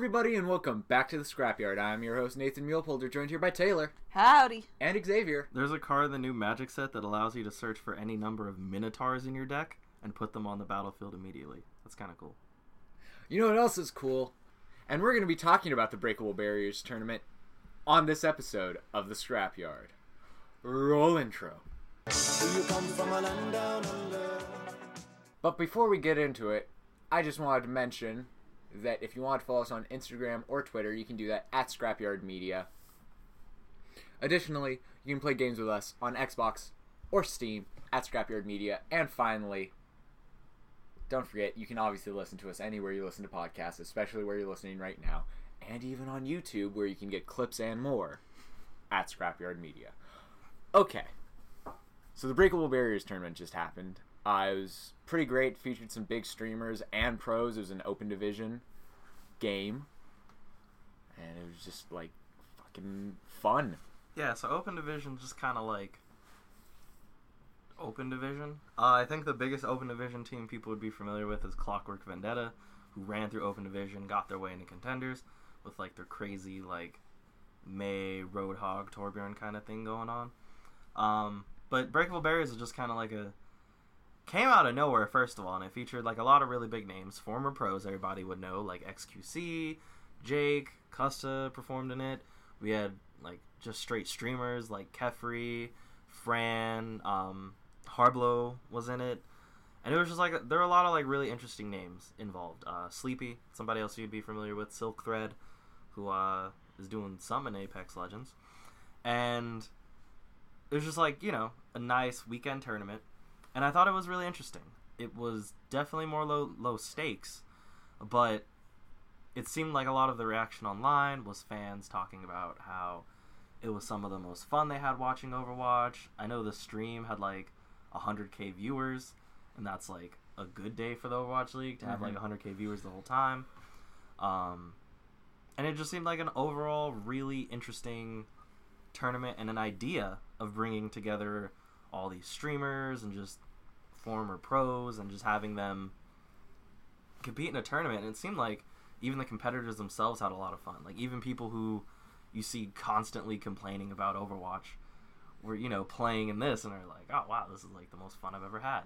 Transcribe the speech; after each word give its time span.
everybody, 0.00 0.34
and 0.34 0.48
welcome 0.48 0.82
back 0.88 1.10
to 1.10 1.18
the 1.18 1.24
Scrapyard. 1.24 1.78
I'm 1.78 2.02
your 2.02 2.16
host, 2.16 2.34
Nathan 2.34 2.66
Mulepolder, 2.66 3.12
joined 3.12 3.28
here 3.28 3.38
by 3.38 3.50
Taylor 3.50 3.92
Howdy. 4.08 4.64
and 4.80 4.98
Xavier. 5.04 5.48
There's 5.52 5.72
a 5.72 5.78
card 5.78 6.06
in 6.06 6.12
the 6.12 6.18
new 6.18 6.32
Magic 6.32 6.70
set 6.70 6.94
that 6.94 7.04
allows 7.04 7.36
you 7.36 7.44
to 7.44 7.50
search 7.50 7.78
for 7.78 7.94
any 7.94 8.16
number 8.16 8.48
of 8.48 8.58
Minotaurs 8.58 9.26
in 9.26 9.34
your 9.34 9.44
deck 9.44 9.76
and 10.02 10.14
put 10.14 10.32
them 10.32 10.46
on 10.46 10.58
the 10.58 10.64
battlefield 10.64 11.12
immediately. 11.12 11.64
That's 11.84 11.94
kind 11.94 12.10
of 12.10 12.16
cool. 12.16 12.34
You 13.28 13.42
know 13.42 13.48
what 13.48 13.58
else 13.58 13.76
is 13.76 13.90
cool? 13.90 14.32
And 14.88 15.02
we're 15.02 15.12
going 15.12 15.20
to 15.20 15.26
be 15.26 15.36
talking 15.36 15.70
about 15.70 15.90
the 15.90 15.98
Breakable 15.98 16.32
Barriers 16.32 16.80
tournament 16.80 17.20
on 17.86 18.06
this 18.06 18.24
episode 18.24 18.78
of 18.94 19.10
the 19.10 19.14
Scrapyard. 19.14 19.88
Roll 20.62 21.18
intro. 21.18 21.60
But 25.42 25.58
before 25.58 25.90
we 25.90 25.98
get 25.98 26.16
into 26.16 26.48
it, 26.48 26.70
I 27.12 27.20
just 27.20 27.38
wanted 27.38 27.64
to 27.64 27.68
mention 27.68 28.28
that 28.74 29.02
if 29.02 29.16
you 29.16 29.22
want 29.22 29.40
to 29.40 29.46
follow 29.46 29.62
us 29.62 29.70
on 29.70 29.86
Instagram 29.90 30.44
or 30.48 30.62
Twitter, 30.62 30.92
you 30.92 31.04
can 31.04 31.16
do 31.16 31.28
that 31.28 31.46
at 31.52 31.68
Scrapyard 31.68 32.22
Media. 32.22 32.66
Additionally, 34.22 34.80
you 35.04 35.14
can 35.14 35.20
play 35.20 35.34
games 35.34 35.58
with 35.58 35.68
us 35.68 35.94
on 36.00 36.14
Xbox 36.14 36.70
or 37.10 37.24
Steam 37.24 37.66
at 37.92 38.06
Scrapyard 38.06 38.44
Media. 38.44 38.80
And 38.90 39.10
finally, 39.10 39.72
don't 41.08 41.26
forget, 41.26 41.58
you 41.58 41.66
can 41.66 41.78
obviously 41.78 42.12
listen 42.12 42.38
to 42.38 42.50
us 42.50 42.60
anywhere 42.60 42.92
you 42.92 43.04
listen 43.04 43.24
to 43.24 43.30
podcasts, 43.30 43.80
especially 43.80 44.24
where 44.24 44.38
you're 44.38 44.48
listening 44.48 44.78
right 44.78 45.00
now, 45.00 45.24
and 45.68 45.82
even 45.82 46.08
on 46.08 46.24
YouTube 46.24 46.74
where 46.74 46.86
you 46.86 46.94
can 46.94 47.08
get 47.08 47.26
clips 47.26 47.58
and 47.58 47.82
more 47.82 48.20
at 48.92 49.08
Scrapyard 49.08 49.58
Media. 49.58 49.90
Okay, 50.74 51.04
so 52.14 52.28
the 52.28 52.34
Breakable 52.34 52.68
Barriers 52.68 53.02
tournament 53.02 53.36
just 53.36 53.54
happened. 53.54 54.00
Uh, 54.24 54.48
it 54.50 54.54
was 54.54 54.92
pretty 55.06 55.24
great. 55.24 55.56
Featured 55.56 55.90
some 55.90 56.04
big 56.04 56.26
streamers 56.26 56.82
and 56.92 57.18
pros. 57.18 57.56
It 57.56 57.60
was 57.60 57.70
an 57.70 57.82
open 57.84 58.08
division 58.08 58.60
game, 59.38 59.86
and 61.16 61.38
it 61.38 61.46
was 61.46 61.64
just 61.64 61.90
like 61.90 62.10
fucking 62.56 63.16
fun. 63.24 63.76
Yeah, 64.16 64.34
so 64.34 64.48
Open 64.48 64.74
Division 64.74 65.18
just 65.18 65.38
kind 65.38 65.56
of 65.56 65.64
like 65.66 65.98
Open 67.78 68.10
Division. 68.10 68.60
Uh, 68.76 68.92
I 68.92 69.04
think 69.04 69.24
the 69.24 69.32
biggest 69.32 69.64
Open 69.64 69.88
Division 69.88 70.24
team 70.24 70.48
people 70.48 70.70
would 70.70 70.80
be 70.80 70.90
familiar 70.90 71.26
with 71.26 71.44
is 71.44 71.54
Clockwork 71.54 72.04
Vendetta, 72.04 72.52
who 72.92 73.02
ran 73.02 73.30
through 73.30 73.44
Open 73.46 73.64
Division, 73.64 74.06
got 74.06 74.28
their 74.28 74.38
way 74.38 74.52
into 74.52 74.64
contenders 74.64 75.22
with 75.64 75.78
like 75.78 75.94
their 75.96 76.04
crazy 76.04 76.60
like 76.60 77.00
Mei 77.66 78.22
Roadhog 78.22 78.90
Torbjorn 78.90 79.36
kind 79.36 79.56
of 79.56 79.64
thing 79.64 79.84
going 79.84 80.08
on. 80.08 80.30
Um, 80.96 81.44
but 81.68 81.92
Breakable 81.92 82.20
Barriers 82.20 82.50
is 82.50 82.56
just 82.56 82.74
kind 82.74 82.90
of 82.90 82.96
like 82.96 83.12
a 83.12 83.32
came 84.30 84.48
out 84.48 84.66
of 84.66 84.74
nowhere 84.74 85.06
first 85.06 85.38
of 85.38 85.46
all, 85.46 85.56
and 85.56 85.64
it 85.64 85.72
featured 85.72 86.04
like 86.04 86.18
a 86.18 86.22
lot 86.22 86.42
of 86.42 86.48
really 86.48 86.68
big 86.68 86.86
names, 86.86 87.18
former 87.18 87.50
pros 87.50 87.84
everybody 87.84 88.22
would 88.22 88.40
know, 88.40 88.60
like 88.60 88.86
XQC, 88.86 89.78
Jake, 90.22 90.68
Custa 90.92 91.52
performed 91.52 91.90
in 91.90 92.00
it. 92.00 92.20
We 92.60 92.70
had 92.70 92.92
like 93.22 93.40
just 93.60 93.80
straight 93.80 94.06
streamers 94.06 94.70
like 94.70 94.92
Kephrii, 94.92 95.70
Fran, 96.06 97.00
um, 97.04 97.54
Harbleu 97.88 98.54
was 98.70 98.88
in 98.88 99.00
it, 99.00 99.22
and 99.84 99.94
it 99.94 99.98
was 99.98 100.08
just 100.08 100.20
like 100.20 100.32
there 100.48 100.58
were 100.58 100.64
a 100.64 100.68
lot 100.68 100.86
of 100.86 100.92
like 100.92 101.06
really 101.06 101.30
interesting 101.30 101.70
names 101.70 102.12
involved. 102.18 102.62
Uh, 102.66 102.88
Sleepy, 102.88 103.38
somebody 103.52 103.80
else 103.80 103.98
you'd 103.98 104.10
be 104.10 104.20
familiar 104.20 104.54
with, 104.54 104.70
Silkthread, 104.70 105.30
who 105.90 106.08
uh, 106.08 106.50
is 106.78 106.86
doing 106.86 107.16
some 107.18 107.48
in 107.48 107.56
Apex 107.56 107.96
Legends, 107.96 108.34
and 109.04 109.66
it 110.70 110.74
was 110.76 110.84
just 110.84 110.98
like 110.98 111.20
you 111.22 111.32
know 111.32 111.50
a 111.74 111.80
nice 111.80 112.28
weekend 112.28 112.62
tournament, 112.62 113.02
and 113.54 113.64
I 113.64 113.70
thought 113.70 113.88
it 113.88 113.92
was 113.92 114.08
really 114.08 114.26
interesting. 114.26 114.62
It 114.98 115.16
was 115.16 115.52
definitely 115.70 116.06
more 116.06 116.24
low 116.24 116.52
low 116.58 116.76
stakes, 116.76 117.42
but 118.00 118.44
it 119.34 119.48
seemed 119.48 119.72
like 119.72 119.86
a 119.86 119.92
lot 119.92 120.10
of 120.10 120.18
the 120.18 120.26
reaction 120.26 120.66
online 120.66 121.24
was 121.24 121.42
fans 121.42 121.88
talking 121.88 122.24
about 122.24 122.58
how 122.60 123.04
it 123.62 123.68
was 123.70 123.86
some 123.86 124.04
of 124.04 124.10
the 124.10 124.18
most 124.18 124.48
fun 124.48 124.68
they 124.68 124.78
had 124.78 124.98
watching 124.98 125.30
Overwatch. 125.30 126.08
I 126.18 126.26
know 126.26 126.42
the 126.42 126.52
stream 126.52 127.04
had 127.04 127.20
like 127.20 127.52
100k 127.94 128.54
viewers, 128.54 129.14
and 129.56 129.66
that's 129.66 129.88
like 129.88 130.18
a 130.38 130.44
good 130.44 130.76
day 130.76 130.94
for 130.94 131.08
the 131.08 131.16
Overwatch 131.16 131.54
League 131.54 131.78
to 131.80 131.86
have 131.86 132.00
like 132.00 132.14
100k 132.16 132.54
viewers 132.54 132.82
the 132.82 132.88
whole 132.88 133.02
time. 133.02 133.46
Um, 134.18 134.74
and 135.56 135.66
it 135.66 135.76
just 135.76 135.90
seemed 135.90 136.04
like 136.04 136.20
an 136.20 136.30
overall 136.34 136.92
really 136.92 137.40
interesting 137.40 138.24
tournament 138.92 139.36
and 139.38 139.50
an 139.50 139.58
idea 139.58 140.18
of 140.38 140.54
bringing 140.54 140.88
together 140.90 141.52
all 141.92 142.08
these 142.08 142.26
streamers 142.26 143.02
and 143.02 143.12
just 143.12 143.38
former 143.92 144.38
pros 144.38 144.98
and 144.98 145.10
just 145.10 145.24
having 145.24 145.54
them 145.54 145.92
compete 147.22 147.48
in 147.48 147.56
a 147.56 147.62
tournament. 147.62 148.00
And 148.00 148.08
it 148.08 148.16
seemed 148.16 148.36
like 148.36 148.64
even 149.00 149.18
the 149.18 149.24
competitors 149.24 149.76
themselves 149.76 150.20
had 150.20 150.32
a 150.32 150.36
lot 150.36 150.52
of 150.52 150.60
fun. 150.60 150.76
Like 150.84 150.96
even 150.96 151.20
people 151.20 151.50
who 151.50 151.82
you 152.32 152.42
see 152.42 152.70
constantly 152.74 153.36
complaining 153.38 153.92
about 153.92 154.16
Overwatch 154.16 154.76
were 155.42 155.54
you 155.54 155.68
know 155.68 155.84
playing 155.84 156.28
in 156.28 156.38
this 156.38 156.64
and 156.64 156.72
are 156.72 156.86
like, 156.86 157.08
oh 157.12 157.24
wow, 157.28 157.46
this 157.50 157.60
is 157.60 157.70
like 157.74 157.90
the 157.90 157.96
most 157.96 158.16
fun 158.20 158.34
I've 158.34 158.44
ever 158.44 158.60
had. 158.60 158.82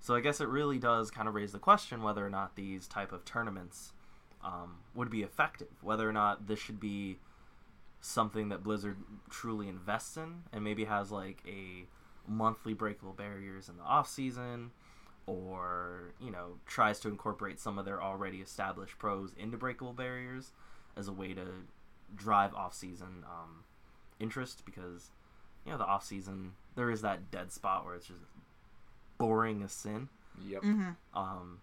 So 0.00 0.14
I 0.14 0.20
guess 0.20 0.40
it 0.40 0.48
really 0.48 0.78
does 0.78 1.10
kind 1.10 1.26
of 1.26 1.34
raise 1.34 1.52
the 1.52 1.58
question 1.58 2.02
whether 2.02 2.24
or 2.24 2.30
not 2.30 2.54
these 2.54 2.86
type 2.86 3.12
of 3.12 3.24
tournaments 3.24 3.92
um, 4.44 4.76
would 4.94 5.10
be 5.10 5.22
effective, 5.22 5.68
whether 5.80 6.08
or 6.08 6.12
not 6.12 6.46
this 6.46 6.58
should 6.58 6.78
be 6.78 7.18
something 8.00 8.50
that 8.50 8.62
Blizzard 8.62 8.98
truly 9.30 9.68
invests 9.68 10.16
in 10.16 10.42
and 10.52 10.62
maybe 10.62 10.84
has 10.84 11.10
like 11.10 11.42
a 11.46 11.86
monthly 12.28 12.74
breakable 12.74 13.12
barriers 13.12 13.68
in 13.68 13.76
the 13.76 13.82
off 13.82 14.08
season 14.08 14.70
or 15.26 16.12
you 16.20 16.30
know 16.30 16.58
tries 16.66 17.00
to 17.00 17.08
incorporate 17.08 17.58
some 17.58 17.78
of 17.78 17.84
their 17.84 18.02
already 18.02 18.38
established 18.38 18.98
pros 18.98 19.32
into 19.38 19.56
breakable 19.56 19.92
barriers 19.92 20.52
as 20.96 21.08
a 21.08 21.12
way 21.12 21.32
to 21.34 21.46
drive 22.14 22.54
off 22.54 22.74
season 22.74 23.24
um, 23.24 23.64
interest 24.20 24.62
because 24.64 25.10
you 25.64 25.72
know 25.72 25.78
the 25.78 25.84
off 25.84 26.04
season 26.04 26.52
there 26.76 26.90
is 26.90 27.02
that 27.02 27.30
dead 27.30 27.52
spot 27.52 27.84
where 27.84 27.94
it's 27.94 28.06
just 28.06 28.20
boring 29.18 29.62
as 29.62 29.72
sin. 29.72 30.08
Yep. 30.46 30.62
um, 31.14 31.58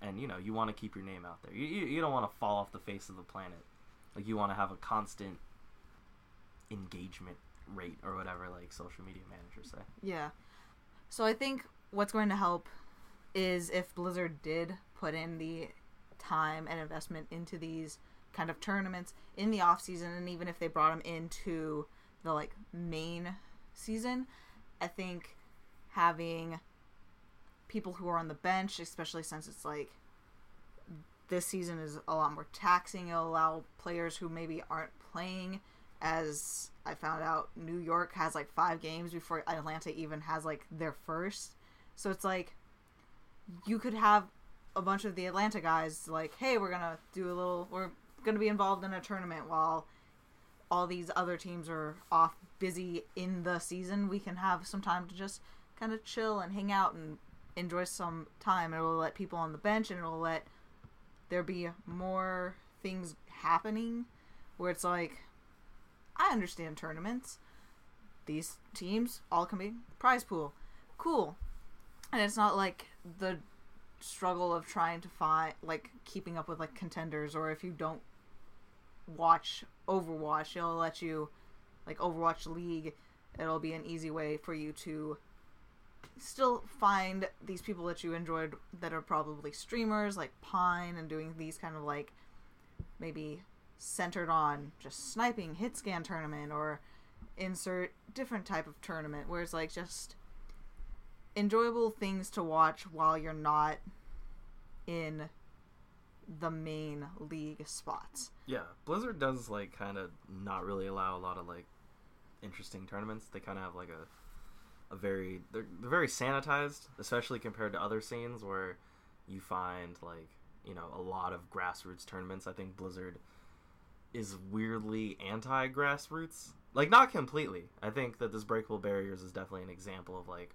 and 0.00 0.20
you 0.20 0.26
know 0.26 0.36
you 0.36 0.52
want 0.52 0.68
to 0.68 0.78
keep 0.78 0.94
your 0.94 1.04
name 1.04 1.24
out 1.24 1.42
there. 1.42 1.54
You, 1.54 1.64
you, 1.66 1.86
you 1.86 2.00
don't 2.00 2.12
want 2.12 2.30
to 2.30 2.36
fall 2.38 2.56
off 2.56 2.72
the 2.72 2.78
face 2.78 3.08
of 3.08 3.16
the 3.16 3.22
planet. 3.22 3.64
Like 4.14 4.26
you 4.26 4.36
want 4.36 4.50
to 4.50 4.56
have 4.56 4.70
a 4.70 4.76
constant 4.76 5.38
engagement 6.70 7.36
rate 7.74 7.98
or 8.04 8.16
whatever 8.16 8.48
like 8.48 8.72
social 8.72 9.04
media 9.04 9.22
managers 9.30 9.70
say 9.70 9.82
Yeah. 10.02 10.30
So 11.08 11.24
I 11.24 11.34
think 11.34 11.64
what's 11.90 12.12
going 12.12 12.28
to 12.30 12.36
help 12.36 12.68
is 13.34 13.70
if 13.70 13.94
Blizzard 13.94 14.42
did 14.42 14.74
put 14.94 15.14
in 15.14 15.38
the 15.38 15.68
time 16.18 16.66
and 16.68 16.80
investment 16.80 17.26
into 17.30 17.58
these 17.58 17.98
kind 18.32 18.48
of 18.48 18.60
tournaments 18.60 19.14
in 19.36 19.50
the 19.50 19.60
off 19.60 19.80
season 19.80 20.10
and 20.10 20.28
even 20.28 20.48
if 20.48 20.58
they 20.58 20.68
brought 20.68 20.90
them 20.90 21.02
into 21.04 21.86
the 22.24 22.32
like 22.32 22.54
main 22.72 23.34
season, 23.74 24.26
I 24.80 24.86
think 24.86 25.36
having 25.90 26.60
people 27.68 27.94
who 27.94 28.08
are 28.08 28.18
on 28.18 28.28
the 28.28 28.34
bench, 28.34 28.78
especially 28.78 29.22
since 29.22 29.46
it's 29.46 29.64
like 29.64 29.90
this 31.28 31.46
season 31.46 31.78
is 31.78 31.98
a 32.06 32.14
lot 32.14 32.32
more 32.32 32.46
taxing. 32.52 33.08
It'll 33.08 33.28
allow 33.28 33.64
players 33.78 34.16
who 34.16 34.28
maybe 34.28 34.62
aren't 34.70 34.92
playing 35.12 35.60
as 36.02 36.70
I 36.84 36.94
found 36.94 37.22
out 37.22 37.48
New 37.56 37.78
York 37.78 38.12
has 38.14 38.34
like 38.34 38.52
five 38.52 38.82
games 38.82 39.12
before 39.12 39.44
Atlanta 39.48 39.94
even 39.94 40.20
has 40.22 40.44
like 40.44 40.66
their 40.70 40.92
first. 40.92 41.52
So 41.94 42.10
it's 42.10 42.24
like 42.24 42.54
you 43.66 43.78
could 43.78 43.94
have 43.94 44.24
a 44.74 44.82
bunch 44.82 45.04
of 45.04 45.14
the 45.14 45.26
Atlanta 45.26 45.60
guys 45.60 46.08
like, 46.08 46.36
hey, 46.38 46.58
we're 46.58 46.70
gonna 46.70 46.98
do 47.12 47.26
a 47.26 47.34
little 47.34 47.68
we're 47.70 47.90
gonna 48.24 48.40
be 48.40 48.48
involved 48.48 48.84
in 48.84 48.92
a 48.92 49.00
tournament 49.00 49.48
while 49.48 49.86
all 50.70 50.86
these 50.86 51.10
other 51.14 51.36
teams 51.36 51.68
are 51.68 51.96
off 52.10 52.34
busy 52.58 53.04
in 53.14 53.44
the 53.44 53.60
season. 53.60 54.08
We 54.08 54.18
can 54.18 54.36
have 54.36 54.66
some 54.66 54.80
time 54.80 55.06
to 55.08 55.14
just 55.14 55.40
kind 55.78 55.92
of 55.92 56.04
chill 56.04 56.40
and 56.40 56.52
hang 56.52 56.72
out 56.72 56.94
and 56.94 57.18
enjoy 57.54 57.84
some 57.84 58.26
time. 58.40 58.74
It 58.74 58.80
will 58.80 58.96
let 58.96 59.14
people 59.14 59.38
on 59.38 59.52
the 59.52 59.58
bench 59.58 59.90
and 59.90 60.00
it 60.00 60.02
will 60.02 60.18
let 60.18 60.46
there 61.28 61.42
be 61.42 61.68
more 61.86 62.56
things 62.82 63.14
happening 63.28 64.06
where 64.56 64.70
it's 64.70 64.84
like 64.84 65.18
I 66.22 66.32
understand 66.32 66.76
tournaments. 66.76 67.38
These 68.26 68.56
teams 68.74 69.22
all 69.30 69.44
can 69.44 69.58
be 69.58 69.72
prize 69.98 70.22
pool. 70.22 70.52
Cool. 70.96 71.36
And 72.12 72.22
it's 72.22 72.36
not 72.36 72.56
like 72.56 72.86
the 73.18 73.38
struggle 74.00 74.54
of 74.54 74.66
trying 74.66 75.00
to 75.00 75.08
find 75.08 75.54
like 75.62 75.90
keeping 76.04 76.38
up 76.38 76.48
with 76.48 76.60
like 76.60 76.74
contenders 76.74 77.34
or 77.34 77.50
if 77.50 77.64
you 77.64 77.70
don't 77.70 78.00
watch 79.16 79.64
Overwatch, 79.88 80.56
it'll 80.56 80.76
let 80.76 81.02
you 81.02 81.28
like 81.86 81.98
Overwatch 81.98 82.46
League, 82.46 82.94
it'll 83.38 83.58
be 83.58 83.72
an 83.72 83.84
easy 83.84 84.10
way 84.10 84.36
for 84.36 84.54
you 84.54 84.72
to 84.72 85.16
still 86.18 86.62
find 86.78 87.28
these 87.44 87.62
people 87.62 87.84
that 87.86 88.04
you 88.04 88.14
enjoyed 88.14 88.54
that 88.80 88.92
are 88.92 89.02
probably 89.02 89.50
streamers 89.50 90.16
like 90.16 90.30
Pine 90.40 90.96
and 90.96 91.08
doing 91.08 91.34
these 91.36 91.58
kind 91.58 91.74
of 91.74 91.82
like 91.82 92.12
maybe 93.00 93.42
centered 93.82 94.28
on 94.30 94.72
just 94.78 95.12
sniping 95.12 95.56
hit 95.56 95.76
scan 95.76 96.02
tournament 96.02 96.52
or 96.52 96.80
insert 97.36 97.92
different 98.14 98.46
type 98.46 98.66
of 98.66 98.80
tournament 98.80 99.28
where 99.28 99.42
it's 99.42 99.52
like 99.52 99.72
just 99.72 100.14
enjoyable 101.34 101.90
things 101.90 102.30
to 102.30 102.42
watch 102.42 102.82
while 102.82 103.16
you're 103.18 103.32
not 103.32 103.78
in 104.86 105.28
the 106.40 106.50
main 106.50 107.06
league 107.18 107.66
spots. 107.66 108.30
Yeah, 108.46 108.62
Blizzard 108.84 109.18
does 109.18 109.48
like 109.48 109.76
kind 109.76 109.98
of 109.98 110.10
not 110.28 110.64
really 110.64 110.86
allow 110.86 111.16
a 111.16 111.18
lot 111.18 111.36
of 111.36 111.48
like 111.48 111.66
interesting 112.42 112.86
tournaments. 112.86 113.26
They 113.32 113.40
kind 113.40 113.58
of 113.58 113.64
have 113.64 113.74
like 113.74 113.88
a 113.88 114.06
a 114.94 114.96
very 114.96 115.40
they're, 115.52 115.66
they're 115.80 115.90
very 115.90 116.06
sanitized, 116.06 116.88
especially 116.98 117.38
compared 117.38 117.72
to 117.72 117.82
other 117.82 118.00
scenes 118.00 118.44
where 118.44 118.76
you 119.26 119.40
find 119.40 119.96
like 120.02 120.28
you 120.64 120.74
know 120.74 120.86
a 120.94 121.00
lot 121.00 121.32
of 121.32 121.50
grassroots 121.50 122.06
tournaments. 122.06 122.46
I 122.46 122.52
think 122.52 122.76
Blizzard 122.76 123.18
is 124.14 124.36
weirdly 124.50 125.16
anti 125.26 125.68
grassroots, 125.68 126.50
like 126.74 126.90
not 126.90 127.10
completely. 127.10 127.64
I 127.82 127.90
think 127.90 128.18
that 128.18 128.32
this 128.32 128.44
Breakable 128.44 128.78
Barriers 128.78 129.22
is 129.22 129.32
definitely 129.32 129.62
an 129.64 129.70
example 129.70 130.18
of 130.18 130.28
like 130.28 130.54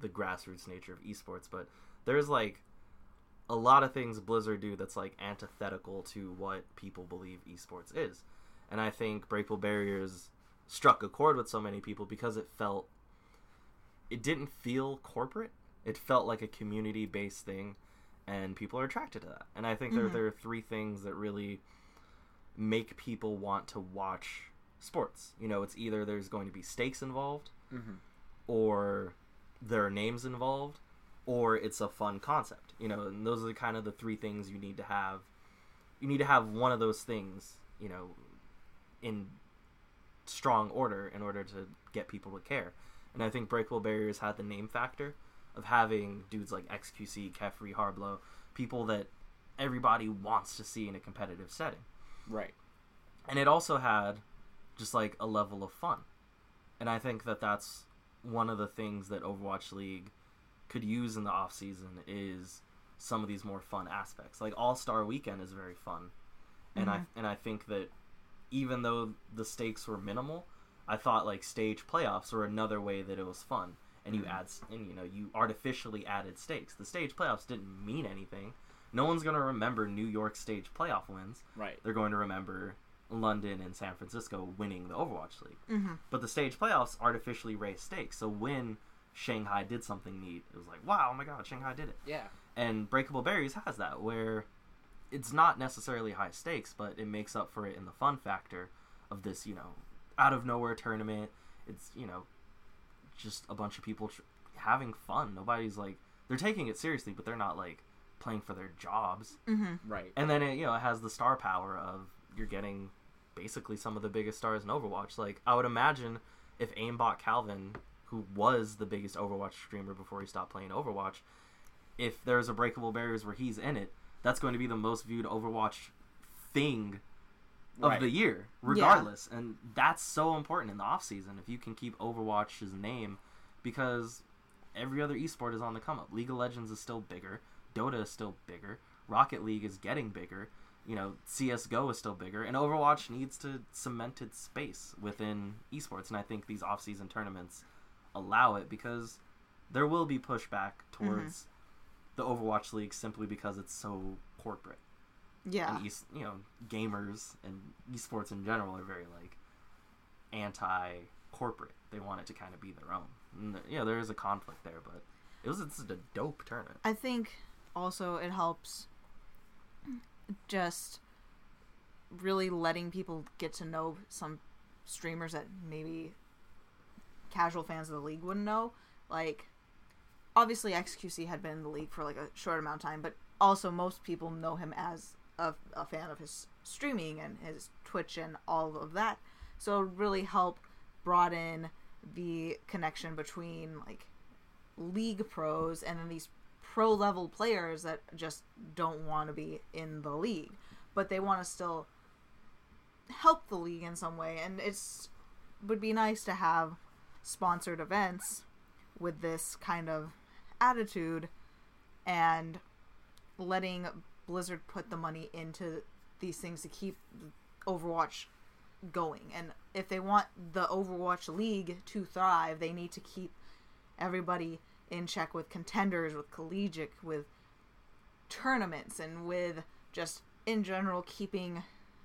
the 0.00 0.08
grassroots 0.08 0.68
nature 0.68 0.92
of 0.92 1.02
esports, 1.02 1.48
but 1.50 1.68
there's 2.04 2.28
like 2.28 2.62
a 3.48 3.56
lot 3.56 3.82
of 3.82 3.92
things 3.92 4.18
Blizzard 4.20 4.60
do 4.60 4.76
that's 4.76 4.96
like 4.96 5.16
antithetical 5.20 6.02
to 6.02 6.32
what 6.32 6.64
people 6.76 7.04
believe 7.04 7.38
esports 7.48 7.96
is. 7.96 8.24
And 8.70 8.80
I 8.80 8.90
think 8.90 9.28
Breakable 9.28 9.56
Barriers 9.56 10.30
struck 10.66 11.02
a 11.02 11.08
chord 11.08 11.36
with 11.36 11.48
so 11.48 11.60
many 11.60 11.80
people 11.80 12.04
because 12.06 12.36
it 12.36 12.48
felt 12.58 12.88
it 14.10 14.22
didn't 14.22 14.48
feel 14.48 14.98
corporate. 14.98 15.52
It 15.84 15.96
felt 15.96 16.26
like 16.26 16.42
a 16.42 16.48
community 16.48 17.06
based 17.06 17.44
thing 17.44 17.76
and 18.26 18.56
people 18.56 18.80
are 18.80 18.84
attracted 18.84 19.22
to 19.22 19.28
that. 19.28 19.46
And 19.54 19.66
I 19.66 19.74
think 19.76 19.92
Mhm. 19.92 19.96
there 19.96 20.08
there 20.08 20.26
are 20.26 20.30
three 20.32 20.60
things 20.60 21.02
that 21.02 21.14
really 21.14 21.60
make 22.56 22.96
people 22.96 23.36
want 23.36 23.66
to 23.68 23.80
watch 23.80 24.42
sports. 24.80 25.32
You 25.40 25.48
know, 25.48 25.62
it's 25.62 25.76
either 25.76 26.04
there's 26.04 26.28
going 26.28 26.46
to 26.46 26.52
be 26.52 26.62
stakes 26.62 27.02
involved 27.02 27.50
Mm-hmm. 27.74 27.94
or 28.46 29.12
there 29.60 29.84
are 29.84 29.90
names 29.90 30.24
involved 30.24 30.78
or 31.26 31.56
it's 31.56 31.80
a 31.80 31.88
fun 31.88 32.20
concept 32.20 32.74
you 32.78 32.86
know 32.86 33.02
and 33.08 33.26
those 33.26 33.42
are 33.42 33.46
the 33.46 33.54
kind 33.54 33.76
of 33.76 33.84
the 33.84 33.90
three 33.90 34.14
things 34.14 34.48
you 34.48 34.56
need 34.56 34.76
to 34.76 34.84
have 34.84 35.22
you 35.98 36.06
need 36.06 36.18
to 36.18 36.24
have 36.24 36.46
one 36.46 36.70
of 36.70 36.78
those 36.78 37.02
things 37.02 37.54
you 37.80 37.88
know 37.88 38.10
in 39.02 39.26
strong 40.26 40.70
order 40.70 41.10
in 41.12 41.22
order 41.22 41.42
to 41.42 41.66
get 41.92 42.06
people 42.06 42.30
to 42.30 42.38
care 42.38 42.72
and 43.14 43.20
i 43.22 43.28
think 43.28 43.48
breakable 43.48 43.80
barriers 43.80 44.18
had 44.18 44.36
the 44.36 44.42
name 44.44 44.68
factor 44.68 45.14
of 45.56 45.64
having 45.64 46.22
dudes 46.30 46.52
like 46.52 46.68
xqc 46.68 47.32
kephrii 47.32 47.74
harbleu 47.74 48.18
people 48.54 48.84
that 48.84 49.06
everybody 49.58 50.08
wants 50.08 50.56
to 50.56 50.62
see 50.62 50.86
in 50.86 50.94
a 50.94 51.00
competitive 51.00 51.50
setting 51.50 51.80
Right. 52.28 52.54
and 53.28 53.38
it 53.38 53.48
also 53.48 53.78
had 53.78 54.20
just 54.78 54.94
like 54.94 55.16
a 55.20 55.26
level 55.26 55.62
of 55.64 55.72
fun 55.72 56.00
and 56.80 56.88
i 56.90 56.98
think 56.98 57.24
that 57.24 57.40
that's 57.40 57.84
one 58.22 58.48
of 58.50 58.58
the 58.58 58.66
things 58.66 59.08
that 59.08 59.22
overwatch 59.22 59.72
league 59.72 60.10
could 60.68 60.84
use 60.84 61.16
in 61.16 61.24
the 61.24 61.30
off 61.30 61.52
season 61.52 62.00
is 62.06 62.62
some 62.98 63.22
of 63.22 63.28
these 63.28 63.44
more 63.44 63.60
fun 63.60 63.88
aspects 63.88 64.40
like 64.40 64.52
all-star 64.56 65.04
weekend 65.04 65.40
is 65.40 65.52
very 65.52 65.74
fun 65.74 66.10
and 66.74 66.90
i 66.90 66.98
Mhm. 66.98 67.06
and 67.16 67.26
i 67.26 67.34
think 67.34 67.66
that 67.66 67.90
even 68.50 68.82
though 68.82 69.14
the 69.34 69.44
stakes 69.44 69.86
were 69.88 69.98
minimal 69.98 70.46
i 70.88 70.96
thought 70.96 71.26
like 71.26 71.42
stage 71.42 71.86
playoffs 71.86 72.32
were 72.32 72.44
another 72.44 72.80
way 72.80 73.02
that 73.02 73.18
it 73.18 73.24
was 73.26 73.42
fun 73.42 73.76
and 74.04 74.14
you 74.14 74.22
Mhm. 74.22 74.30
add 74.30 74.46
and 74.70 74.86
you 74.86 74.92
know 74.94 75.02
you 75.04 75.30
artificially 75.34 76.06
added 76.06 76.38
stakes 76.38 76.74
the 76.74 76.84
stage 76.84 77.16
playoffs 77.16 77.46
didn't 77.46 77.84
mean 77.84 78.06
anything 78.06 78.54
no 78.96 79.04
one's 79.04 79.22
going 79.22 79.34
to 79.34 79.40
remember 79.40 79.86
new 79.86 80.06
york 80.06 80.34
stage 80.36 80.66
playoff 80.78 81.08
wins 81.08 81.44
Right. 81.54 81.78
they're 81.82 81.92
going 81.92 82.10
to 82.12 82.16
remember 82.16 82.74
London 83.08 83.60
and 83.64 83.76
San 83.76 83.94
Francisco 83.94 84.52
winning 84.58 84.88
the 84.88 84.94
Overwatch 84.94 85.40
League. 85.40 85.58
Mm-hmm. 85.70 85.92
But 86.10 86.22
the 86.22 86.26
stage 86.26 86.58
playoffs 86.58 86.96
artificially 87.00 87.54
raise 87.54 87.80
stakes. 87.80 88.18
So 88.18 88.26
when 88.26 88.78
Shanghai 89.12 89.62
did 89.62 89.84
something 89.84 90.20
neat, 90.20 90.42
it 90.52 90.56
was 90.56 90.66
like, 90.66 90.84
wow, 90.84 91.10
oh 91.12 91.14
my 91.14 91.22
god, 91.22 91.46
Shanghai 91.46 91.72
did 91.72 91.88
it. 91.90 91.96
Yeah. 92.04 92.24
And 92.56 92.90
Breakable 92.90 93.22
Barriers 93.22 93.54
has 93.64 93.76
that, 93.76 94.02
where 94.02 94.46
it's 95.12 95.32
not 95.32 95.56
necessarily 95.56 96.12
high 96.12 96.32
stakes, 96.32 96.74
but 96.76 96.94
it 96.98 97.06
makes 97.06 97.36
up 97.36 97.52
for 97.52 97.64
it 97.64 97.76
in 97.76 97.84
the 97.84 97.92
fun 97.92 98.16
factor 98.16 98.70
of 99.08 99.22
this, 99.22 99.46
you 99.46 99.54
know, 99.54 99.76
out 100.18 100.32
of 100.32 100.44
nowhere 100.44 100.74
tournament. 100.74 101.30
It's, 101.68 101.92
you 101.94 102.08
know, 102.08 102.24
just 103.16 103.44
a 103.48 103.54
bunch 103.54 103.78
of 103.78 103.84
people 103.84 104.08
tr- 104.08 104.22
having 104.56 104.92
fun. 104.92 105.32
Nobody's 105.36 105.76
like, 105.78 105.96
they're 106.26 106.36
taking 106.36 106.66
it 106.66 106.76
seriously, 106.76 107.12
but 107.12 107.24
they're 107.24 107.36
not 107.36 107.56
like 107.56 107.84
playing 108.18 108.40
for 108.40 108.54
their 108.54 108.70
jobs. 108.78 109.36
Mm-hmm. 109.48 109.90
Right. 109.90 110.12
And 110.16 110.28
then 110.28 110.42
it, 110.42 110.54
you 110.56 110.66
know, 110.66 110.74
it 110.74 110.80
has 110.80 111.00
the 111.00 111.10
star 111.10 111.36
power 111.36 111.76
of 111.76 112.08
you're 112.36 112.46
getting 112.46 112.90
basically 113.34 113.76
some 113.76 113.96
of 113.96 114.02
the 114.02 114.08
biggest 114.08 114.38
stars 114.38 114.62
in 114.62 114.68
Overwatch. 114.70 115.18
Like 115.18 115.40
I 115.46 115.54
would 115.54 115.64
imagine 115.66 116.18
if 116.58 116.74
Aimbot 116.74 117.18
Calvin, 117.18 117.76
who 118.06 118.24
was 118.34 118.76
the 118.76 118.86
biggest 118.86 119.16
Overwatch 119.16 119.52
streamer 119.52 119.94
before 119.94 120.20
he 120.20 120.26
stopped 120.26 120.50
playing 120.50 120.70
Overwatch, 120.70 121.16
if 121.98 122.24
there's 122.24 122.48
a 122.48 122.54
breakable 122.54 122.92
barriers 122.92 123.24
where 123.24 123.34
he's 123.34 123.58
in 123.58 123.76
it, 123.76 123.92
that's 124.22 124.40
going 124.40 124.52
to 124.52 124.58
be 124.58 124.66
the 124.66 124.76
most 124.76 125.04
viewed 125.04 125.26
Overwatch 125.26 125.90
thing 126.52 127.00
of 127.82 127.90
Right. 127.90 128.00
the 128.00 128.08
year, 128.08 128.46
regardless. 128.62 129.28
And 129.30 129.56
that's 129.74 130.02
so 130.02 130.36
important 130.36 130.72
in 130.72 130.78
the 130.78 130.84
off 130.84 131.04
season 131.04 131.38
if 131.42 131.48
you 131.48 131.58
can 131.58 131.74
keep 131.74 131.96
Overwatch's 131.98 132.72
name 132.72 133.18
because 133.62 134.22
every 134.74 135.02
other 135.02 135.14
esport 135.14 135.54
is 135.54 135.60
on 135.60 135.74
the 135.74 135.80
come 135.80 135.98
up. 135.98 136.08
League 136.10 136.30
of 136.30 136.36
Legends 136.36 136.70
is 136.70 136.80
still 136.80 137.00
bigger, 137.00 137.40
Dota 137.76 138.02
is 138.02 138.10
still 138.10 138.36
bigger, 138.46 138.78
Rocket 139.08 139.44
League 139.44 139.64
is 139.64 139.76
getting 139.76 140.08
bigger, 140.08 140.48
you 140.86 140.94
know, 140.94 141.14
CS:GO 141.24 141.90
is 141.90 141.98
still 141.98 142.14
bigger, 142.14 142.44
and 142.44 142.56
Overwatch 142.56 143.10
needs 143.10 143.36
to 143.38 143.62
cement 143.72 144.22
its 144.22 144.38
space 144.38 144.94
within 145.00 145.54
esports. 145.72 146.08
And 146.08 146.16
I 146.16 146.22
think 146.22 146.46
these 146.46 146.62
off 146.62 146.80
season 146.80 147.08
tournaments 147.08 147.64
allow 148.14 148.54
it 148.54 148.68
because 148.68 149.18
there 149.70 149.86
will 149.86 150.06
be 150.06 150.18
pushback 150.18 150.72
mm-hmm. 150.92 151.06
towards 151.06 151.46
the 152.14 152.24
Overwatch 152.24 152.72
League 152.72 152.94
simply 152.94 153.26
because 153.26 153.58
it's 153.58 153.74
so 153.74 154.16
corporate. 154.42 154.78
Yeah. 155.48 155.76
and 155.76 155.84
you 156.12 156.24
know 156.24 156.34
gamers 156.68 157.36
and 157.44 157.60
esports 157.92 158.32
in 158.32 158.44
general 158.44 158.76
are 158.76 158.82
very 158.82 159.04
like 159.20 159.36
anti 160.32 160.90
corporate 161.30 161.70
they 161.92 162.00
want 162.00 162.20
it 162.20 162.26
to 162.26 162.32
kind 162.32 162.52
of 162.52 162.60
be 162.60 162.72
their 162.72 162.92
own. 162.92 163.06
And 163.40 163.56
yeah 163.68 163.84
there 163.84 163.98
is 164.00 164.10
a 164.10 164.14
conflict 164.14 164.64
there 164.64 164.80
but 164.84 165.02
it 165.44 165.48
was 165.48 165.60
it's 165.60 165.78
a 165.78 165.98
dope 166.14 166.44
tournament. 166.44 166.80
I 166.84 166.94
think 166.94 167.30
also 167.76 168.16
it 168.16 168.30
helps 168.30 168.88
just 170.48 170.98
really 172.10 172.50
letting 172.50 172.90
people 172.90 173.24
get 173.38 173.52
to 173.52 173.64
know 173.64 173.96
some 174.08 174.40
streamers 174.84 175.32
that 175.32 175.46
maybe 175.68 176.12
casual 177.30 177.62
fans 177.62 177.88
of 177.88 177.94
the 177.94 178.00
league 178.00 178.22
wouldn't 178.22 178.44
know. 178.44 178.72
Like, 179.10 179.46
obviously, 180.34 180.72
XQC 180.72 181.26
had 181.26 181.42
been 181.42 181.52
in 181.52 181.62
the 181.62 181.68
league 181.68 181.90
for 181.90 182.02
like 182.02 182.16
a 182.16 182.28
short 182.34 182.58
amount 182.58 182.82
of 182.82 182.90
time, 182.90 183.02
but 183.02 183.14
also 183.40 183.70
most 183.70 184.02
people 184.02 184.30
know 184.30 184.56
him 184.56 184.72
as 184.76 185.14
a, 185.38 185.54
a 185.74 185.84
fan 185.84 186.10
of 186.10 186.18
his 186.18 186.46
streaming 186.64 187.20
and 187.20 187.38
his 187.44 187.70
Twitch 187.84 188.16
and 188.16 188.36
all 188.48 188.76
of 188.76 188.92
that. 188.94 189.18
So 189.58 189.80
really 189.80 190.22
help 190.22 190.58
broaden 191.04 191.70
the 192.14 192.58
connection 192.66 193.14
between 193.14 193.80
like 193.86 194.06
league 194.78 195.28
pros 195.28 195.82
and 195.82 195.98
then 195.98 196.08
these 196.08 196.28
pro 196.76 196.92
level 196.92 197.26
players 197.26 197.84
that 197.84 198.00
just 198.14 198.42
don't 198.74 199.06
want 199.06 199.28
to 199.28 199.32
be 199.32 199.62
in 199.72 200.02
the 200.02 200.10
league 200.10 200.52
but 200.94 201.08
they 201.08 201.18
want 201.18 201.42
to 201.42 201.44
still 201.44 201.86
help 203.08 203.48
the 203.48 203.56
league 203.56 203.82
in 203.82 203.96
some 203.96 204.18
way 204.18 204.36
and 204.44 204.60
it's 204.60 205.08
would 205.66 205.80
be 205.80 205.94
nice 205.94 206.22
to 206.22 206.34
have 206.34 206.72
sponsored 207.22 207.80
events 207.80 208.42
with 209.00 209.22
this 209.22 209.56
kind 209.56 209.88
of 209.88 210.10
attitude 210.60 211.30
and 212.04 212.58
letting 213.38 213.86
blizzard 214.26 214.60
put 214.66 214.90
the 214.90 214.98
money 214.98 215.30
into 215.32 215.82
these 216.20 216.36
things 216.36 216.60
to 216.60 216.68
keep 216.68 216.98
overwatch 217.66 218.26
going 218.92 219.32
and 219.34 219.52
if 219.72 219.88
they 219.88 219.98
want 219.98 220.26
the 220.52 220.66
overwatch 220.66 221.34
league 221.34 221.78
to 221.86 222.04
thrive 222.04 222.60
they 222.60 222.74
need 222.74 222.92
to 222.92 223.00
keep 223.00 223.30
everybody 223.98 224.60
in 224.90 225.06
check 225.06 225.34
with 225.34 225.48
contenders 225.48 226.14
with 226.14 226.30
collegiate 226.30 226.92
with 227.02 227.26
tournaments 228.28 228.98
and 229.00 229.26
with 229.26 229.62
just 229.92 230.22
in 230.44 230.62
general 230.62 231.02
keeping 231.02 231.62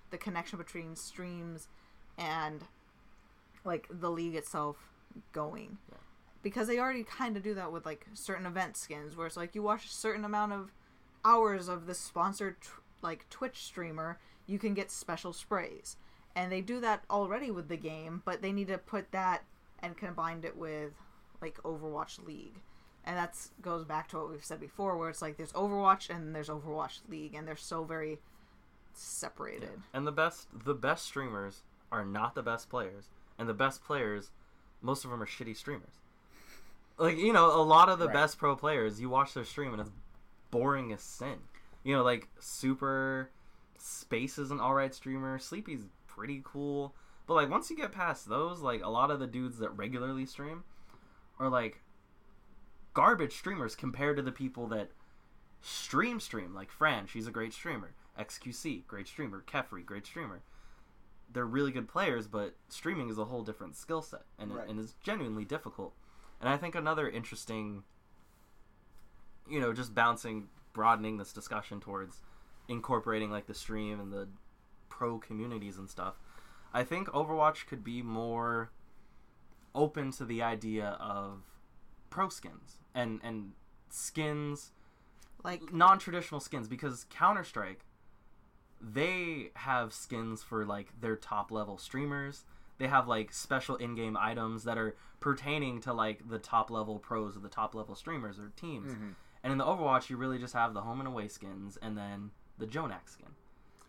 the 0.10 0.18
connection 0.18 0.58
between 0.58 0.96
streams 0.96 1.68
and 2.18 2.64
like 3.64 3.88
the 3.90 4.10
league 4.10 4.36
itself 4.36 4.78
going. 5.32 5.78
Yeah. 5.90 5.98
because 6.42 6.68
they 6.68 6.80
already 6.80 7.04
kind 7.04 7.38
of 7.38 7.44
do 7.44 7.54
that 7.54 7.72
with 7.72 7.86
like 7.86 8.06
certain 8.14 8.46
event 8.46 8.78
skins 8.78 9.16
where 9.16 9.28
it's 9.28 9.38
like 9.38 9.54
you 9.56 9.62
watch 9.62 9.86
a 9.86 9.90
certain 9.90 10.26
amount 10.26 10.54
of 10.54 10.72
hours 11.24 11.68
of 11.68 11.86
this 11.86 12.00
sponsored 12.00 12.60
tr- 12.62 12.80
like 13.02 13.30
twitch 13.30 13.64
streamer 13.64 14.20
you 14.48 14.58
can 14.58 14.74
get 14.74 14.90
special 14.92 15.34
sprays. 15.34 15.98
And 16.36 16.52
they 16.52 16.62
do 16.62 16.80
that 16.80 17.04
already 17.10 17.52
with 17.52 17.68
the 17.68 17.78
game 17.78 18.22
but 18.26 18.42
they 18.42 18.52
need 18.52 18.68
to 18.70 18.78
put 18.78 19.12
that 19.12 19.44
and 19.80 19.98
combined 19.98 20.46
it 20.46 20.56
with 20.58 20.94
like 21.42 21.62
overwatch 21.64 22.24
league 22.26 22.60
and 23.06 23.18
that's 23.18 23.52
goes 23.62 23.84
back 23.86 24.08
to 24.10 24.18
what 24.18 24.30
we've 24.30 24.46
said 24.46 24.60
before 24.60 24.98
where 24.98 25.10
it's 25.10 25.22
like 25.22 25.38
there's 25.38 25.54
overwatch 25.54 26.10
and 26.10 26.36
there's 26.36 26.50
overwatch 26.50 27.00
league 27.10 27.34
and 27.34 27.48
they're 27.48 27.56
so 27.56 27.84
very 27.84 28.20
separated 28.94 29.82
and 29.94 30.06
the 30.06 30.12
best 30.12 30.48
the 30.66 30.74
best 30.74 31.06
streamers 31.06 31.62
are 31.92 32.06
not 32.06 32.36
the 32.36 32.44
best 32.44 32.70
players 32.70 33.06
and 33.38 33.48
the 33.48 33.54
best 33.54 33.84
players 33.84 34.32
most 34.82 35.04
of 35.06 35.12
them 35.12 35.22
are 35.22 35.26
shitty 35.28 35.56
streamers 35.56 35.94
like 36.98 37.18
you 37.18 37.32
know 37.34 37.48
a 37.60 37.64
lot 37.64 37.90
of 37.90 38.00
the 38.00 38.06
Right. 38.08 38.14
best 38.14 38.38
pro 38.38 38.56
players 38.56 39.00
you 39.00 39.10
watch 39.10 39.34
their 39.34 39.46
stream 39.46 39.72
and 39.72 39.82
it's 39.82 39.92
boring 40.52 40.92
as 40.92 41.02
sin 41.02 41.40
You 41.84 41.96
know, 41.96 42.04
like 42.04 42.28
Super 42.40 43.32
Space 43.78 44.38
is 44.38 44.52
an 44.52 44.60
alright 44.60 44.94
streamer. 44.94 45.40
Sleepy's 45.40 45.88
pretty 46.06 46.42
cool. 46.44 46.94
But 47.26 47.34
like 47.34 47.50
once 47.50 47.72
you 47.72 47.76
get 47.78 47.92
past 47.92 48.30
those, 48.30 48.60
like 48.60 48.84
a 48.84 48.90
lot 48.90 49.10
of 49.10 49.20
the 49.20 49.26
dudes 49.26 49.58
that 49.58 49.70
regularly 49.70 50.28
stream 50.28 50.64
are 51.40 51.50
like 51.50 51.82
garbage 52.94 53.34
streamers 53.34 53.76
compared 53.76 54.18
to 54.18 54.22
the 54.22 54.32
people 54.32 54.68
that 54.68 54.92
stream 55.62 56.20
stream. 56.20 56.54
Like 56.54 56.72
Fran, 56.72 57.08
she's 57.08 57.28
a 57.28 57.32
great 57.32 57.54
streamer. 57.54 57.94
XQC, 58.20 58.86
great 58.88 59.08
streamer. 59.08 59.44
Kephrii, 59.48 59.86
great 59.86 60.06
streamer. 60.06 60.42
They're 61.32 61.46
really 61.46 61.72
good 61.72 61.88
players, 61.88 62.28
but 62.28 62.56
streaming 62.68 63.10
is 63.10 63.18
a 63.18 63.26
whole 63.26 63.44
different 63.44 63.76
skill 63.78 64.02
set, 64.02 64.26
and 64.38 64.54
Right. 64.54 64.68
and 64.68 64.80
is 64.80 64.96
genuinely 65.02 65.46
difficult. 65.46 65.94
And 66.42 66.50
I 66.50 66.58
think 66.58 66.76
another 66.76 67.10
interesting, 67.10 67.84
you 69.48 69.60
know, 69.62 69.72
just 69.72 69.96
bouncing, 69.96 70.50
broadening 70.74 71.18
this 71.18 71.32
discussion 71.32 71.80
towards 71.80 72.22
incorporating 72.68 73.32
like 73.32 73.46
the 73.46 73.54
stream 73.54 74.00
and 74.00 74.12
the 74.12 74.28
pro 74.90 75.20
communities 75.20 75.78
and 75.78 75.90
stuff. 75.90 76.16
I 76.74 76.84
think 76.84 77.08
Overwatch 77.10 77.66
could 77.66 77.84
be 77.84 78.02
more 78.02 78.72
open 79.74 80.12
to 80.12 80.26
the 80.26 80.42
idea 80.42 80.98
of 81.00 81.44
pro 82.10 82.28
skins 82.28 82.78
and 82.94 83.20
and 83.24 83.54
skins 83.90 84.72
Like 85.44 85.74
non-traditional 85.74 86.40
skins 86.40 86.68
because 86.68 87.06
Counter-Strike 87.10 87.86
they 88.82 89.52
have 89.56 89.94
skins 89.94 90.42
for 90.42 90.66
like 90.66 91.00
their 91.00 91.16
top 91.16 91.52
level 91.52 91.78
streamers. 91.78 92.46
They 92.80 92.88
have 92.88 93.08
like 93.08 93.32
special 93.32 93.76
in-game 93.76 94.18
items 94.18 94.64
that 94.64 94.78
are 94.78 94.96
pertaining 95.20 95.82
to 95.82 95.94
like 95.94 96.28
the 96.30 96.40
top 96.40 96.72
level 96.72 96.98
pros 96.98 97.38
or 97.38 97.42
the 97.42 97.50
top 97.50 97.76
level 97.76 97.94
streamers 97.94 98.40
or 98.40 98.52
teams. 98.56 98.94
Mhm. 98.94 99.14
And 99.44 99.52
in 99.52 99.58
the 99.60 99.66
Overwatch, 99.66 100.10
you 100.10 100.18
really 100.18 100.40
just 100.40 100.54
have 100.54 100.74
the 100.74 100.82
home 100.82 101.00
and 101.00 101.08
away 101.08 101.28
skins 101.28 101.78
and 101.82 101.96
then 101.98 102.32
the 102.58 102.66
Jonak 102.66 103.08
skin 103.08 103.30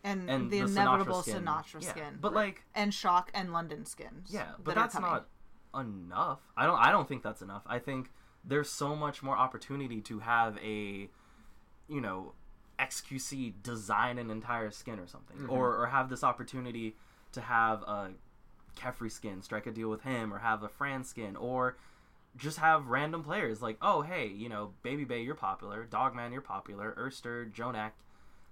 and, 0.03 0.29
and 0.29 0.51
the, 0.51 0.59
Sinatraa 0.61 0.67
inevitable 0.69 1.21
skin. 1.23 1.43
Sinatraa 1.43 1.83
Yeah, 1.83 1.89
skin. 1.89 2.17
But 2.21 2.33
like, 2.33 2.63
and 2.75 2.93
Shock 2.93 3.31
and 3.33 3.51
London 3.53 3.85
skins. 3.85 4.29
yeah, 4.31 4.51
but 4.63 4.75
that 4.75 4.91
that's 4.91 4.99
not 4.99 5.27
enough. 5.75 6.41
I 6.55 6.65
don't. 6.67 6.77
I 6.79 6.91
don't 6.91 7.07
think 7.07 7.23
that's 7.23 7.41
enough. 7.41 7.63
I 7.65 7.79
think 7.79 8.11
there's 8.43 8.69
so 8.69 8.95
much 8.95 9.23
more 9.23 9.37
opportunity 9.37 10.01
to 10.01 10.19
have 10.19 10.57
a, 10.57 11.09
you 11.87 12.01
know, 12.01 12.33
XQC 12.79 13.53
design 13.63 14.17
an 14.17 14.29
entire 14.29 14.71
skin 14.71 14.99
or 14.99 15.07
something, 15.07 15.37
Mhm. 15.37 15.49
or 15.49 15.77
or 15.77 15.87
have 15.87 16.09
this 16.09 16.23
opportunity 16.23 16.95
to 17.31 17.41
have 17.41 17.81
a 17.83 18.13
Kephrii 18.75 19.11
skin, 19.11 19.41
strike 19.41 19.67
a 19.67 19.71
deal 19.71 19.89
with 19.89 20.01
him, 20.01 20.33
or 20.33 20.39
have 20.39 20.63
a 20.63 20.67
Fran 20.69 21.03
skin, 21.03 21.35
or 21.35 21.77
just 22.35 22.57
have 22.57 22.87
random 22.87 23.23
players 23.23 23.61
like, 23.61 23.77
oh 23.81 24.01
hey, 24.01 24.27
you 24.27 24.49
know, 24.49 24.73
Babybay, 24.83 25.23
you're 25.23 25.35
popular, 25.35 25.85
Dogman, 25.85 26.31
you're 26.31 26.41
popular, 26.41 26.93
Erster, 26.97 27.49
Jonak, 27.51 27.91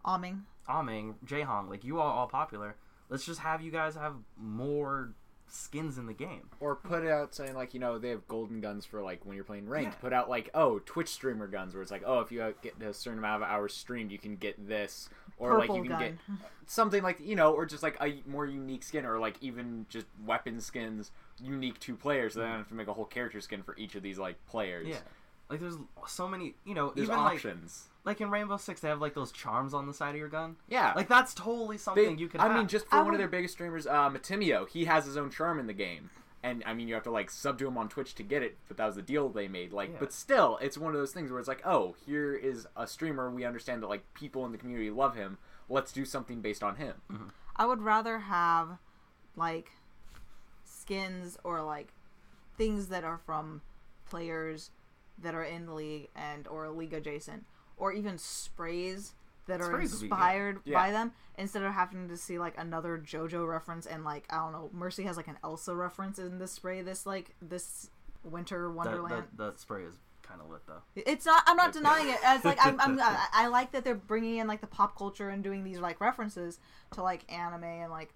Auming. 0.05 0.43
Aming, 0.69 1.15
Jehong, 1.25 1.67
like 1.69 1.83
you 1.83 1.99
all 1.99 2.11
all 2.11 2.27
popular. 2.27 2.75
Let's 3.09 3.25
just 3.25 3.39
have 3.41 3.61
you 3.61 3.71
guys 3.71 3.95
have 3.95 4.15
more 4.37 5.13
skins 5.51 5.97
in 5.97 6.05
the 6.05 6.13
game. 6.13 6.49
Or 6.59 6.75
put 6.75 7.05
out 7.05 7.35
saying 7.35 7.55
like 7.55 7.73
you 7.73 7.79
know 7.79 7.97
they 7.97 8.09
have 8.09 8.27
golden 8.27 8.61
guns 8.61 8.85
for 8.85 9.01
like 9.01 9.25
when 9.25 9.35
you're 9.35 9.43
playing 9.43 9.67
ranked. 9.67 9.93
Yeah. 9.93 10.01
Put 10.01 10.13
out 10.13 10.29
like 10.29 10.49
oh 10.53 10.79
Twitch 10.79 11.09
streamer 11.09 11.47
guns 11.47 11.73
where 11.73 11.81
it's 11.81 11.91
like 11.91 12.03
oh 12.05 12.19
if 12.19 12.31
you 12.31 12.53
get 12.61 12.81
a 12.81 12.93
certain 12.93 13.19
amount 13.19 13.43
of 13.43 13.49
hours 13.49 13.73
streamed 13.73 14.11
you 14.11 14.19
can 14.19 14.35
get 14.35 14.67
this 14.67 15.09
or 15.37 15.59
Purple 15.59 15.75
like 15.75 15.83
you 15.83 15.89
can 15.89 15.99
gun. 15.99 16.19
get 16.37 16.37
something 16.67 17.03
like 17.03 17.19
you 17.19 17.35
know 17.35 17.53
or 17.53 17.65
just 17.65 17.83
like 17.83 17.97
a 18.01 18.21
more 18.25 18.45
unique 18.45 18.83
skin 18.83 19.05
or 19.05 19.19
like 19.19 19.35
even 19.41 19.85
just 19.89 20.05
weapon 20.25 20.59
skins 20.59 21.11
unique 21.43 21.79
to 21.79 21.95
players. 21.95 22.33
So 22.33 22.39
they 22.39 22.45
don't 22.45 22.57
have 22.57 22.67
to 22.69 22.75
make 22.75 22.87
a 22.87 22.93
whole 22.93 23.05
character 23.05 23.41
skin 23.41 23.63
for 23.63 23.75
each 23.77 23.95
of 23.95 24.03
these 24.03 24.17
like 24.17 24.43
players. 24.47 24.87
Yeah. 24.87 24.97
Like 25.49 25.59
there's 25.59 25.77
so 26.07 26.27
many, 26.29 26.55
you 26.63 26.73
know, 26.73 26.93
There's 26.95 27.09
even 27.09 27.19
options. 27.19 27.89
Like 28.03 28.19
like 28.19 28.21
in 28.21 28.31
Rainbow 28.31 28.57
Six, 28.57 28.81
they 28.81 28.87
have 28.89 28.99
like 28.99 29.13
those 29.13 29.31
charms 29.31 29.73
on 29.75 29.85
the 29.85 29.93
side 29.93 30.09
of 30.11 30.15
your 30.15 30.27
gun. 30.27 30.55
yeah. 30.67 30.93
Like 30.95 31.07
that's 31.07 31.33
totally 31.35 31.75
They- 31.77 31.81
something 31.81 32.17
you 32.17 32.27
can. 32.27 32.39
I 32.41 32.47
have. 32.47 32.57
mean, 32.57 32.67
just 32.67 32.87
for 32.87 32.95
I 32.95 33.01
one 33.03 33.13
of 33.13 33.19
their 33.19 33.27
biggest 33.27 33.53
streamers, 33.53 33.85
uh, 33.85 34.09
Matimi0, 34.09 34.67
he 34.69 34.85
has 34.85 35.05
his 35.05 35.17
own 35.17 35.29
charm 35.29 35.59
in 35.59 35.67
the 35.67 35.73
game, 35.73 36.09
and 36.41 36.63
I 36.65 36.73
mean, 36.73 36.87
you 36.87 36.95
have 36.95 37.03
to 37.03 37.11
like 37.11 37.29
sub 37.29 37.59
to 37.59 37.67
him 37.67 37.77
on 37.77 37.89
Twitch 37.89 38.15
to 38.15 38.23
get 38.23 38.41
it, 38.41 38.57
but 38.67 38.77
that 38.77 38.87
was 38.87 38.95
the 38.95 39.03
deal 39.03 39.29
they 39.29 39.47
made. 39.47 39.71
Like, 39.71 39.91
Yeah. 39.91 39.97
but 39.99 40.11
still, 40.13 40.57
it's 40.61 40.77
one 40.79 40.93
of 40.93 40.99
those 40.99 41.11
things 41.13 41.29
where 41.29 41.39
it's 41.39 41.47
like, 41.47 41.61
oh, 41.65 41.95
here 42.05 42.33
is 42.33 42.67
a 42.75 42.87
streamer. 42.87 43.29
We 43.29 43.45
understand 43.45 43.83
that 43.83 43.87
like 43.87 44.11
people 44.15 44.45
in 44.47 44.51
the 44.51 44.57
community 44.57 44.89
love 44.89 45.15
him. 45.15 45.37
Let's 45.69 45.91
do 45.91 46.03
something 46.03 46.41
based 46.41 46.63
on 46.63 46.77
him. 46.77 46.95
I 47.55 47.65
would 47.67 47.81
rather 47.83 48.17
have 48.19 48.79
like 49.35 49.71
skins 50.65 51.37
or 51.43 51.61
like 51.61 51.93
things 52.57 52.87
that 52.87 53.03
are 53.03 53.19
from 53.19 53.61
players 54.09 54.71
that 55.17 55.35
are 55.35 55.43
in 55.43 55.65
the 55.67 55.73
league 55.73 56.09
and 56.15 56.47
or 56.47 56.67
league 56.69 56.93
adjacent 56.93 57.45
or 57.81 57.91
even 57.91 58.17
sprays 58.17 59.13
that 59.47 59.59
are 59.59 59.65
Sprays 59.71 59.93
be 60.01 60.07
good. 60.07 60.13
inspired 60.13 60.59
Yeah. 60.63 60.77
by 60.79 60.91
them 60.91 61.11
instead 61.37 61.63
of 61.63 61.73
having 61.73 62.07
to 62.07 62.15
see 62.15 62.37
like 62.39 62.53
another 62.57 62.97
JoJo 62.97 63.45
reference 63.47 63.85
and 63.87 64.03
like 64.05 64.25
I 64.29 64.37
don't 64.37 64.51
know 64.53 64.69
Mercy 64.71 65.03
has 65.03 65.17
like 65.17 65.27
an 65.27 65.37
Elsa 65.43 65.75
reference 65.75 66.19
in 66.19 66.37
this 66.39 66.51
spray 66.51 66.81
this 66.83 67.05
like 67.05 67.33
this 67.41 67.89
winter 68.23 68.71
wonderland 68.71 69.23
that, 69.35 69.37
that 69.53 69.59
spray 69.59 69.83
is 69.83 69.95
kind 70.21 70.39
of 70.39 70.49
lit 70.49 70.61
though. 70.67 70.81
it's 70.95 71.25
not. 71.25 71.43
I'm 71.47 71.57
not 71.57 71.73
denying 71.73 72.07
it. 72.09 72.19
As 72.23 72.45
like 72.45 72.59
I'm, 72.63 72.79
I'm. 72.79 72.99
I, 73.01 73.27
I 73.33 73.47
like 73.47 73.71
that 73.71 73.83
they're 73.83 73.95
bringing 73.95 74.37
in 74.37 74.47
like 74.47 74.61
the 74.61 74.67
pop 74.67 74.95
culture 74.95 75.29
and 75.29 75.43
doing 75.43 75.63
these 75.63 75.79
like 75.79 75.99
references 75.99 76.59
to 76.93 77.01
like 77.03 77.29
anime 77.33 77.63
and 77.63 77.91
like. 77.91 78.13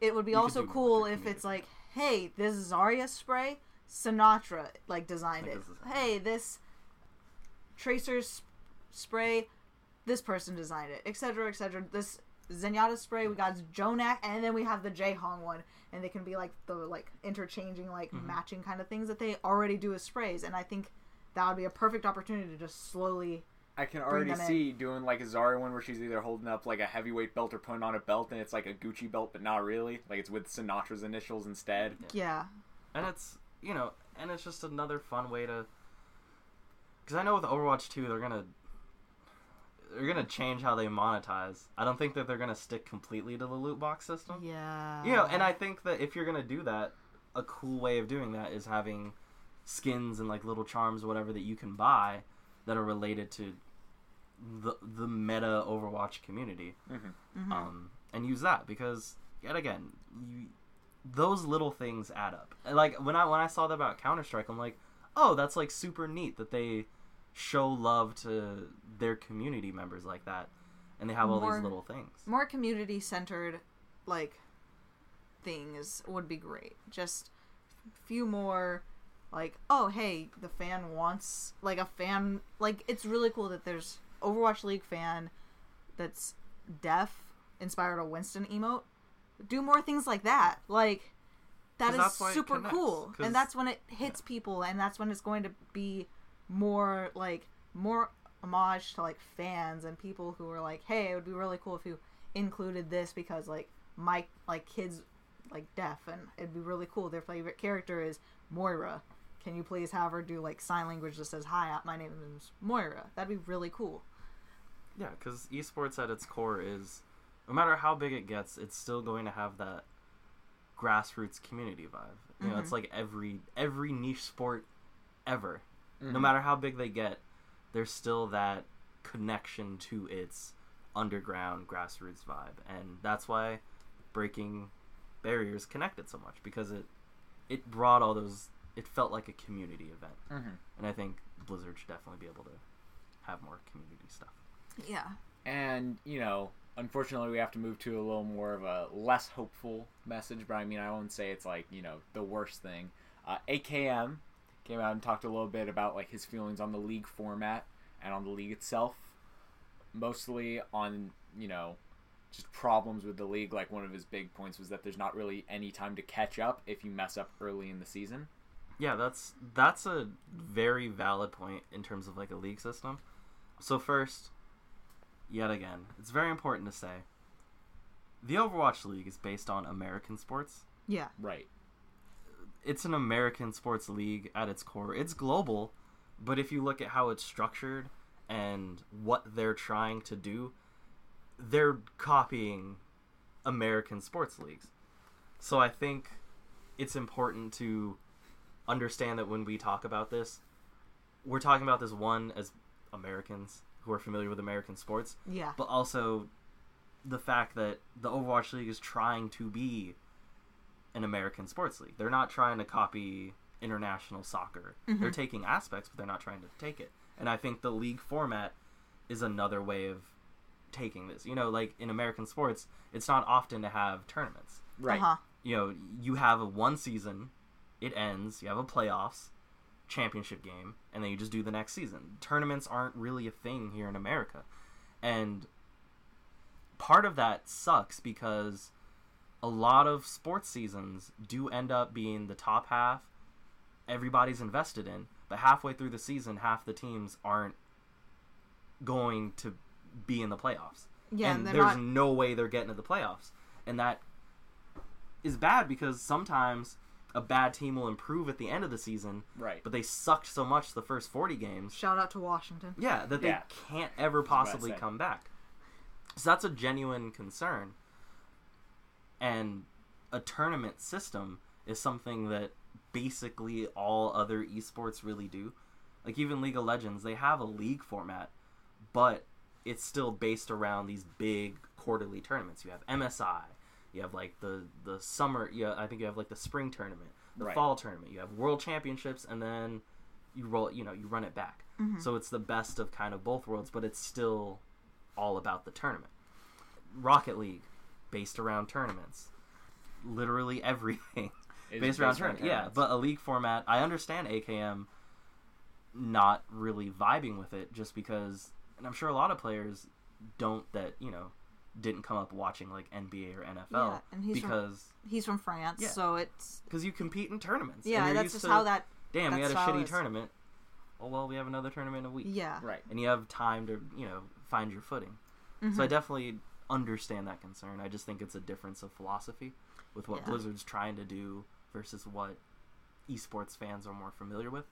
It 0.00 0.14
would 0.14 0.26
be 0.26 0.32
You 0.32 0.38
also 0.38 0.66
cool 0.66 1.06
if 1.06 1.24
it's 1.24 1.44
like, 1.44 1.64
hey, 1.94 2.32
this 2.36 2.56
Zarya 2.56 3.08
spray, 3.08 3.58
Sinatraa 3.88 4.66
like 4.88 5.06
designed 5.06 5.46
it. 5.46 5.58
Hey, 5.90 6.18
this 6.18 6.58
Tracer's 7.76 8.42
spray, 8.94 9.48
this 10.06 10.22
person 10.22 10.54
designed 10.56 10.92
it, 10.92 11.02
etc., 11.04 11.48
etc. 11.48 11.84
This 11.92 12.20
Zenyatta 12.50 12.96
spray, 12.98 13.26
we 13.26 13.34
got 13.34 13.56
Jonak, 13.72 14.18
and 14.22 14.42
then 14.42 14.54
we 14.54 14.64
have 14.64 14.82
the 14.82 14.90
Jehong 14.90 15.40
one, 15.40 15.62
and 15.92 16.02
they 16.04 16.08
can 16.08 16.24
be 16.24 16.36
like 16.36 16.52
the 16.66 16.74
like 16.74 17.10
interchanging, 17.22 17.90
like 17.90 18.10
Mm-hmm. 18.12 18.26
matching 18.26 18.62
kind 18.62 18.80
of 18.80 18.88
things 18.88 19.08
that 19.08 19.18
they 19.18 19.36
already 19.44 19.76
do 19.76 19.94
as 19.94 20.02
sprays, 20.02 20.42
and 20.42 20.54
I 20.54 20.62
think 20.62 20.90
that 21.34 21.48
would 21.48 21.56
be 21.56 21.64
a 21.64 21.70
perfect 21.70 22.06
opportunity 22.06 22.48
to 22.50 22.56
just 22.56 22.90
slowly. 22.92 23.44
I 23.76 23.86
can 23.86 24.02
already 24.02 24.30
them 24.30 24.38
in. 24.40 24.46
see 24.46 24.70
doing 24.70 25.02
like 25.02 25.20
a 25.20 25.24
Zarya 25.24 25.58
one 25.58 25.72
where 25.72 25.82
she's 25.82 26.00
either 26.00 26.20
holding 26.20 26.46
up 26.46 26.64
like 26.64 26.78
a 26.78 26.86
heavyweight 26.86 27.34
belt 27.34 27.52
or 27.52 27.58
putting 27.58 27.82
on 27.82 27.96
a 27.96 27.98
belt, 27.98 28.30
and 28.30 28.40
it's 28.40 28.52
like 28.52 28.66
a 28.66 28.74
Gucci 28.74 29.10
belt, 29.10 29.32
but 29.32 29.42
not 29.42 29.64
really. 29.64 29.98
Like 30.08 30.20
it's 30.20 30.30
with 30.30 30.46
Sinatraa's 30.46 31.02
initials 31.02 31.46
instead. 31.46 31.96
Yeah, 32.12 32.44
and 32.94 33.04
it's 33.06 33.38
you 33.62 33.74
know, 33.74 33.92
and 34.20 34.30
it's 34.30 34.44
just 34.44 34.62
another 34.62 34.98
fun 35.00 35.30
way 35.30 35.46
to. 35.46 35.66
Because 37.04 37.16
I 37.16 37.22
know 37.22 37.34
with 37.34 37.44
Overwatch 37.44 37.88
2, 37.88 38.06
they're 38.06 38.20
gonna 38.20 38.44
they're 39.94 40.06
gonna 40.06 40.24
change 40.24 40.62
how 40.62 40.74
they 40.74 40.86
monetize. 40.86 41.64
I 41.78 41.84
don't 41.84 41.98
think 41.98 42.14
that 42.14 42.26
they're 42.26 42.36
gonna 42.38 42.54
stick 42.54 42.84
completely 42.84 43.38
to 43.38 43.46
the 43.46 43.54
loot 43.54 43.78
box 43.78 44.06
system. 44.06 44.40
yeah. 44.42 45.04
You 45.04 45.12
know, 45.12 45.24
and 45.26 45.42
I 45.42 45.52
think 45.52 45.82
that 45.84 46.00
if 46.00 46.14
you're 46.16 46.24
gonna 46.24 46.42
do 46.42 46.62
that, 46.64 46.92
a 47.36 47.42
cool 47.42 47.80
way 47.80 47.98
of 47.98 48.06
doing 48.08 48.32
that 48.32 48.52
is 48.52 48.66
having 48.66 49.12
skins 49.64 50.20
and 50.20 50.28
like 50.28 50.44
little 50.44 50.64
charms 50.64 51.02
or 51.04 51.06
whatever 51.06 51.32
that 51.32 51.40
you 51.40 51.56
can 51.56 51.74
buy 51.74 52.20
that 52.66 52.76
are 52.76 52.84
related 52.84 53.30
to 53.32 53.54
the 54.62 54.76
the 54.82 55.06
meta 55.06 55.64
Overwatch 55.66 56.22
community 56.22 56.74
Mhm. 56.90 57.50
um, 57.50 57.90
and 58.12 58.26
use 58.26 58.40
that 58.42 58.66
because 58.66 59.16
yet 59.42 59.56
again, 59.56 59.92
you, 60.28 60.46
those 61.04 61.44
little 61.44 61.70
things 61.70 62.10
add 62.14 62.34
up. 62.34 62.54
Like 62.70 62.96
when 63.04 63.16
I 63.16 63.24
when 63.24 63.40
I 63.40 63.46
saw 63.46 63.66
that 63.66 63.74
about 63.74 63.98
Counter 63.98 64.22
Strike, 64.24 64.48
I'm 64.48 64.58
like, 64.58 64.78
oh, 65.16 65.34
that's 65.34 65.56
like 65.56 65.70
super 65.70 66.06
neat 66.08 66.36
that 66.36 66.50
they 66.50 66.86
show 67.34 67.68
love 67.68 68.14
to 68.22 68.68
their 68.98 69.16
community 69.16 69.70
members 69.72 70.04
like 70.04 70.24
that, 70.24 70.48
and 71.00 71.10
they 71.10 71.14
have 71.14 71.28
all 71.28 71.40
More- 71.40 71.54
these 71.54 71.62
little 71.62 71.82
things. 71.82 72.22
more 72.24 72.46
community 72.46 73.00
centered 73.00 73.60
like 74.06 74.38
things 75.42 76.02
would 76.06 76.26
be 76.28 76.36
great. 76.36 76.76
Just 76.90 77.30
a 77.86 78.06
few 78.06 78.24
more 78.26 78.82
like 79.32 79.54
oh 79.68 79.88
hey 79.88 80.30
the 80.40 80.48
fan 80.48 80.92
wants 80.94 81.54
like 81.60 81.76
a 81.78 81.84
fan 81.84 82.40
like 82.60 82.84
it's 82.86 83.04
really 83.04 83.28
cool 83.28 83.48
that 83.48 83.64
there's 83.64 83.98
overwatch 84.22 84.62
league 84.62 84.84
fan 84.84 85.28
that's 85.96 86.34
deaf 86.80 87.24
inspired 87.60 87.98
a 87.98 88.04
winston 88.04 88.46
emote. 88.46 88.82
Do 89.48 89.60
more 89.60 89.82
things 89.82 90.06
like 90.06 90.22
that. 90.22 90.56
Like 90.68 91.12
that 91.78 91.94
is 91.94 92.12
super 92.32 92.54
connects, 92.56 92.70
cool. 92.74 93.12
And 93.18 93.34
that's 93.34 93.56
when 93.56 93.66
it 93.66 93.80
hits 93.88 94.20
people 94.20 94.62
and 94.62 94.78
that's 94.78 94.98
when 94.98 95.10
it's 95.10 95.20
going 95.20 95.42
to 95.42 95.50
be 95.72 96.06
more 96.48 97.10
like 97.14 97.46
more 97.72 98.10
homage 98.42 98.94
to 98.94 99.02
like 99.02 99.18
fans 99.36 99.84
and 99.84 99.98
people 99.98 100.34
who 100.36 100.50
are 100.50 100.60
like 100.60 100.82
hey 100.86 101.10
it 101.10 101.14
would 101.14 101.24
be 101.24 101.32
really 101.32 101.58
cool 101.62 101.74
if 101.76 101.86
you 101.86 101.98
included 102.34 102.90
this 102.90 103.12
because 103.12 103.48
like 103.48 103.68
my 103.96 104.24
like 104.46 104.66
kids 104.66 105.02
like 105.52 105.64
deaf 105.76 106.00
and 106.10 106.20
it'd 106.36 106.52
be 106.52 106.60
really 106.60 106.86
cool. 106.92 107.08
Their 107.08 107.22
favorite 107.22 107.58
character 107.58 108.02
is 108.02 108.18
moira. 108.50 109.02
Can 109.42 109.56
you 109.56 109.62
please 109.62 109.90
have 109.92 110.12
her 110.12 110.22
do 110.22 110.40
like 110.40 110.60
sign 110.60 110.86
language 110.88 111.16
that 111.16 111.26
says 111.26 111.44
hi 111.44 111.78
my 111.84 111.96
name 111.96 112.12
is 112.36 112.50
moira. 112.60 113.06
That'd 113.14 113.28
be 113.28 113.42
really 113.46 113.70
cool. 113.70 114.02
Yeah, 114.98 115.08
because 115.18 115.48
esports 115.52 116.02
at 116.02 116.10
its 116.10 116.26
core 116.26 116.60
is 116.60 117.02
no 117.48 117.54
matter 117.54 117.76
how 117.76 117.94
big 117.94 118.12
it 118.12 118.26
gets, 118.26 118.58
it's 118.58 118.76
still 118.76 119.02
going 119.02 119.24
to 119.24 119.30
have 119.30 119.58
that 119.58 119.84
grassroots 120.78 121.42
community 121.42 121.84
vibe. 121.84 122.42
You 122.42 122.50
know, 122.50 122.58
it's 122.58 122.66
mm-hmm. 122.66 122.74
like 122.74 122.90
every 122.94 123.40
every 123.56 123.92
niche 123.92 124.22
sport 124.22 124.66
ever. 125.26 125.62
No 126.00 126.18
Mhm. 126.18 126.22
matter 126.22 126.40
how 126.42 126.56
big 126.56 126.76
they 126.76 126.88
get, 126.88 127.20
there's 127.72 127.90
still 127.92 128.26
that 128.28 128.64
connection 129.02 129.78
to 129.78 130.06
its 130.08 130.54
underground 130.96 131.66
grassroots 131.68 132.24
vibe, 132.24 132.56
and 132.68 132.98
that's 133.02 133.26
why 133.28 133.60
breaking 134.12 134.70
barriers 135.22 135.66
connected 135.66 136.08
so 136.08 136.18
much 136.18 136.36
because 136.42 136.70
it 136.70 136.86
it 137.48 137.70
brought 137.70 138.00
all 138.00 138.14
those. 138.14 138.48
It 138.74 138.88
felt 138.88 139.12
like 139.12 139.28
a 139.28 139.32
community 139.34 139.90
event, 139.90 140.16
Mhm. 140.30 140.56
and 140.78 140.86
I 140.86 140.92
think 140.92 141.20
Blizzard 141.38 141.78
should 141.78 141.88
definitely 141.88 142.18
be 142.20 142.26
able 142.32 142.44
to 142.44 142.58
have 143.22 143.42
more 143.42 143.60
community 143.70 144.06
stuff. 144.08 144.32
Yeah. 144.86 145.12
And, 145.44 145.98
you 146.04 146.18
know, 146.20 146.52
unfortunately, 146.78 147.28
we 147.30 147.36
have 147.38 147.50
to 147.52 147.58
move 147.58 147.78
to 147.80 147.98
a 147.98 148.02
little 148.02 148.24
more 148.24 148.54
of 148.54 148.62
a 148.64 148.88
less 148.92 149.28
hopeful 149.28 149.88
message, 150.06 150.46
but 150.48 150.54
I 150.54 150.64
mean, 150.64 150.78
I 150.80 150.90
won't 150.90 151.12
say 151.12 151.30
it's 151.32 151.44
like, 151.44 151.70
you 151.70 151.82
know, 151.82 152.00
the 152.14 152.22
worst 152.22 152.62
thing. 152.62 152.90
Uh, 153.26 153.38
AKM 153.46 154.20
came 154.64 154.80
out 154.80 154.92
and 154.92 155.02
talked 155.02 155.24
a 155.24 155.28
little 155.28 155.46
bit 155.46 155.68
about, 155.68 155.94
like, 155.94 156.10
his 156.10 156.24
feelings 156.24 156.60
on 156.60 156.72
the 156.72 156.78
league 156.78 157.06
format 157.06 157.66
and 158.02 158.12
on 158.12 158.24
the 158.24 158.30
league 158.30 158.52
itself. 158.52 158.96
Mostly 159.92 160.60
on, 160.72 161.10
you 161.38 161.48
know, 161.48 161.76
just 162.32 162.50
problems 162.50 163.04
with 163.04 163.16
the 163.16 163.24
league. 163.24 163.52
Like, 163.52 163.70
one 163.70 163.84
of 163.84 163.92
his 163.92 164.04
big 164.04 164.34
points 164.34 164.58
was 164.58 164.68
that 164.70 164.82
there's 164.82 164.98
not 164.98 165.14
really 165.14 165.44
any 165.48 165.70
time 165.70 165.94
to 165.96 166.02
catch 166.02 166.38
up 166.38 166.62
if 166.66 166.84
you 166.84 166.90
mess 166.90 167.16
up 167.16 167.30
early 167.40 167.70
in 167.70 167.78
the 167.78 167.86
season. 167.86 168.28
Yeah, 168.78 168.96
that's 168.96 169.34
that's 169.54 169.86
a 169.86 170.08
very 170.34 170.88
valid 170.88 171.30
point 171.30 171.62
in 171.72 171.82
terms 171.82 172.08
of 172.08 172.16
like 172.16 172.30
a 172.30 172.36
league 172.36 172.60
system. 172.60 172.98
So 173.60 173.78
first, 173.78 174.30
yet 175.30 175.50
again, 175.50 175.86
it's 175.98 176.10
very 176.10 176.30
important 176.30 176.70
to 176.70 176.76
say 176.76 177.04
the 178.22 178.34
Overwatch 178.34 178.84
League 178.84 179.06
is 179.06 179.16
based 179.16 179.48
on 179.48 179.64
American 179.64 180.18
sports. 180.18 180.64
Yeah. 180.88 181.08
Right. 181.20 181.46
It's 182.64 182.84
an 182.84 182.94
American 182.94 183.52
sports 183.52 183.88
league 183.88 184.30
at 184.34 184.48
its 184.48 184.62
core. 184.62 184.94
It's 184.94 185.12
global, 185.14 185.72
but 186.22 186.38
if 186.38 186.50
you 186.50 186.62
look 186.62 186.80
at 186.80 186.88
how 186.88 187.10
it's 187.10 187.22
structured 187.22 187.88
and 188.28 188.82
what 188.90 189.36
they're 189.36 189.54
trying 189.54 190.00
to 190.02 190.16
do, 190.16 190.52
they're 191.38 191.78
copying 191.98 192.76
American 193.44 194.00
sports 194.00 194.38
leagues. 194.38 194.68
So 195.38 195.58
I 195.60 195.68
think 195.68 196.08
it's 196.78 196.96
important 196.96 197.52
to 197.54 197.98
understand 198.66 199.18
that 199.18 199.28
when 199.28 199.44
we 199.44 199.58
talk 199.58 199.84
about 199.84 200.10
this, 200.10 200.40
we're 201.24 201.40
talking 201.40 201.66
about 201.66 201.80
this 201.80 201.92
one 201.92 202.32
as 202.34 202.52
Americans 202.92 203.62
who 203.80 203.92
are 203.92 203.98
familiar 203.98 204.30
with 204.30 204.38
American 204.38 204.76
sports, 204.76 205.16
Yeah. 205.26 205.52
but 205.58 205.64
also 205.64 206.28
the 207.04 207.18
fact 207.18 207.54
that 207.56 207.80
the 208.00 208.08
Overwatch 208.08 208.54
League 208.54 208.68
is 208.68 208.78
trying 208.78 209.28
to 209.30 209.50
be 209.50 209.94
an 210.94 211.04
American 211.04 211.46
sports 211.46 211.80
league. 211.80 211.94
They're 211.98 212.10
not 212.10 212.30
trying 212.30 212.58
to 212.58 212.64
copy 212.64 213.34
international 213.60 214.22
soccer. 214.22 214.76
They're 215.00 215.10
taking 215.10 215.44
aspects, 215.44 215.88
but 215.88 215.98
they're 215.98 216.06
not 216.06 216.20
trying 216.20 216.40
to 216.40 216.48
take 216.58 216.80
it. 216.80 216.90
And 217.18 217.28
I 217.28 217.36
think 217.36 217.62
the 217.62 217.70
league 217.70 218.00
format 218.00 218.52
is 219.08 219.22
another 219.22 219.62
way 219.62 219.86
of 219.86 220.02
taking 220.72 221.08
this. 221.08 221.24
You 221.24 221.34
know, 221.34 221.50
like 221.50 221.74
in 221.78 221.90
American 221.90 222.26
sports, 222.26 222.66
it's 222.92 223.08
not 223.08 223.26
often 223.26 223.62
to 223.62 223.68
have 223.68 224.06
tournaments. 224.06 224.60
Right. 224.78 225.00
Uh 225.00 225.04
huh. 225.04 225.16
You 225.42 225.56
know, 225.56 225.74
you 226.00 226.14
have 226.14 226.40
a 226.40 226.46
one 226.46 226.76
season, 226.76 227.30
it 227.80 227.92
ends, 227.96 228.42
you 228.42 228.48
have 228.48 228.56
a 228.58 228.64
playoffs, 228.64 229.28
championship 229.88 230.42
game, 230.42 230.74
and 230.92 231.04
then 231.04 231.10
you 231.10 231.16
just 231.16 231.32
do 231.32 231.42
the 231.42 231.50
next 231.50 231.74
season. 231.74 232.16
Tournaments 232.20 232.66
aren't 232.66 232.96
really 232.96 233.26
a 233.26 233.30
thing 233.30 233.72
here 233.74 233.88
in 233.88 233.96
America. 233.96 234.44
And 235.02 235.46
part 236.78 237.04
of 237.04 237.16
that 237.16 237.48
sucks 237.48 238.00
because 238.00 238.70
a 239.44 239.48
lot 239.48 239.86
of 239.86 240.06
sports 240.06 240.48
seasons 240.48 241.12
do 241.28 241.48
end 241.50 241.70
up 241.70 241.92
being 241.92 242.28
the 242.28 242.34
top 242.34 242.68
half 242.68 243.02
everybody's 243.86 244.40
invested 244.40 244.86
in, 244.88 245.06
but 245.28 245.40
halfway 245.40 245.74
through 245.74 245.90
the 245.90 245.98
season, 245.98 246.38
half 246.38 246.64
the 246.64 246.72
teams 246.72 247.18
aren't 247.22 247.54
going 248.82 249.34
to 249.36 249.54
be 250.06 250.22
in 250.22 250.30
the 250.30 250.36
playoffs. 250.38 250.86
Yeah, 251.12 251.32
and 251.34 251.46
and 251.46 251.54
there's 251.54 251.76
not- 251.76 251.78
no 251.80 252.10
way 252.10 252.32
they're 252.32 252.48
getting 252.48 252.68
to 252.68 252.74
the 252.74 252.82
playoffs. 252.82 253.30
And 253.66 253.78
that 253.78 254.00
is 255.22 255.36
bad 255.36 255.68
because 255.68 256.00
sometimes 256.00 256.78
a 257.14 257.20
bad 257.20 257.52
team 257.52 257.76
will 257.76 257.88
improve 257.88 258.28
at 258.30 258.38
the 258.38 258.48
end 258.48 258.64
of 258.64 258.70
the 258.70 258.78
season, 258.78 259.22
Right. 259.36 259.62
but 259.62 259.72
they 259.72 259.82
sucked 259.82 260.26
so 260.26 260.44
much 260.46 260.72
the 260.72 260.80
first 260.82 261.10
40 261.10 261.36
games 261.36 261.74
Shout 261.74 261.98
out 261.98 262.10
to 262.12 262.18
Washington. 262.20 262.74
yeah, 262.78 263.04
that 263.06 263.20
they 263.20 263.28
Yeah. 263.28 263.42
can't 263.68 263.92
ever 263.98 264.22
possibly 264.22 264.72
come 264.72 264.96
back. 264.96 265.28
So 266.16 266.30
that's 266.30 266.44
a 266.44 266.50
genuine 266.50 267.10
concern. 267.10 267.74
And 269.20 269.64
a 270.12 270.20
tournament 270.20 270.80
system 270.80 271.38
is 271.66 271.80
something 271.80 272.28
that 272.28 272.50
basically 272.92 273.66
all 273.68 274.12
other 274.14 274.44
esports 274.44 275.02
really 275.02 275.26
do. 275.28 275.52
Like 276.04 276.18
even 276.18 276.40
League 276.40 276.56
of 276.56 276.64
Legends, 276.64 277.02
they 277.02 277.14
have 277.14 277.40
a 277.40 277.44
league 277.44 277.82
format, 277.82 278.30
but 278.92 279.24
it's 279.64 279.84
still 279.84 280.10
based 280.10 280.50
around 280.50 280.86
these 280.86 281.04
big 281.18 281.56
quarterly 281.76 282.20
tournaments. 282.20 282.64
You 282.64 282.70
have 282.70 282.86
MSI, 282.86 283.42
you 283.92 284.02
have 284.02 284.12
like 284.12 284.38
the 284.40 284.64
the 284.84 285.00
summer, 285.00 285.50
yeah, 285.52 285.74
I 285.76 285.86
think 285.86 286.00
you 286.00 286.06
have 286.06 286.16
like 286.16 286.28
the 286.28 286.36
spring 286.36 286.70
tournament, 286.70 287.10
the 287.36 287.44
Right. 287.46 287.54
fall 287.54 287.74
tournament, 287.74 288.12
you 288.12 288.20
have 288.20 288.32
world 288.32 288.60
championships, 288.60 289.24
and 289.28 289.40
then 289.40 289.80
you 290.34 290.46
roll, 290.46 290.70
you 290.70 290.84
know, 290.84 290.92
you 290.92 291.06
run 291.06 291.24
it 291.24 291.34
back. 291.34 291.64
Mm-hmm. 291.80 292.00
So 292.00 292.14
it's 292.16 292.28
the 292.28 292.38
best 292.38 292.78
of 292.78 292.90
kind 292.92 293.14
of 293.14 293.24
both 293.24 293.46
worlds, 293.46 293.70
but 293.70 293.84
it's 293.84 293.98
still 293.98 294.58
all 295.16 295.36
about 295.36 295.64
the 295.64 295.70
tournament. 295.70 296.10
Rocket 296.94 297.38
League, 297.38 297.62
based 298.14 298.38
around 298.38 298.68
tournaments, 298.68 299.28
literally 300.04 300.62
everything 300.62 301.30
It 301.70 301.76
is 301.76 301.80
based 301.80 302.00
around 302.00 302.10
based 302.12 302.22
on 302.22 302.26
tournament. 302.36 302.46
Yeah, 302.46 302.68
but 302.72 302.90
a 302.90 302.96
league 302.96 303.18
format. 303.18 303.64
I 303.66 303.80
understand 303.80 304.28
AKM 304.28 304.86
not 305.94 306.44
really 306.50 306.90
vibing 306.90 307.38
with 307.38 307.52
it 307.52 307.72
just 307.72 307.94
because, 307.94 308.50
and 308.78 308.86
I'm 308.86 308.92
sure 308.92 309.08
a 309.08 309.14
lot 309.14 309.30
of 309.30 309.38
players 309.38 309.86
don't 310.38 310.70
that 310.72 310.94
you 311.00 311.10
know 311.10 311.26
didn't 311.80 312.02
come 312.02 312.16
up 312.16 312.32
watching 312.32 312.70
like 312.70 312.88
NBA 312.92 313.36
or 313.36 313.42
NFL 313.42 313.64
Yeah, 313.72 313.98
and 314.12 314.24
he's 314.24 314.38
from- 314.38 314.50
because 314.50 314.84
He's 315.08 315.24
from 315.26 315.38
France, 315.38 315.80
Yeah. 315.82 315.88
so 315.88 316.14
it's 316.16 316.62
because 316.64 316.84
you 316.84 316.92
compete 316.92 317.30
in 317.30 317.38
tournaments. 317.38 317.86
yeah. 317.86 318.12
That's 318.12 318.32
just 318.32 318.44
to, 318.44 318.50
how 318.50 318.62
that. 318.62 318.86
Damn, 319.12 319.34
we 319.34 319.42
had 319.42 319.50
a 319.50 319.54
shitty 319.54 319.86
tournament. 319.86 320.30
Oh 321.00 321.08
well, 321.08 321.28
we 321.28 321.34
have 321.36 321.46
another 321.46 321.70
tournament 321.70 322.06
in 322.06 322.10
a 322.10 322.14
week. 322.14 322.26
Yeah. 322.30 322.58
Right. 322.62 322.80
and 322.90 322.98
you 323.00 323.08
have 323.08 323.28
time 323.28 323.66
to 323.66 323.80
you 323.96 324.06
know 324.06 324.20
find 324.48 324.70
your 324.70 324.80
footing. 324.80 325.16
Mm-hmm. 325.62 325.76
So 325.76 325.82
I 325.82 325.86
definitely 325.86 326.38
understand 326.70 327.26
that 327.26 327.40
concern. 327.40 327.80
I 327.80 327.88
just 327.88 328.06
think 328.06 328.22
it's 328.22 328.34
a 328.34 328.40
difference 328.40 328.82
of 328.82 328.92
philosophy 328.92 329.52
with 329.94 330.08
what 330.08 330.20
Yeah. 330.20 330.26
Blizzard's 330.26 330.62
trying 330.62 330.96
to 330.96 331.04
do 331.04 331.44
versus 331.72 332.06
what 332.06 332.36
esports 333.08 333.56
fans 333.56 333.86
are 333.86 333.92
more 333.92 334.10
familiar 334.10 334.50
with. 334.50 334.64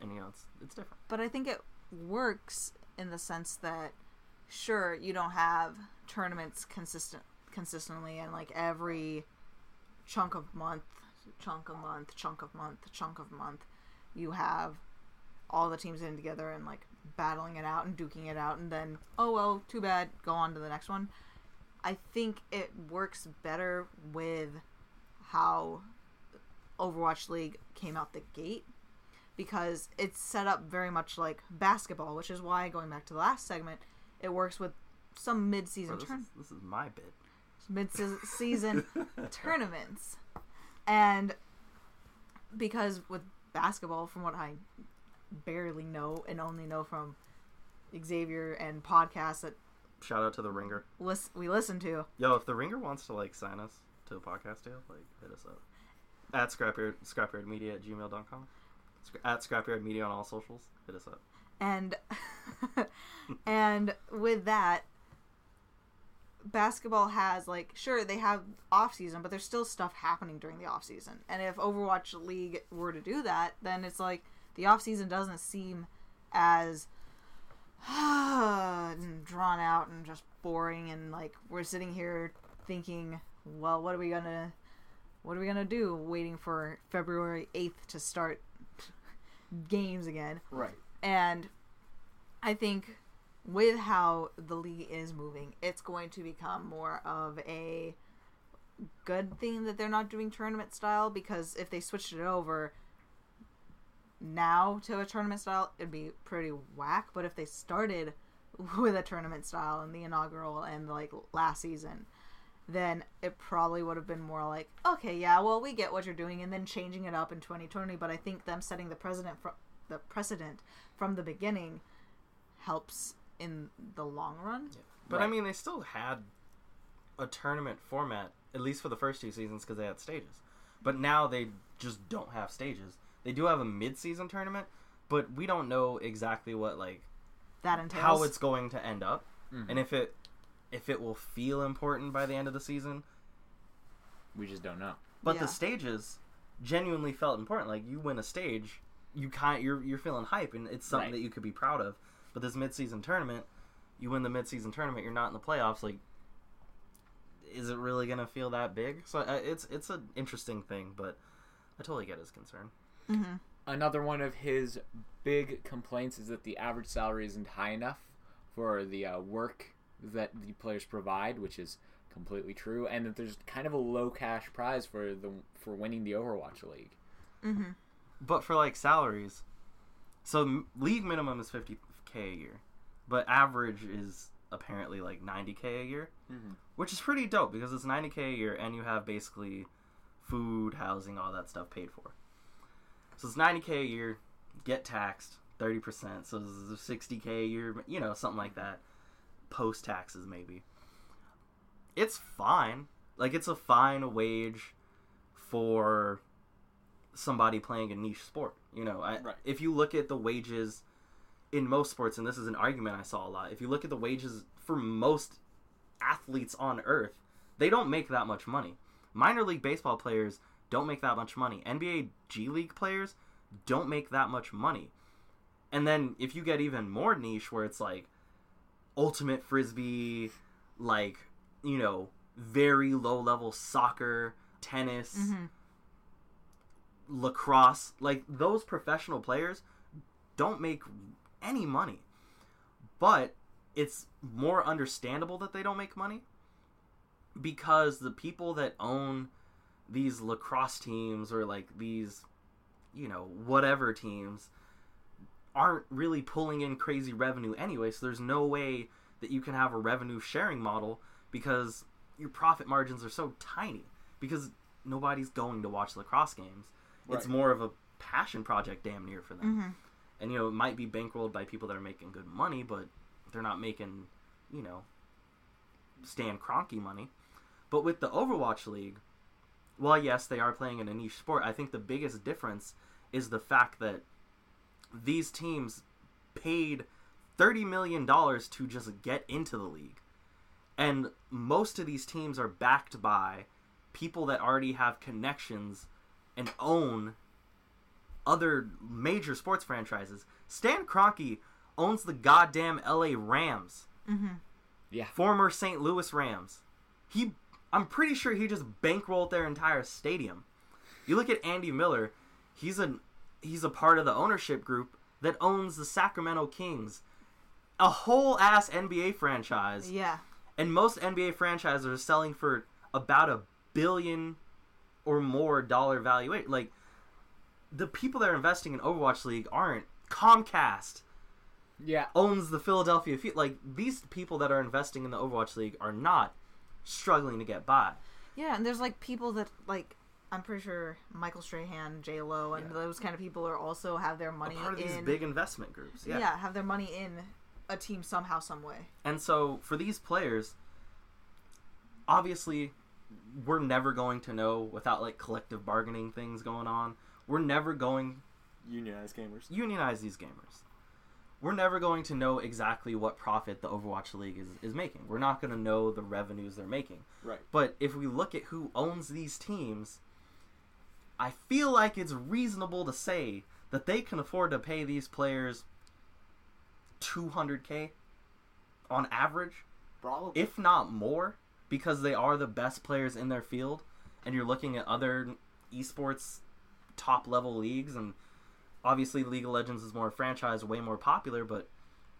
And 0.00 0.12
you 0.12 0.20
know, 0.20 0.28
it's 0.28 0.46
it's 0.62 0.74
different. 0.74 1.00
but 1.08 1.20
I 1.20 1.28
think 1.28 1.46
it 1.46 1.60
works 1.92 2.72
in 2.96 3.10
the 3.10 3.18
sense 3.18 3.56
that 3.62 3.92
sure 4.48 4.94
you 4.94 5.12
don't 5.12 5.32
have 5.32 5.74
tournaments 6.06 6.64
consistent 6.64 7.22
consistently 7.52 8.18
and 8.18 8.32
like 8.32 8.50
every 8.54 9.24
chunk 10.06 10.34
of 10.34 10.54
month 10.54 10.82
chunk 11.40 11.68
of 11.68 11.76
month 11.78 12.14
chunk 12.16 12.42
of 12.42 12.54
month 12.54 12.78
chunk 12.92 13.18
of 13.18 13.30
month 13.32 13.64
you 14.14 14.30
have 14.32 14.76
all 15.50 15.68
the 15.68 15.76
teams 15.76 16.00
in 16.00 16.16
together 16.16 16.50
and 16.50 16.64
like 16.64 16.86
battling 17.16 17.56
it 17.56 17.64
out 17.64 17.86
and 17.86 17.96
duking 17.96 18.30
it 18.30 18.36
out 18.36 18.58
and 18.58 18.70
then 18.70 18.98
oh 19.18 19.32
well 19.32 19.62
too 19.68 19.80
bad 19.80 20.08
go 20.24 20.32
on 20.32 20.54
to 20.54 20.60
the 20.60 20.68
next 20.68 20.88
one 20.88 21.08
i 21.84 21.96
think 22.12 22.38
it 22.50 22.70
works 22.90 23.28
better 23.42 23.86
with 24.12 24.50
how 25.28 25.80
overwatch 26.78 27.28
league 27.28 27.56
came 27.74 27.96
out 27.96 28.12
the 28.12 28.22
gate 28.34 28.64
because 29.40 29.88
it's 29.96 30.20
set 30.20 30.46
up 30.46 30.64
very 30.64 30.90
much 30.90 31.16
like 31.16 31.42
basketball, 31.50 32.14
which 32.14 32.30
is 32.30 32.42
why 32.42 32.68
going 32.68 32.90
back 32.90 33.06
to 33.06 33.14
the 33.14 33.18
last 33.18 33.46
segment, 33.46 33.80
it 34.20 34.32
works 34.34 34.60
with 34.60 34.72
some 35.14 35.48
mid-season 35.48 35.96
this, 35.96 36.06
turn 36.06 36.20
is, 36.20 36.26
this 36.36 36.52
is 36.52 36.62
my 36.62 36.88
bit. 36.90 37.12
mid-season 37.68 38.84
tournaments, 39.30 40.16
and 40.86 41.34
because 42.54 43.00
with 43.08 43.22
basketball, 43.54 44.06
from 44.06 44.22
what 44.22 44.34
I 44.34 44.52
barely 45.30 45.84
know 45.84 46.24
and 46.28 46.40
only 46.40 46.66
know 46.66 46.84
from 46.84 47.16
Xavier 48.04 48.52
and 48.54 48.82
podcasts 48.82 49.40
that 49.42 49.54
Shout 50.02 50.22
out 50.22 50.32
to 50.34 50.42
the 50.42 50.50
Ringer. 50.50 50.84
lis- 50.98 51.30
we 51.34 51.48
listen 51.48 51.78
to, 51.80 52.06
Yo, 52.18 52.34
if 52.34 52.46
the 52.46 52.54
Ringer 52.54 52.78
wants 52.78 53.06
to 53.06 53.12
like 53.12 53.34
sign 53.34 53.60
us 53.60 53.80
to 54.06 54.16
a 54.16 54.20
podcast 54.20 54.64
deal, 54.64 54.80
like 54.88 55.04
hit 55.22 55.30
us 55.32 55.44
up 55.46 55.60
at 56.32 56.48
scrapyard 56.50 56.94
scrapyardmedia 57.04 57.74
at 57.74 57.82
gmail.com. 57.82 58.46
At 59.24 59.40
scrapyard 59.40 59.82
media 59.82 60.04
on 60.04 60.10
all 60.10 60.24
socials. 60.24 60.62
Hit 60.86 60.94
us 60.94 61.06
up. 61.06 61.20
and 61.60 61.94
and 63.46 63.94
with 64.12 64.44
that 64.46 64.82
basketball 66.44 67.08
has 67.08 67.46
like 67.46 67.70
sure 67.74 68.02
they 68.04 68.16
have 68.18 68.40
off 68.72 68.94
season 68.94 69.20
but 69.20 69.30
there's 69.30 69.44
still 69.44 69.64
stuff 69.64 69.92
happening 69.92 70.38
during 70.38 70.58
the 70.58 70.64
off 70.64 70.82
season 70.82 71.18
and 71.28 71.42
if 71.42 71.56
overwatch 71.56 72.14
league 72.14 72.62
were 72.70 72.92
to 72.92 73.00
do 73.02 73.22
that 73.22 73.52
then 73.60 73.84
it's 73.84 74.00
like 74.00 74.24
the 74.60 74.66
off 74.66 74.82
season 74.82 75.08
doesn't 75.08 75.40
seem 75.40 75.86
as 76.32 76.86
drawn 79.24 79.58
out 79.58 79.88
and 79.88 80.04
just 80.04 80.22
boring 80.42 80.90
and 80.90 81.10
like 81.10 81.34
we're 81.48 81.64
sitting 81.64 81.94
here 81.94 82.32
thinking 82.66 83.20
well 83.58 83.82
what 83.82 83.94
are 83.94 83.98
we 83.98 84.10
gonna 84.10 84.52
what 85.22 85.34
are 85.36 85.40
we 85.40 85.46
gonna 85.46 85.64
do 85.64 85.94
waiting 85.94 86.36
for 86.36 86.78
february 86.90 87.48
8th 87.54 87.86
to 87.88 87.98
start 87.98 88.42
games 89.68 90.06
again 90.06 90.42
Right. 90.50 90.74
and 91.02 91.48
I 92.42 92.52
think 92.54 92.96
with 93.46 93.78
how 93.78 94.30
the 94.38 94.54
league 94.54 94.88
is 94.90 95.12
moving, 95.12 95.54
it's 95.60 95.82
going 95.82 96.08
to 96.10 96.22
become 96.22 96.66
more 96.66 97.02
of 97.04 97.38
a 97.46 97.94
good 99.04 99.38
thing 99.38 99.64
that 99.64 99.76
they're 99.76 99.90
not 99.90 100.08
doing 100.08 100.30
tournament 100.30 100.74
style 100.74 101.10
because 101.10 101.54
if 101.56 101.68
they 101.68 101.80
switched 101.80 102.14
it 102.14 102.20
over 102.20 102.72
now 104.20 104.80
to 104.84 105.00
a 105.00 105.06
tournament 105.06 105.40
style, 105.40 105.72
it'd 105.78 105.90
be 105.90 106.10
pretty 106.24 106.50
whack. 106.76 107.08
But 107.14 107.24
if 107.24 107.34
they 107.34 107.44
started 107.44 108.12
with 108.78 108.96
a 108.96 109.02
tournament 109.02 109.46
style 109.46 109.82
in 109.82 109.92
the 109.92 110.04
inaugural 110.04 110.62
and 110.62 110.88
like 110.88 111.12
last 111.32 111.62
season, 111.62 112.06
then 112.68 113.04
it 113.22 113.38
probably 113.38 113.82
would 113.82 113.96
have 113.96 114.06
been 114.06 114.20
more 114.20 114.46
like, 114.46 114.68
okay, 114.86 115.16
yeah, 115.16 115.40
well, 115.40 115.60
we 115.60 115.72
get 115.72 115.92
what 115.92 116.06
you're 116.06 116.14
doing, 116.14 116.40
and 116.40 116.52
then 116.52 116.64
changing 116.64 117.04
it 117.04 117.14
up 117.14 117.32
in 117.32 117.40
2020. 117.40 117.96
But 117.96 118.10
I 118.10 118.16
think 118.16 118.44
them 118.44 118.60
setting 118.60 118.88
the 118.88 118.94
precedent 118.94 119.40
from 119.40 119.52
the 119.88 119.98
precedent 119.98 120.60
from 120.96 121.16
the 121.16 121.22
beginning 121.22 121.80
helps 122.58 123.14
in 123.40 123.70
the 123.96 124.04
long 124.04 124.36
run. 124.42 124.70
But 125.08 125.20
I 125.20 125.26
mean, 125.26 125.42
they 125.42 125.52
still 125.52 125.80
had 125.80 126.18
a 127.18 127.26
tournament 127.26 127.80
format 127.80 128.30
at 128.54 128.60
least 128.60 128.82
for 128.82 128.88
the 128.88 128.96
first 128.96 129.20
two 129.20 129.30
seasons 129.30 129.64
because 129.64 129.76
they 129.76 129.86
had 129.86 130.00
stages. 130.00 130.42
But 130.82 130.98
now 130.98 131.26
they 131.26 131.48
just 131.78 132.08
don't 132.08 132.32
have 132.32 132.50
stages. 132.50 132.96
They 133.24 133.32
do 133.32 133.46
have 133.46 133.60
a 133.60 133.64
mid-season 133.64 134.28
tournament, 134.28 134.66
but 135.08 135.32
we 135.32 135.46
don't 135.46 135.68
know 135.68 135.98
exactly 135.98 136.54
what 136.54 136.78
like 136.78 137.02
That 137.62 137.78
entails 137.78 138.02
how 138.02 138.22
it's 138.22 138.38
going 138.38 138.70
to 138.70 138.84
end 138.84 139.02
up, 139.02 139.24
Mhm. 139.52 139.66
and 139.68 139.78
if 139.78 139.92
it 139.92 140.14
if 140.72 140.88
it 140.88 141.00
will 141.02 141.16
feel 141.16 141.62
important 141.62 142.12
by 142.12 142.24
the 142.26 142.34
end 142.34 142.46
of 142.46 142.54
the 142.54 142.60
season. 142.60 143.02
We 144.36 144.46
just 144.46 144.62
don't 144.62 144.78
know. 144.78 144.94
But 145.22 145.34
Yeah. 145.34 145.40
the 145.42 145.48
stages 145.48 146.20
genuinely 146.62 147.12
felt 147.12 147.40
important. 147.40 147.68
Like 147.68 147.84
you 147.84 147.98
win 147.98 148.18
a 148.20 148.22
stage, 148.22 148.80
you 149.12 149.28
kind 149.28 149.62
you're 149.62 149.82
you're 149.82 149.98
feeling 149.98 150.24
hype, 150.26 150.54
and 150.54 150.68
it's 150.68 150.86
something 150.86 151.06
Right. 151.08 151.12
that 151.12 151.20
you 151.20 151.28
could 151.30 151.42
be 151.42 151.50
proud 151.52 151.80
of. 151.80 151.96
But 152.32 152.42
this 152.42 152.54
mid-season 152.54 153.02
tournament, 153.02 153.44
you 153.98 154.10
win 154.10 154.22
the 154.22 154.30
mid-season 154.30 154.70
tournament, 154.70 155.02
you're 155.04 155.12
not 155.12 155.26
in 155.26 155.32
the 155.32 155.40
playoffs. 155.40 155.82
Like, 155.82 155.98
is 157.50 157.68
it 157.68 157.76
really 157.76 158.06
gonna 158.06 158.26
feel 158.28 158.50
that 158.50 158.74
big? 158.74 159.06
So 159.06 159.18
uh, 159.20 159.40
it's 159.42 159.64
it's 159.66 159.90
an 159.90 160.10
interesting 160.14 160.62
thing, 160.62 160.92
but 160.96 161.18
I 161.78 161.82
totally 161.82 162.06
get 162.06 162.18
his 162.18 162.30
concern. 162.30 162.70
Hmm 163.14 163.34
Another 163.66 164.02
one 164.02 164.20
of 164.20 164.34
his 164.36 164.80
big 165.22 165.62
complaints 165.62 166.18
is 166.18 166.28
that 166.28 166.42
the 166.44 166.56
average 166.56 166.86
salary 166.86 167.26
isn't 167.26 167.46
high 167.48 167.70
enough 167.70 167.98
for 168.54 168.84
the 168.84 169.06
uh, 169.06 169.20
work 169.20 169.74
that 170.02 170.30
the 170.44 170.52
players 170.54 170.84
provide, 170.84 171.38
which 171.38 171.58
is 171.58 171.76
completely 172.12 172.52
true, 172.54 172.86
and 172.88 173.06
that 173.06 173.16
there's 173.16 173.36
kind 173.46 173.66
of 173.66 173.72
a 173.72 173.76
low 173.76 174.10
cash 174.10 174.50
prize 174.52 174.86
for 174.86 175.14
the 175.14 175.30
for 175.54 175.74
winning 175.74 176.02
the 176.04 176.12
Overwatch 176.12 176.62
League. 176.64 176.90
hmm 177.42 177.72
But 178.20 178.42
for 178.42 178.56
like 178.56 178.74
salaries, 178.76 179.42
so 180.24 180.40
m- 180.42 180.66
league 180.78 181.04
minimum 181.04 181.38
is 181.38 181.50
50k 181.50 181.76
a 182.16 182.34
year, 182.34 182.60
but 183.08 183.28
average 183.28 183.84
is 183.84 184.30
apparently 184.50 185.00
like 185.00 185.22
90k 185.24 185.82
a 185.82 185.84
year. 185.84 186.08
Mm-hmm. 186.32 186.52
which 186.76 186.92
is 186.92 187.00
pretty 187.00 187.26
dope 187.26 187.52
because 187.52 187.72
it's 187.72 187.84
90k 187.84 188.18
a 188.32 188.36
year 188.36 188.54
and 188.54 188.74
you 188.74 188.82
have 188.82 189.04
basically 189.06 189.66
food, 190.22 190.74
housing, 190.74 191.18
all 191.18 191.30
that 191.32 191.50
stuff 191.50 191.70
paid 191.70 191.90
for. 191.90 192.12
So 193.20 193.28
it's 193.28 193.36
90k 193.36 193.82
a 193.82 193.84
year, 193.84 194.18
get 194.64 194.82
taxed 194.82 195.34
30%, 195.58 196.24
so 196.24 196.38
this 196.38 196.48
is 196.50 196.78
60k 196.78 197.26
a 197.26 197.46
year, 197.46 197.84
you 197.86 198.00
know, 198.00 198.14
something 198.14 198.38
like 198.38 198.54
that. 198.54 198.78
Post 199.50 199.84
taxes 199.84 200.26
maybe. 200.26 200.62
It's 201.94 202.16
fine. 202.16 202.86
Like 203.18 203.34
it's 203.34 203.46
a 203.46 203.54
fine 203.54 204.14
wage 204.14 204.74
for 205.34 206.22
somebody 207.12 207.58
playing 207.60 207.92
a 207.92 207.94
niche 207.94 208.22
sport. 208.22 208.54
You 208.74 208.86
know, 208.86 209.02
I, 209.02 209.18
Right. 209.18 209.36
if 209.44 209.60
you 209.60 209.74
look 209.74 209.94
at 209.94 210.08
the 210.08 210.16
wages 210.16 210.82
in 211.52 211.68
most 211.68 211.90
sports, 211.90 212.16
and 212.16 212.26
this 212.26 212.38
is 212.38 212.46
an 212.46 212.54
argument 212.54 212.96
I 212.98 213.02
saw 213.02 213.26
a 213.26 213.28
lot, 213.28 213.52
if 213.52 213.60
you 213.60 213.68
look 213.68 213.84
at 213.84 213.90
the 213.90 213.96
wages 213.98 214.44
for 214.56 214.76
most 214.76 215.40
athletes 216.00 216.54
on 216.54 216.80
earth, 216.86 217.12
they 217.58 217.68
don't 217.68 217.90
make 217.90 218.08
that 218.08 218.26
much 218.26 218.46
money. 218.46 218.78
Minor 219.12 219.42
league 219.42 219.60
baseball 219.60 219.98
players 219.98 220.40
don't 220.70 220.86
make 220.86 221.02
that 221.02 221.16
much 221.16 221.36
money. 221.36 221.62
NBA 221.66 222.08
G 222.28 222.48
League 222.48 222.74
players 222.74 223.14
don't 223.66 223.88
make 223.88 224.10
that 224.10 224.30
much 224.30 224.52
money. 224.52 224.90
And 225.72 225.86
then 225.86 226.16
if 226.18 226.34
you 226.34 226.42
get 226.42 226.60
even 226.60 226.90
more 226.90 227.14
niche 227.14 227.52
where 227.52 227.64
it's 227.64 227.80
like 227.80 228.06
ultimate 228.96 229.44
frisbee, 229.44 230.30
like, 230.78 231.18
you 231.62 231.78
know, 231.78 232.08
very 232.36 232.94
low 232.94 233.20
level 233.20 233.52
soccer, 233.52 234.34
tennis, 234.60 235.14
hmm 235.14 235.46
lacrosse, 237.10 237.92
like 238.00 238.22
those 238.28 238.64
professional 238.64 239.20
players 239.20 239.62
don't 240.36 240.60
make 240.60 240.82
any 241.42 241.66
money. 241.66 242.00
But 242.98 243.34
it's 243.74 244.06
more 244.22 244.64
understandable 244.66 245.38
that 245.38 245.52
they 245.52 245.62
don't 245.62 245.76
make 245.76 245.96
money 245.96 246.22
because 247.40 247.98
the 247.98 248.10
people 248.10 248.54
that 248.54 248.74
own 248.78 249.28
these 249.90 250.20
lacrosse 250.20 250.78
teams 250.78 251.32
or 251.32 251.44
like 251.44 251.66
these 251.78 252.22
you 252.94 253.08
know 253.08 253.28
whatever 253.44 253.92
teams 253.92 254.48
aren't 255.54 255.84
really 255.90 256.22
pulling 256.22 256.60
in 256.60 256.76
crazy 256.76 257.12
revenue 257.12 257.54
anyway 257.54 257.90
so 257.90 258.06
there's 258.06 258.20
no 258.20 258.44
way 258.44 258.88
that 259.20 259.30
you 259.30 259.40
can 259.40 259.54
have 259.54 259.72
a 259.72 259.78
revenue 259.78 260.20
sharing 260.20 260.60
model 260.60 261.00
because 261.30 261.84
your 262.18 262.28
profit 262.28 262.66
margins 262.66 263.04
are 263.04 263.10
so 263.10 263.34
tiny 263.38 263.84
because 264.20 264.50
nobody's 264.84 265.28
going 265.28 265.62
to 265.62 265.68
watch 265.68 265.96
lacrosse 265.96 266.34
games. 266.34 266.66
It's 267.10 267.26
more 267.26 267.50
of 267.50 267.60
a 267.60 267.70
passion 267.98 268.44
project 268.44 268.84
damn 268.84 269.04
near 269.04 269.20
for 269.20 269.34
them. 269.34 269.60
Hmm 269.60 269.70
and 270.20 270.30
you 270.30 270.38
know 270.38 270.48
it 270.48 270.52
might 270.52 270.76
be 270.76 270.86
bankrolled 270.86 271.32
by 271.32 271.44
people 271.44 271.66
that 271.68 271.76
are 271.76 271.80
making 271.80 272.12
good 272.12 272.26
money 272.26 272.62
but 272.62 272.84
they're 273.32 273.42
not 273.42 273.60
making 273.60 274.06
you 274.52 274.62
know 274.62 274.82
Stan 276.04 276.38
Kroenke 276.38 276.80
money. 276.80 277.08
But 277.68 277.84
with 277.84 278.00
the 278.00 278.08
Overwatch 278.08 278.66
League 278.66 278.98
while 279.80 279.98
yes 280.02 280.26
they 280.26 280.38
are 280.38 280.52
playing 280.52 280.78
in 280.78 280.88
a 280.88 280.94
niche 280.94 281.16
sport 281.16 281.42
I 281.44 281.52
think 281.52 281.72
the 281.72 281.78
biggest 281.78 282.22
difference 282.24 282.74
is 283.12 283.30
the 283.30 283.38
fact 283.40 283.80
that 283.80 284.02
these 284.92 285.30
teams 285.30 285.82
paid 286.34 286.84
30 287.38 287.64
million 287.64 288.06
dollars 288.06 288.46
to 288.48 288.66
just 288.66 289.02
get 289.02 289.24
into 289.28 289.56
the 289.56 289.64
league 289.64 290.00
and 290.78 291.10
most 291.30 291.78
of 291.78 291.86
these 291.86 292.06
teams 292.06 292.38
are 292.38 292.48
backed 292.48 293.00
by 293.02 293.46
people 293.92 294.26
that 294.26 294.40
already 294.40 294.72
have 294.72 295.00
connections 295.00 295.86
and 296.36 296.50
own 296.60 297.14
other 298.26 298.68
major 298.88 299.34
sports 299.34 299.64
franchises. 299.64 300.24
Stan 300.46 300.84
Kroenke 300.86 301.38
owns 301.76 302.02
the 302.04 302.12
goddamn 302.12 302.80
LA 302.86 303.12
Rams, 303.16 303.86
hmm 304.06 304.28
Yeah. 304.90 305.06
former 305.06 305.50
St. 305.50 305.80
Louis 305.80 306.12
Rams. 306.12 306.60
He 307.08 307.32
I'm 307.72 307.86
pretty 307.86 308.14
sure 308.14 308.32
he 308.34 308.46
just 308.48 308.64
bankrolled 308.82 309.30
their 309.30 309.46
entire 309.46 309.82
stadium. 309.84 310.44
You 311.06 311.16
look 311.16 311.30
at 311.30 311.44
Andy 311.44 311.70
Miller, 311.72 312.12
he's 312.54 312.78
a 312.78 312.94
he's 313.42 313.64
a 313.64 313.70
part 313.70 313.98
of 313.98 314.04
the 314.04 314.14
ownership 314.14 314.64
group 314.64 314.96
that 315.22 315.36
owns 315.40 315.76
the 315.76 315.84
Sacramento 315.84 316.46
Kings, 316.46 317.02
a 317.78 317.88
whole 317.90 318.38
ass 318.38 318.68
NBA 318.70 319.14
franchise. 319.16 319.90
Yeah. 319.90 320.18
And 320.58 320.72
most 320.72 320.98
NBA 321.00 321.34
franchises 321.36 321.86
are 321.86 321.96
selling 321.96 322.34
for 322.34 322.66
about 322.92 323.30
a 323.30 323.40
billion 323.72 324.36
or 325.04 325.20
more 325.20 325.62
dollar 325.62 326.00
valuation. 326.00 326.50
Like 326.50 326.70
the 327.72 327.86
people 327.86 328.20
that 328.20 328.28
are 328.30 328.34
investing 328.34 328.72
in 328.74 328.80
Overwatch 328.80 329.24
League 329.24 329.46
aren't 329.52 329.84
Comcast 330.10 331.02
Yeah. 331.78 332.06
owns 332.14 332.50
the 332.50 332.58
Philadelphia 332.58 333.16
Fe- 333.16 333.32
like 333.34 333.56
these 333.64 334.02
people 334.10 334.38
that 334.38 334.50
are 334.52 334.60
investing 334.60 335.04
in 335.04 335.10
the 335.10 335.16
Overwatch 335.18 335.56
League 335.56 335.76
are 335.80 335.92
not 335.92 336.34
struggling 336.84 337.38
to 337.38 337.44
get 337.44 337.64
by. 337.66 337.92
Yeah, 338.36 338.54
and 338.56 338.64
there's 338.64 338.80
like 338.80 339.00
people 339.00 339.32
that 339.32 339.48
like 339.66 339.96
I'm 340.32 340.42
pretty 340.42 340.62
sure 340.62 340.96
Michael 341.12 341.42
Strahan, 341.42 342.02
J 342.02 342.22
Lo, 342.22 342.54
and 342.54 342.66
Yeah. 342.68 342.72
those 342.72 343.00
kind 343.00 343.14
of 343.14 343.20
people 343.20 343.46
are 343.46 343.56
also 343.56 343.96
have 343.96 344.18
their 344.18 344.30
money 344.32 344.54
a 344.56 344.58
part 344.60 344.74
of 344.74 344.80
in 344.80 344.86
these 344.86 344.96
big 345.04 345.22
investment 345.22 345.72
groups. 345.72 346.06
yeah. 346.06 346.18
Yeah. 346.18 346.36
have 346.38 346.54
their 346.54 346.62
money 346.62 346.84
in 346.94 347.18
a 347.68 347.76
team 347.76 348.02
somehow, 348.02 348.38
some 348.38 348.62
way. 348.62 348.88
And 349.04 349.20
so 349.20 349.58
for 349.62 349.76
these 349.76 349.98
players, 349.98 350.54
obviously, 352.08 352.72
we're 353.46 353.58
never 353.60 353.92
going 353.92 354.20
to 354.22 354.32
know 354.32 354.60
without 354.60 355.00
like 355.02 355.18
collective 355.18 355.64
bargaining 355.64 356.12
things 356.12 356.42
going 356.42 356.66
on. 356.66 356.94
We're 357.26 357.38
never 357.40 357.72
going 357.74 358.22
Unionized 358.68 359.16
gamers. 359.16 359.44
unionize 359.50 360.00
these 360.00 360.16
gamers. 360.16 360.62
We're 361.42 361.52
never 361.52 361.80
going 361.80 362.02
to 362.04 362.14
know 362.14 362.38
exactly 362.38 362.94
what 362.94 363.16
profit 363.16 363.62
the 363.62 363.68
Overwatch 363.68 364.12
League 364.12 364.38
is, 364.38 364.48
is 364.62 364.74
making. 364.74 365.02
We're 365.08 365.18
not 365.18 365.40
going 365.40 365.52
to 365.52 365.58
know 365.58 365.90
the 365.90 366.02
revenues 366.02 366.56
they're 366.56 366.66
making. 366.66 367.04
Right. 367.24 367.38
But 367.50 367.76
if 367.80 367.94
we 367.94 368.06
look 368.06 368.34
at 368.34 368.44
who 368.44 368.70
owns 368.74 369.08
these 369.08 369.38
teams, 369.38 370.00
I 371.18 371.32
feel 371.48 371.70
like 371.70 371.96
it's 371.96 372.12
reasonable 372.12 372.84
to 372.84 372.92
say 372.92 373.44
that 373.70 373.86
they 373.86 374.02
can 374.02 374.18
afford 374.18 374.50
to 374.50 374.58
pay 374.58 374.84
these 374.84 375.08
players 375.08 375.64
200k 377.00 377.90
on 378.90 379.08
average, 379.10 379.64
Probably. 380.02 380.40
if 380.40 380.58
not 380.58 380.92
more, 380.92 381.36
because 381.70 382.02
they 382.02 382.14
are 382.14 382.36
the 382.36 382.46
best 382.46 382.82
players 382.82 383.16
in 383.16 383.28
their 383.28 383.42
field. 383.42 383.82
And 384.26 384.34
you're 384.34 384.44
looking 384.44 384.76
at 384.76 384.86
other 384.86 385.36
esports 385.74 386.40
top 386.96 387.26
level 387.26 387.56
leagues, 387.56 387.96
and 387.96 388.12
obviously 388.84 389.22
League 389.24 389.44
of 389.44 389.50
Legends 389.50 389.82
is 389.82 389.92
more 389.94 390.10
franchise, 390.10 390.64
way 390.64 390.80
more 390.80 390.96
popular, 390.96 391.44
but 391.44 391.68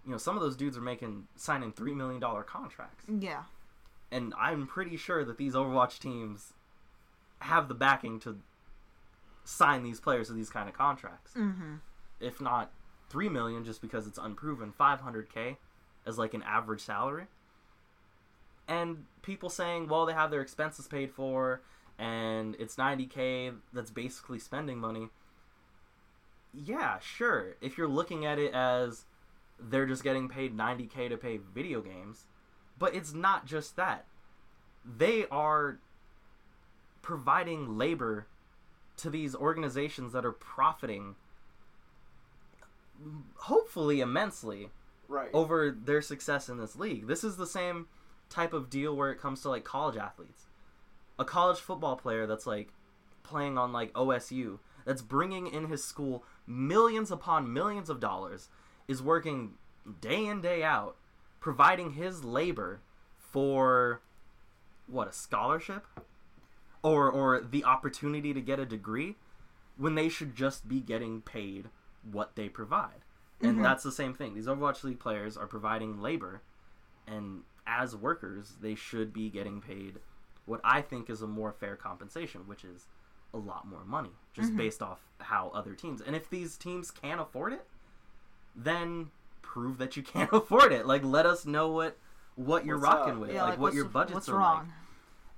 you 0.05 0.11
know, 0.13 0.19
some 0.19 0.35
of 0.37 0.43
those 0.43 0.57
dudes 0.57 0.77
are 0.77 0.83
making 0.83 1.27
signing 1.37 1.73
three 1.73 1.95
million 1.95 2.21
dollar 2.21 2.43
contracts, 2.43 3.05
Yeah. 3.09 3.43
and 4.11 4.33
I'm 4.39 4.67
pretty 4.67 4.97
sure 4.97 5.25
that 5.25 5.37
these 5.37 5.55
Overwatch 5.55 5.99
teams 5.99 6.53
have 7.41 7.69
the 7.69 7.75
backing 7.75 8.19
to 8.21 8.39
sign 9.45 9.83
these 9.83 10.01
players 10.01 10.29
to 10.29 10.33
these 10.35 10.51
kind 10.51 10.69
of 10.69 10.75
contracts. 10.75 11.33
Mm-hmm. 11.35 11.77
If 12.21 12.41
not 12.41 12.71
three 13.09 13.29
million, 13.29 13.65
just 13.65 13.81
because 13.83 14.07
it's 14.07 14.19
unproven, 14.19 14.73
five 14.73 15.01
hundred 15.01 15.33
k 15.33 15.57
as 16.07 16.17
like 16.19 16.33
an 16.35 16.43
average 16.43 16.81
salary. 16.81 17.27
And 18.69 19.05
people 19.23 19.49
saying, 19.51 19.89
well, 19.89 20.07
they 20.07 20.13
have 20.13 20.31
their 20.31 20.41
expenses 20.43 20.87
paid 20.87 21.11
for, 21.11 21.61
and 21.99 22.55
it's 22.59 22.79
ninety 22.79 23.07
k. 23.07 23.51
That's 23.73 23.91
basically 23.91 24.39
spending 24.39 24.79
money. 24.79 25.09
Yeah, 26.53 26.99
sure. 26.99 27.57
If 27.61 27.79
you're 27.79 27.89
looking 27.89 28.27
at 28.27 28.39
it 28.39 28.53
as 28.53 29.05
they're 29.59 29.87
just 29.87 30.03
getting 30.03 30.29
paid 30.29 30.57
90k 30.57 31.09
to 31.11 31.17
pay 31.17 31.37
video 31.39 31.81
games, 31.81 32.25
but 32.79 32.95
it's 32.95 33.13
not 33.13 33.47
just 33.47 33.77
that. 33.77 34.07
They 34.85 35.27
are 35.31 35.79
providing 37.03 37.77
labor 37.79 38.27
to 38.99 39.11
these 39.11 39.35
organizations 39.35 40.13
that 40.13 40.25
are 40.25 40.33
profiting 40.33 41.15
hopefully 43.37 44.01
immensely 44.01 44.71
Right. 45.09 45.31
over 45.33 45.71
their 45.73 46.03
success 46.03 46.49
in 46.49 46.59
this 46.59 46.77
league. 46.77 47.07
This 47.09 47.25
is 47.25 47.37
the 47.37 47.47
same 47.47 47.89
type 48.29 48.53
of 48.53 48.71
deal 48.71 48.95
where 48.95 49.11
it 49.11 49.19
comes 49.19 49.43
to 49.43 49.49
like 49.49 49.65
college 49.65 49.97
athletes. 49.97 50.47
A 51.19 51.25
college 51.25 51.59
football 51.59 51.97
player 51.97 52.27
that's 52.27 52.47
like 52.47 52.73
playing 53.25 53.59
on 53.59 53.73
like 53.73 53.93
OSU, 53.95 54.59
that's 54.85 55.03
bringing 55.03 55.47
in 55.47 55.69
his 55.69 55.85
school 55.85 56.25
millions 56.47 57.11
upon 57.11 57.53
millions 57.53 57.91
of 57.91 58.01
dollars, 58.01 58.49
is 58.89 59.03
working 59.03 59.55
day 60.01 60.27
in 60.27 60.41
day 60.41 60.63
out, 60.63 60.97
providing 61.41 61.93
his 61.93 62.25
labor 62.25 62.81
for 63.19 64.01
what 64.87 65.09
a 65.09 65.13
scholarship 65.13 65.87
or 66.83 67.11
or 67.11 67.41
the 67.41 67.65
opportunity 67.65 68.35
to 68.35 68.41
get 68.41 68.59
a 68.59 68.67
degree 68.67 69.17
when 69.77 69.95
they 69.95 70.09
should 70.09 70.35
just 70.35 70.69
be 70.69 70.81
getting 70.81 71.21
paid 71.23 71.69
what 72.11 72.35
they 72.37 72.49
provide. 72.49 73.05
And 73.41 73.59
Mhm. 73.59 73.63
that's 73.63 73.83
the 73.83 73.93
same 73.93 74.15
thing. 74.15 74.35
These 74.35 74.47
Overwatch 74.47 74.85
League 74.85 74.99
players 74.99 75.37
are 75.37 75.47
providing 75.47 76.01
labor 76.01 76.43
and 77.07 77.45
as 77.67 77.95
workers, 77.95 78.57
they 78.61 78.75
should 78.75 79.13
be 79.13 79.31
getting 79.31 79.61
paid 79.61 80.01
what 80.45 80.61
I 80.65 80.83
think 80.83 81.09
is 81.09 81.23
a 81.23 81.27
more 81.27 81.53
fair 81.53 81.77
compensation, 81.77 82.47
which 82.47 82.65
is 82.65 82.87
a 83.33 83.39
lot 83.39 83.67
more 83.67 83.85
money 83.85 84.11
just 84.33 84.53
Mhm. 84.53 84.57
based 84.57 84.83
off 84.83 85.01
how 85.19 85.49
other 85.51 85.75
teams. 85.75 86.01
And 86.01 86.15
if 86.17 86.29
these 86.31 86.57
teams 86.57 86.91
can't 86.91 87.21
afford 87.21 87.53
it, 87.53 87.67
then 88.57 89.11
prove 89.43 89.79
that 89.79 89.97
you 89.97 90.03
can't 90.15 90.33
afford 90.33 90.73
it. 90.73 90.87
Like 90.87 91.03
let 91.05 91.27
us 91.27 91.45
know 91.47 91.69
what 91.69 91.97
what 92.37 92.65
you're 92.65 92.79
What's 92.79 92.95
rocking 92.95 93.15
up? 93.15 93.21
with, 93.21 93.33
Yeah. 93.33 93.43
like, 93.43 93.51
Like, 93.53 93.59
what 93.59 93.75
your 93.75 93.85
budgets 93.85 94.15
what's 94.15 94.29
are 94.29 94.37
wrong? 94.39 94.59
like. 94.67 94.75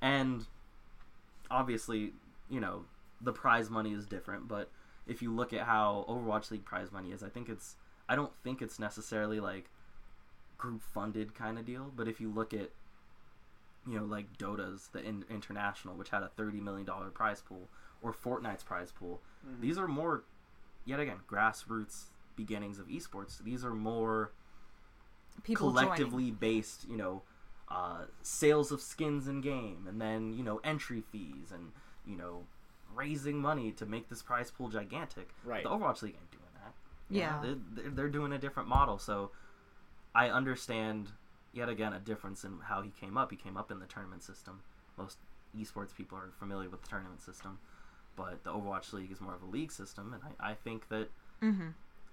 And 0.02 0.46
obviously, 1.50 2.14
you 2.48 2.60
know, 2.60 2.84
the 3.20 3.32
prize 3.32 3.70
money 3.70 3.92
is 3.92 4.06
different, 4.06 4.46
but 4.48 4.70
if 5.06 5.20
you 5.22 5.32
look 5.32 5.52
at 5.52 5.62
how 5.66 6.04
Overwatch 6.08 6.50
League 6.50 6.64
prize 6.64 6.92
money 6.92 7.12
is, 7.12 7.22
I 7.22 7.28
think 7.28 7.48
it's 7.48 7.76
I 8.08 8.14
don't 8.16 8.32
think 8.42 8.60
it's 8.62 8.78
necessarily 8.78 9.40
like 9.40 9.70
group 10.58 10.82
funded 10.82 11.34
kind 11.34 11.58
of 11.58 11.64
deal, 11.64 11.92
but 11.94 12.06
if 12.08 12.20
you 12.20 12.30
look 12.30 12.52
at 12.54 12.70
you 13.84 13.98
know, 13.98 14.04
like 14.04 14.38
Dota's 14.38 14.88
the 14.92 15.02
in- 15.02 15.24
international, 15.28 15.96
which 15.96 16.10
had 16.10 16.22
a 16.22 16.28
thirty 16.28 16.60
million 16.60 16.86
dollar 16.86 17.10
prize 17.10 17.40
pool, 17.40 17.68
or 18.02 18.12
Fortnite's 18.12 18.62
prize 18.64 18.90
pool, 18.92 19.20
Mm-hmm. 19.46 19.60
these 19.60 19.76
are 19.78 19.88
more, 19.88 20.22
yet 20.84 21.00
again, 21.00 21.16
grassroots 21.28 22.04
beginnings 22.36 22.78
of 22.78 22.86
esports. 22.86 23.42
These 23.42 23.64
are 23.64 23.74
more 23.74 24.30
People 25.42 25.70
collectively 25.70 26.30
based, 26.30 26.86
you 26.88 26.96
know, 26.96 27.22
uh, 27.68 28.04
sales 28.22 28.70
of 28.70 28.80
skins 28.80 29.26
in 29.26 29.40
game, 29.40 29.86
and 29.88 30.00
then 30.00 30.32
you 30.32 30.44
know 30.44 30.60
entry 30.62 31.02
fees, 31.10 31.50
and 31.52 31.72
you 32.06 32.16
know 32.16 32.44
raising 32.94 33.38
money 33.40 33.72
to 33.72 33.86
make 33.86 34.08
this 34.10 34.22
prize 34.22 34.50
pool 34.50 34.68
gigantic. 34.68 35.30
Right. 35.44 35.64
The 35.64 35.70
Overwatch 35.70 36.02
League 36.02 36.14
ain't 36.20 36.30
doing 36.30 36.44
that. 36.62 36.74
Yeah. 37.08 37.40
They're, 37.42 37.56
they're, 37.74 37.90
they're 37.90 38.08
doing 38.10 38.32
a 38.32 38.38
different 38.38 38.68
model, 38.68 38.98
so 38.98 39.30
I 40.14 40.28
understand 40.28 41.08
yet 41.52 41.68
again 41.68 41.94
a 41.94 41.98
difference 41.98 42.44
in 42.44 42.58
how 42.68 42.82
he 42.82 42.90
came 42.90 43.16
up. 43.16 43.30
He 43.30 43.36
came 43.36 43.56
up 43.56 43.70
in 43.70 43.80
the 43.80 43.86
tournament 43.86 44.22
system. 44.22 44.60
Most 44.98 45.16
esports 45.58 45.94
people 45.96 46.16
are 46.18 46.30
familiar 46.38 46.68
with 46.68 46.82
the 46.82 46.88
tournament 46.88 47.22
system, 47.22 47.58
but 48.16 48.44
the 48.44 48.50
Overwatch 48.50 48.92
League 48.92 49.10
is 49.12 49.20
more 49.20 49.34
of 49.34 49.42
a 49.42 49.46
league 49.46 49.72
system, 49.72 50.12
and 50.14 50.22
I, 50.40 50.50
I 50.50 50.54
think 50.54 50.88
that 50.88 51.08
Mm-hmm. 51.42 51.68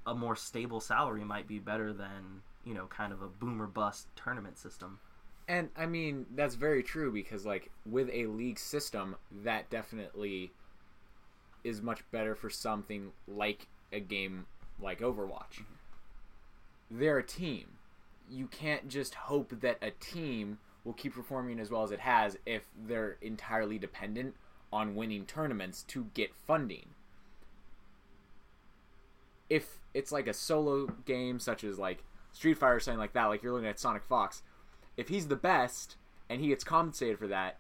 a 0.07 0.15
more 0.15 0.35
stable 0.35 0.79
salary 0.79 1.23
might 1.23 1.47
be 1.47 1.59
better 1.59 1.93
than 1.93 2.41
you 2.65 2.73
know 2.73 2.87
kind 2.87 3.13
of 3.13 3.21
a 3.21 3.27
boomer 3.27 3.67
bust 3.67 4.07
tournament 4.15 4.57
system. 4.57 4.99
And 5.47 5.69
I 5.75 5.85
mean, 5.87 6.25
that's 6.35 6.55
very 6.55 6.83
true 6.83 7.11
because, 7.11 7.45
like, 7.45 7.71
with 7.85 8.09
a 8.13 8.25
league 8.27 8.59
system, 8.59 9.15
that 9.43 9.69
definitely 9.69 10.51
is 11.63 11.81
much 11.81 12.03
better 12.11 12.35
for 12.35 12.49
something 12.51 13.11
like 13.27 13.67
a 13.91 13.99
game 13.99 14.45
like 14.79 14.99
Overwatch. 14.99 15.63
They're 16.91 17.17
a 17.17 17.23
team. 17.23 17.65
You 18.29 18.47
can't 18.47 18.87
just 18.87 19.15
hope 19.15 19.61
that 19.61 19.77
a 19.81 19.91
team 19.91 20.59
will 20.83 20.93
keep 20.93 21.13
performing 21.15 21.59
as 21.59 21.69
well 21.69 21.83
as 21.83 21.91
it 21.91 21.99
has 21.99 22.37
if 22.45 22.63
they're 22.87 23.17
entirely 23.21 23.77
dependent 23.77 24.35
on 24.71 24.95
winning 24.95 25.25
tournaments 25.25 25.83
to 25.83 26.07
get 26.13 26.35
funding. 26.35 26.89
If 29.49 29.79
it's 29.93 30.11
like 30.11 30.27
a 30.27 30.33
solo 30.33 30.87
game, 31.05 31.39
such 31.39 31.63
as 31.63 31.79
like 31.79 32.03
Street 32.31 32.57
Fighter 32.57 32.75
or 32.75 32.79
something 32.79 32.99
like 32.99 33.13
that, 33.13 33.25
like 33.25 33.41
you're 33.41 33.53
looking 33.53 33.67
at 33.67 33.79
Sonic 33.79 34.03
Fox, 34.03 34.43
if 34.97 35.07
he's 35.09 35.27
the 35.27 35.35
best 35.35 35.95
and 36.29 36.41
he 36.41 36.49
gets 36.49 36.63
compensated 36.63 37.17
for 37.17 37.27
that, 37.27 37.57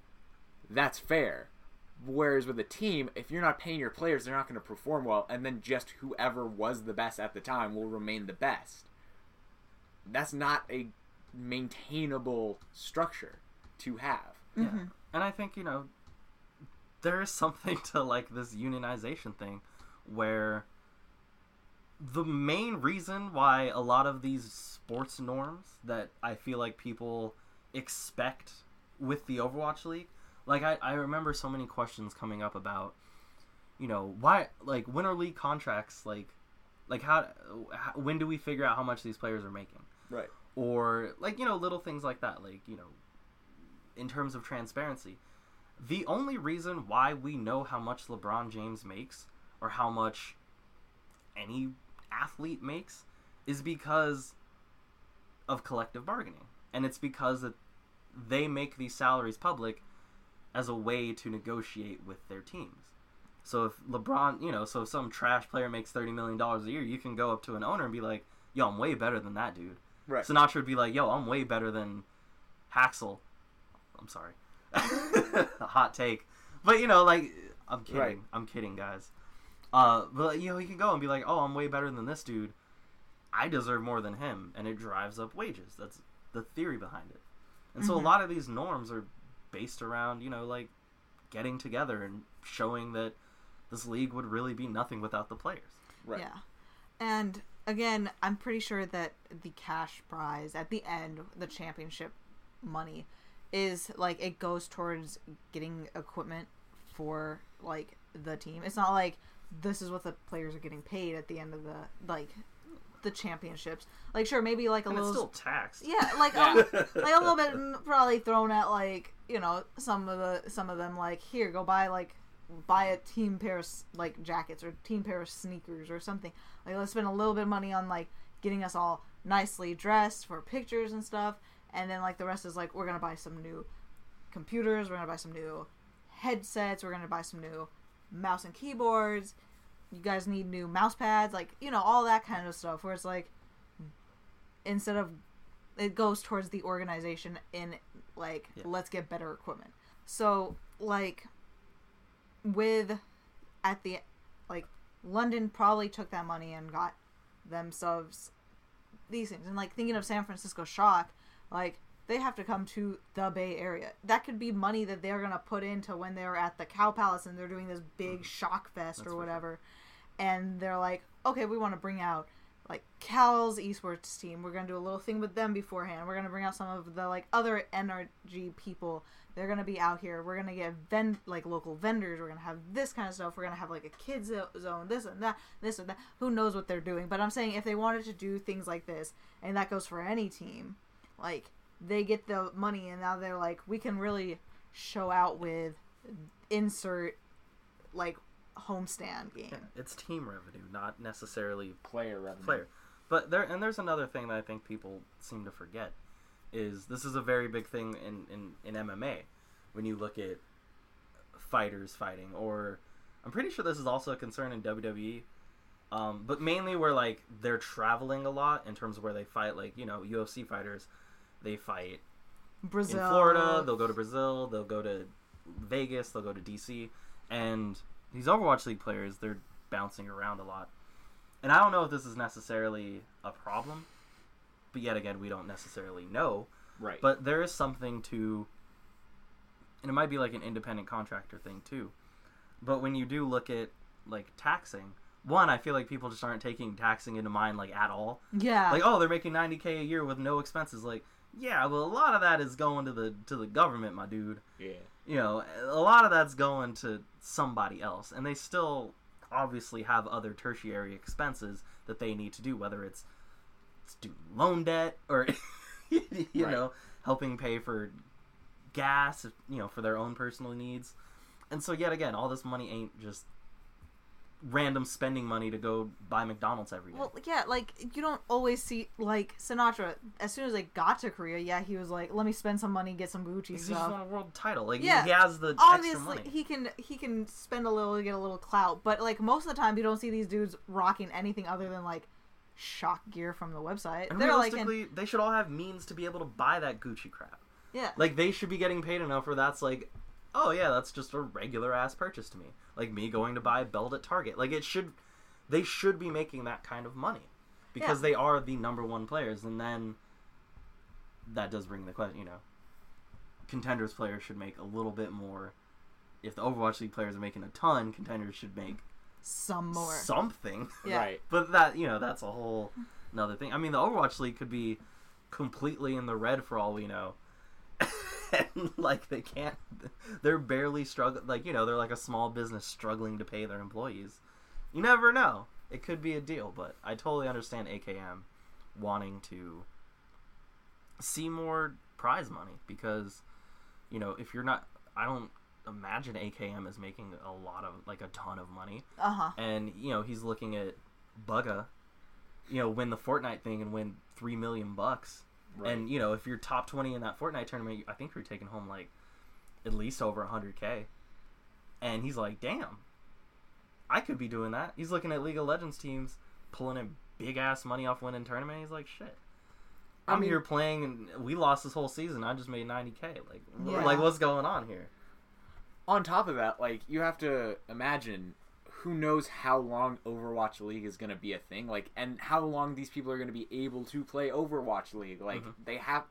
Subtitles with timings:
[0.69, 1.49] that's fair.
[2.05, 5.03] Whereas with a team, if you're not paying your players, they're not going to perform
[5.03, 8.85] well, and then just whoever was the best at the time will remain the best.
[10.09, 10.87] That's not a
[11.33, 13.39] maintainable structure
[13.79, 14.37] to have.
[14.57, 14.85] Mm-hmm.
[15.13, 15.85] And I think you know
[17.01, 19.61] there is something to like this unionization thing,
[20.05, 20.65] where
[21.99, 27.35] the main reason why a lot of these sports norms that I feel like people
[27.73, 28.51] expect
[28.99, 30.07] with the Overwatch League,
[30.45, 32.93] like I, I remember so many questions coming up about,
[33.79, 36.29] you know, why like when are league contracts like,
[36.87, 37.27] like how,
[37.71, 39.79] how when do we figure out how much these players are making?
[40.09, 40.29] Right.
[40.55, 42.89] or like you know little things like that like you know
[43.95, 45.17] in terms of transparency
[45.87, 49.27] the only reason why we know how much lebron james makes
[49.61, 50.35] or how much
[51.37, 51.69] any
[52.11, 53.05] athlete makes
[53.47, 54.33] is because
[55.47, 57.53] of collective bargaining and it's because that
[58.27, 59.81] they make these salaries public
[60.53, 62.91] as a way to negotiate with their teams
[63.43, 66.71] so if lebron you know so if some trash player makes 30 million dollars a
[66.71, 69.19] year you can go up to an owner and be like yo i'm way better
[69.19, 69.77] than that dude
[70.09, 70.25] Right.
[70.25, 72.03] Sinatraa would be like, "Yo, I'm way better than
[72.73, 73.19] Haxel."
[73.99, 74.33] I'm sorry,
[75.59, 76.27] hot take,
[76.63, 77.31] but you know, like,
[77.67, 77.99] I'm kidding.
[78.01, 78.17] Right.
[78.33, 79.11] I'm kidding, guys.
[79.71, 82.05] Uh, but you know, he can go and be like, "Oh, I'm way better than
[82.05, 82.53] this dude.
[83.31, 85.75] I deserve more than him," and it drives up wages.
[85.77, 86.01] That's
[86.31, 87.21] the theory behind it.
[87.75, 88.03] And so a Mhm.
[88.03, 89.05] lot of these norms are
[89.51, 90.69] based around, you know, like
[91.29, 93.13] getting together and showing that
[93.69, 95.61] this league would really be nothing without the players.
[96.03, 96.21] Right.
[96.21, 96.37] Yeah.
[96.99, 102.11] And again, I'm pretty sure that the cash prize at the end, the championship
[102.63, 103.05] money,
[103.51, 105.19] is like it goes towards
[105.51, 106.47] getting equipment
[106.93, 108.61] for like the team.
[108.65, 109.17] It's not like
[109.61, 111.75] this is what the players are getting paid at the end of the
[112.07, 112.29] like
[113.01, 113.87] the championships.
[114.13, 115.83] Like sure, maybe like a and it's little still taxed.
[115.85, 116.53] yeah, like Yeah.
[116.71, 120.69] A, like a little bit probably thrown at like you know some of the some
[120.69, 122.15] of them like here go buy like
[122.67, 126.31] buy a team pair of like jackets or team pair of sneakers or something.
[126.65, 128.07] Like let's spend a little bit of money on like
[128.41, 131.35] getting us all nicely dressed for pictures and stuff,
[131.73, 133.65] and then like the rest is like we're gonna buy some new
[134.31, 135.67] computers, we're gonna buy some new
[136.09, 137.67] headsets, we're gonna buy some new
[138.11, 139.33] mouse and keyboards.
[139.91, 142.83] You guys need new mouse pads, like you know all that kind of stuff.
[142.83, 143.29] Where it's like
[144.65, 145.11] instead of
[145.77, 147.75] it goes towards the organization in
[148.15, 148.63] like Yeah.
[148.65, 149.71] let's get better equipment.
[150.05, 151.27] So like
[152.43, 152.99] with
[153.63, 153.99] at the
[154.49, 154.65] like
[155.03, 156.93] London probably took that money and got
[157.49, 158.31] themselves
[159.09, 159.47] these things.
[159.47, 161.11] And like thinking of San Francisco Shock,
[161.51, 163.91] like they have to come to the Bay Area.
[164.03, 167.25] That could be money that they're gonna put into when they're at the Cow Palace
[167.25, 168.23] and they're doing this big mm.
[168.23, 169.19] shock fest That's or for sure.
[169.19, 169.59] whatever.
[170.17, 172.27] And they're like, okay, we want to bring out
[172.69, 174.43] like Cal's esports team.
[174.43, 176.07] We're gonna do a little thing with them beforehand.
[176.07, 179.03] We're gonna bring out some of the like other NRG people.
[179.35, 180.23] They're gonna be out here.
[180.23, 180.73] We're gonna get
[181.25, 182.19] like local vendors.
[182.19, 183.37] We're gonna have this kind of stuff.
[183.37, 185.97] We're gonna have like a kids zone, this and that, this and that.
[186.19, 187.07] Who knows what they're doing?
[187.07, 190.01] But I'm saying if they wanted to do things like this, and that goes for
[190.01, 190.75] any team,
[191.21, 191.51] like
[191.81, 194.39] they get the money, and now they're like, we can really
[194.71, 195.73] show out with
[196.49, 197.17] insert
[197.93, 198.17] like
[198.57, 199.49] homestand game.
[199.51, 202.45] Yeah, it's team revenue, not necessarily Player revenue.
[202.45, 202.67] player.
[203.09, 205.91] But there and there's another thing that I think people seem to forget
[206.51, 209.19] is this is a very big thing in, in, in MMA
[209.73, 210.37] when you look at
[211.37, 212.79] fighters fighting or
[213.23, 215.21] I'm pretty sure this is also a concern in WWE.
[215.91, 219.55] Um, but mainly where like they're traveling a lot in terms of where they fight
[219.55, 220.87] like, you know, UFC fighters,
[221.43, 221.99] they fight
[222.63, 225.05] Brazil, in Florida, they'll go to Brazil, they'll go to
[225.61, 226.89] Vegas, they'll go to DC,
[227.29, 227.77] and
[228.13, 229.37] these Overwatch League players, they're
[229.69, 230.69] bouncing around a lot.
[231.41, 233.85] And I don't know if this is necessarily a problem,
[234.73, 236.47] but yet again, we don't necessarily know.
[236.79, 236.99] Right.
[237.01, 238.45] But there is something to,
[239.81, 241.91] and it might be like an independent contractor thing too.
[242.61, 243.69] But when you do look at
[244.07, 247.89] like taxing, one, I feel like people just aren't taking taxing into mind like at
[247.89, 251.03] all yeah, like oh they're making 90k a year with no expenses like
[251.37, 254.39] yeah well a lot of that is going to the to the government my dude
[254.57, 254.71] yeah.
[255.05, 258.93] you know a lot of that's going to somebody else and they still
[259.31, 263.03] obviously have other tertiary expenses that they need to do whether it's
[263.85, 265.27] student loan debt or
[265.89, 266.51] you Right.
[266.51, 266.71] know
[267.03, 267.91] helping pay for
[268.73, 270.93] gas you know for their own personal needs
[271.51, 273.25] and so yet again all this money ain't just
[274.41, 278.63] random spending money to go buy mcdonald's every day Well, yeah, like you don't always
[278.63, 279.95] see like Sinatraa.
[280.21, 282.71] As soon as they got to Korea, yeah, he was like, "Let me spend some
[282.71, 284.65] money, get some Gucci He just stuff." won a world title.
[284.65, 285.03] Like Yeah.
[285.03, 288.17] he has the extra Obviously, he can he can spend a little to get a
[288.17, 291.45] little clout, but like most of the time, you don't see these dudes rocking anything
[291.45, 292.07] other than like
[292.55, 294.09] shock gear from the website.
[294.09, 296.79] and They're like, realistically, they should all have means to be able to buy that
[296.79, 297.39] Gucci crap.
[297.73, 299.89] yeah, Like they should be getting paid enough where that's like,
[300.35, 302.45] oh yeah, that's just a regular ass purchase to me.
[302.75, 304.37] Like me going to buy a belt at Target.
[304.37, 304.91] Like it should,
[305.49, 307.27] they should be making that kind of money
[307.73, 308.09] because Yeah.
[308.09, 309.43] they are the number one players.
[309.43, 309.95] And then
[311.33, 312.39] that does bring the question, you know,
[313.47, 315.53] contenders players should make a little bit more.
[316.21, 318.77] If the Overwatch League players are making a ton, contenders should make
[319.21, 319.93] some more.
[319.93, 320.67] something.
[320.85, 320.97] Yeah.
[320.97, 321.21] Right.
[321.29, 322.71] But that you know that's a whole
[323.13, 323.53] another thing.
[323.53, 324.77] I mean, the Overwatch League could be
[325.31, 327.13] completely in the red for all we know,
[328.33, 329.55] and like they can't.
[330.21, 331.27] They're barely struggling.
[331.27, 334.19] Like you know, they're like a small business struggling to pay their employees.
[334.73, 335.45] You never know.
[335.71, 338.21] It could be a deal, but I totally understand AKM
[338.79, 339.63] wanting to
[340.99, 343.21] see more prize money because
[343.89, 345.29] you know if you're not, I don't
[345.67, 349.31] imagine AKM is making a lot of like a ton of money Uh huh.
[349.37, 350.75] and you know he's looking at
[351.27, 351.65] Bugha,
[352.49, 355.23] you know, win the Fortnite thing and win three million bucks.
[355.57, 355.71] Right.
[355.73, 358.47] And you know, if you're top twenty in that Fortnite tournament, I think you're taking
[358.47, 358.89] home like
[359.65, 360.85] at least over hundred k.
[361.81, 362.77] And he's like, "Damn,
[363.89, 366.17] I could be doing that." He's looking at League of Legends teams
[366.51, 368.59] pulling in big ass money off winning tournament.
[368.61, 369.15] He's like, "Shit."
[370.07, 372.23] I I'm mean- here playing, and we lost this whole season.
[372.23, 373.19] I just made 90k.
[373.29, 373.83] Like, Yeah.
[373.83, 374.87] like what's going on here?
[375.87, 378.35] on top of that, like you have to imagine
[378.83, 382.39] who knows how long Overwatch League is going to be a thing, like, and how
[382.39, 385.21] long these people are going to be able to play Overwatch League.
[385.21, 385.53] Like, Mhm.
[385.65, 386.05] they have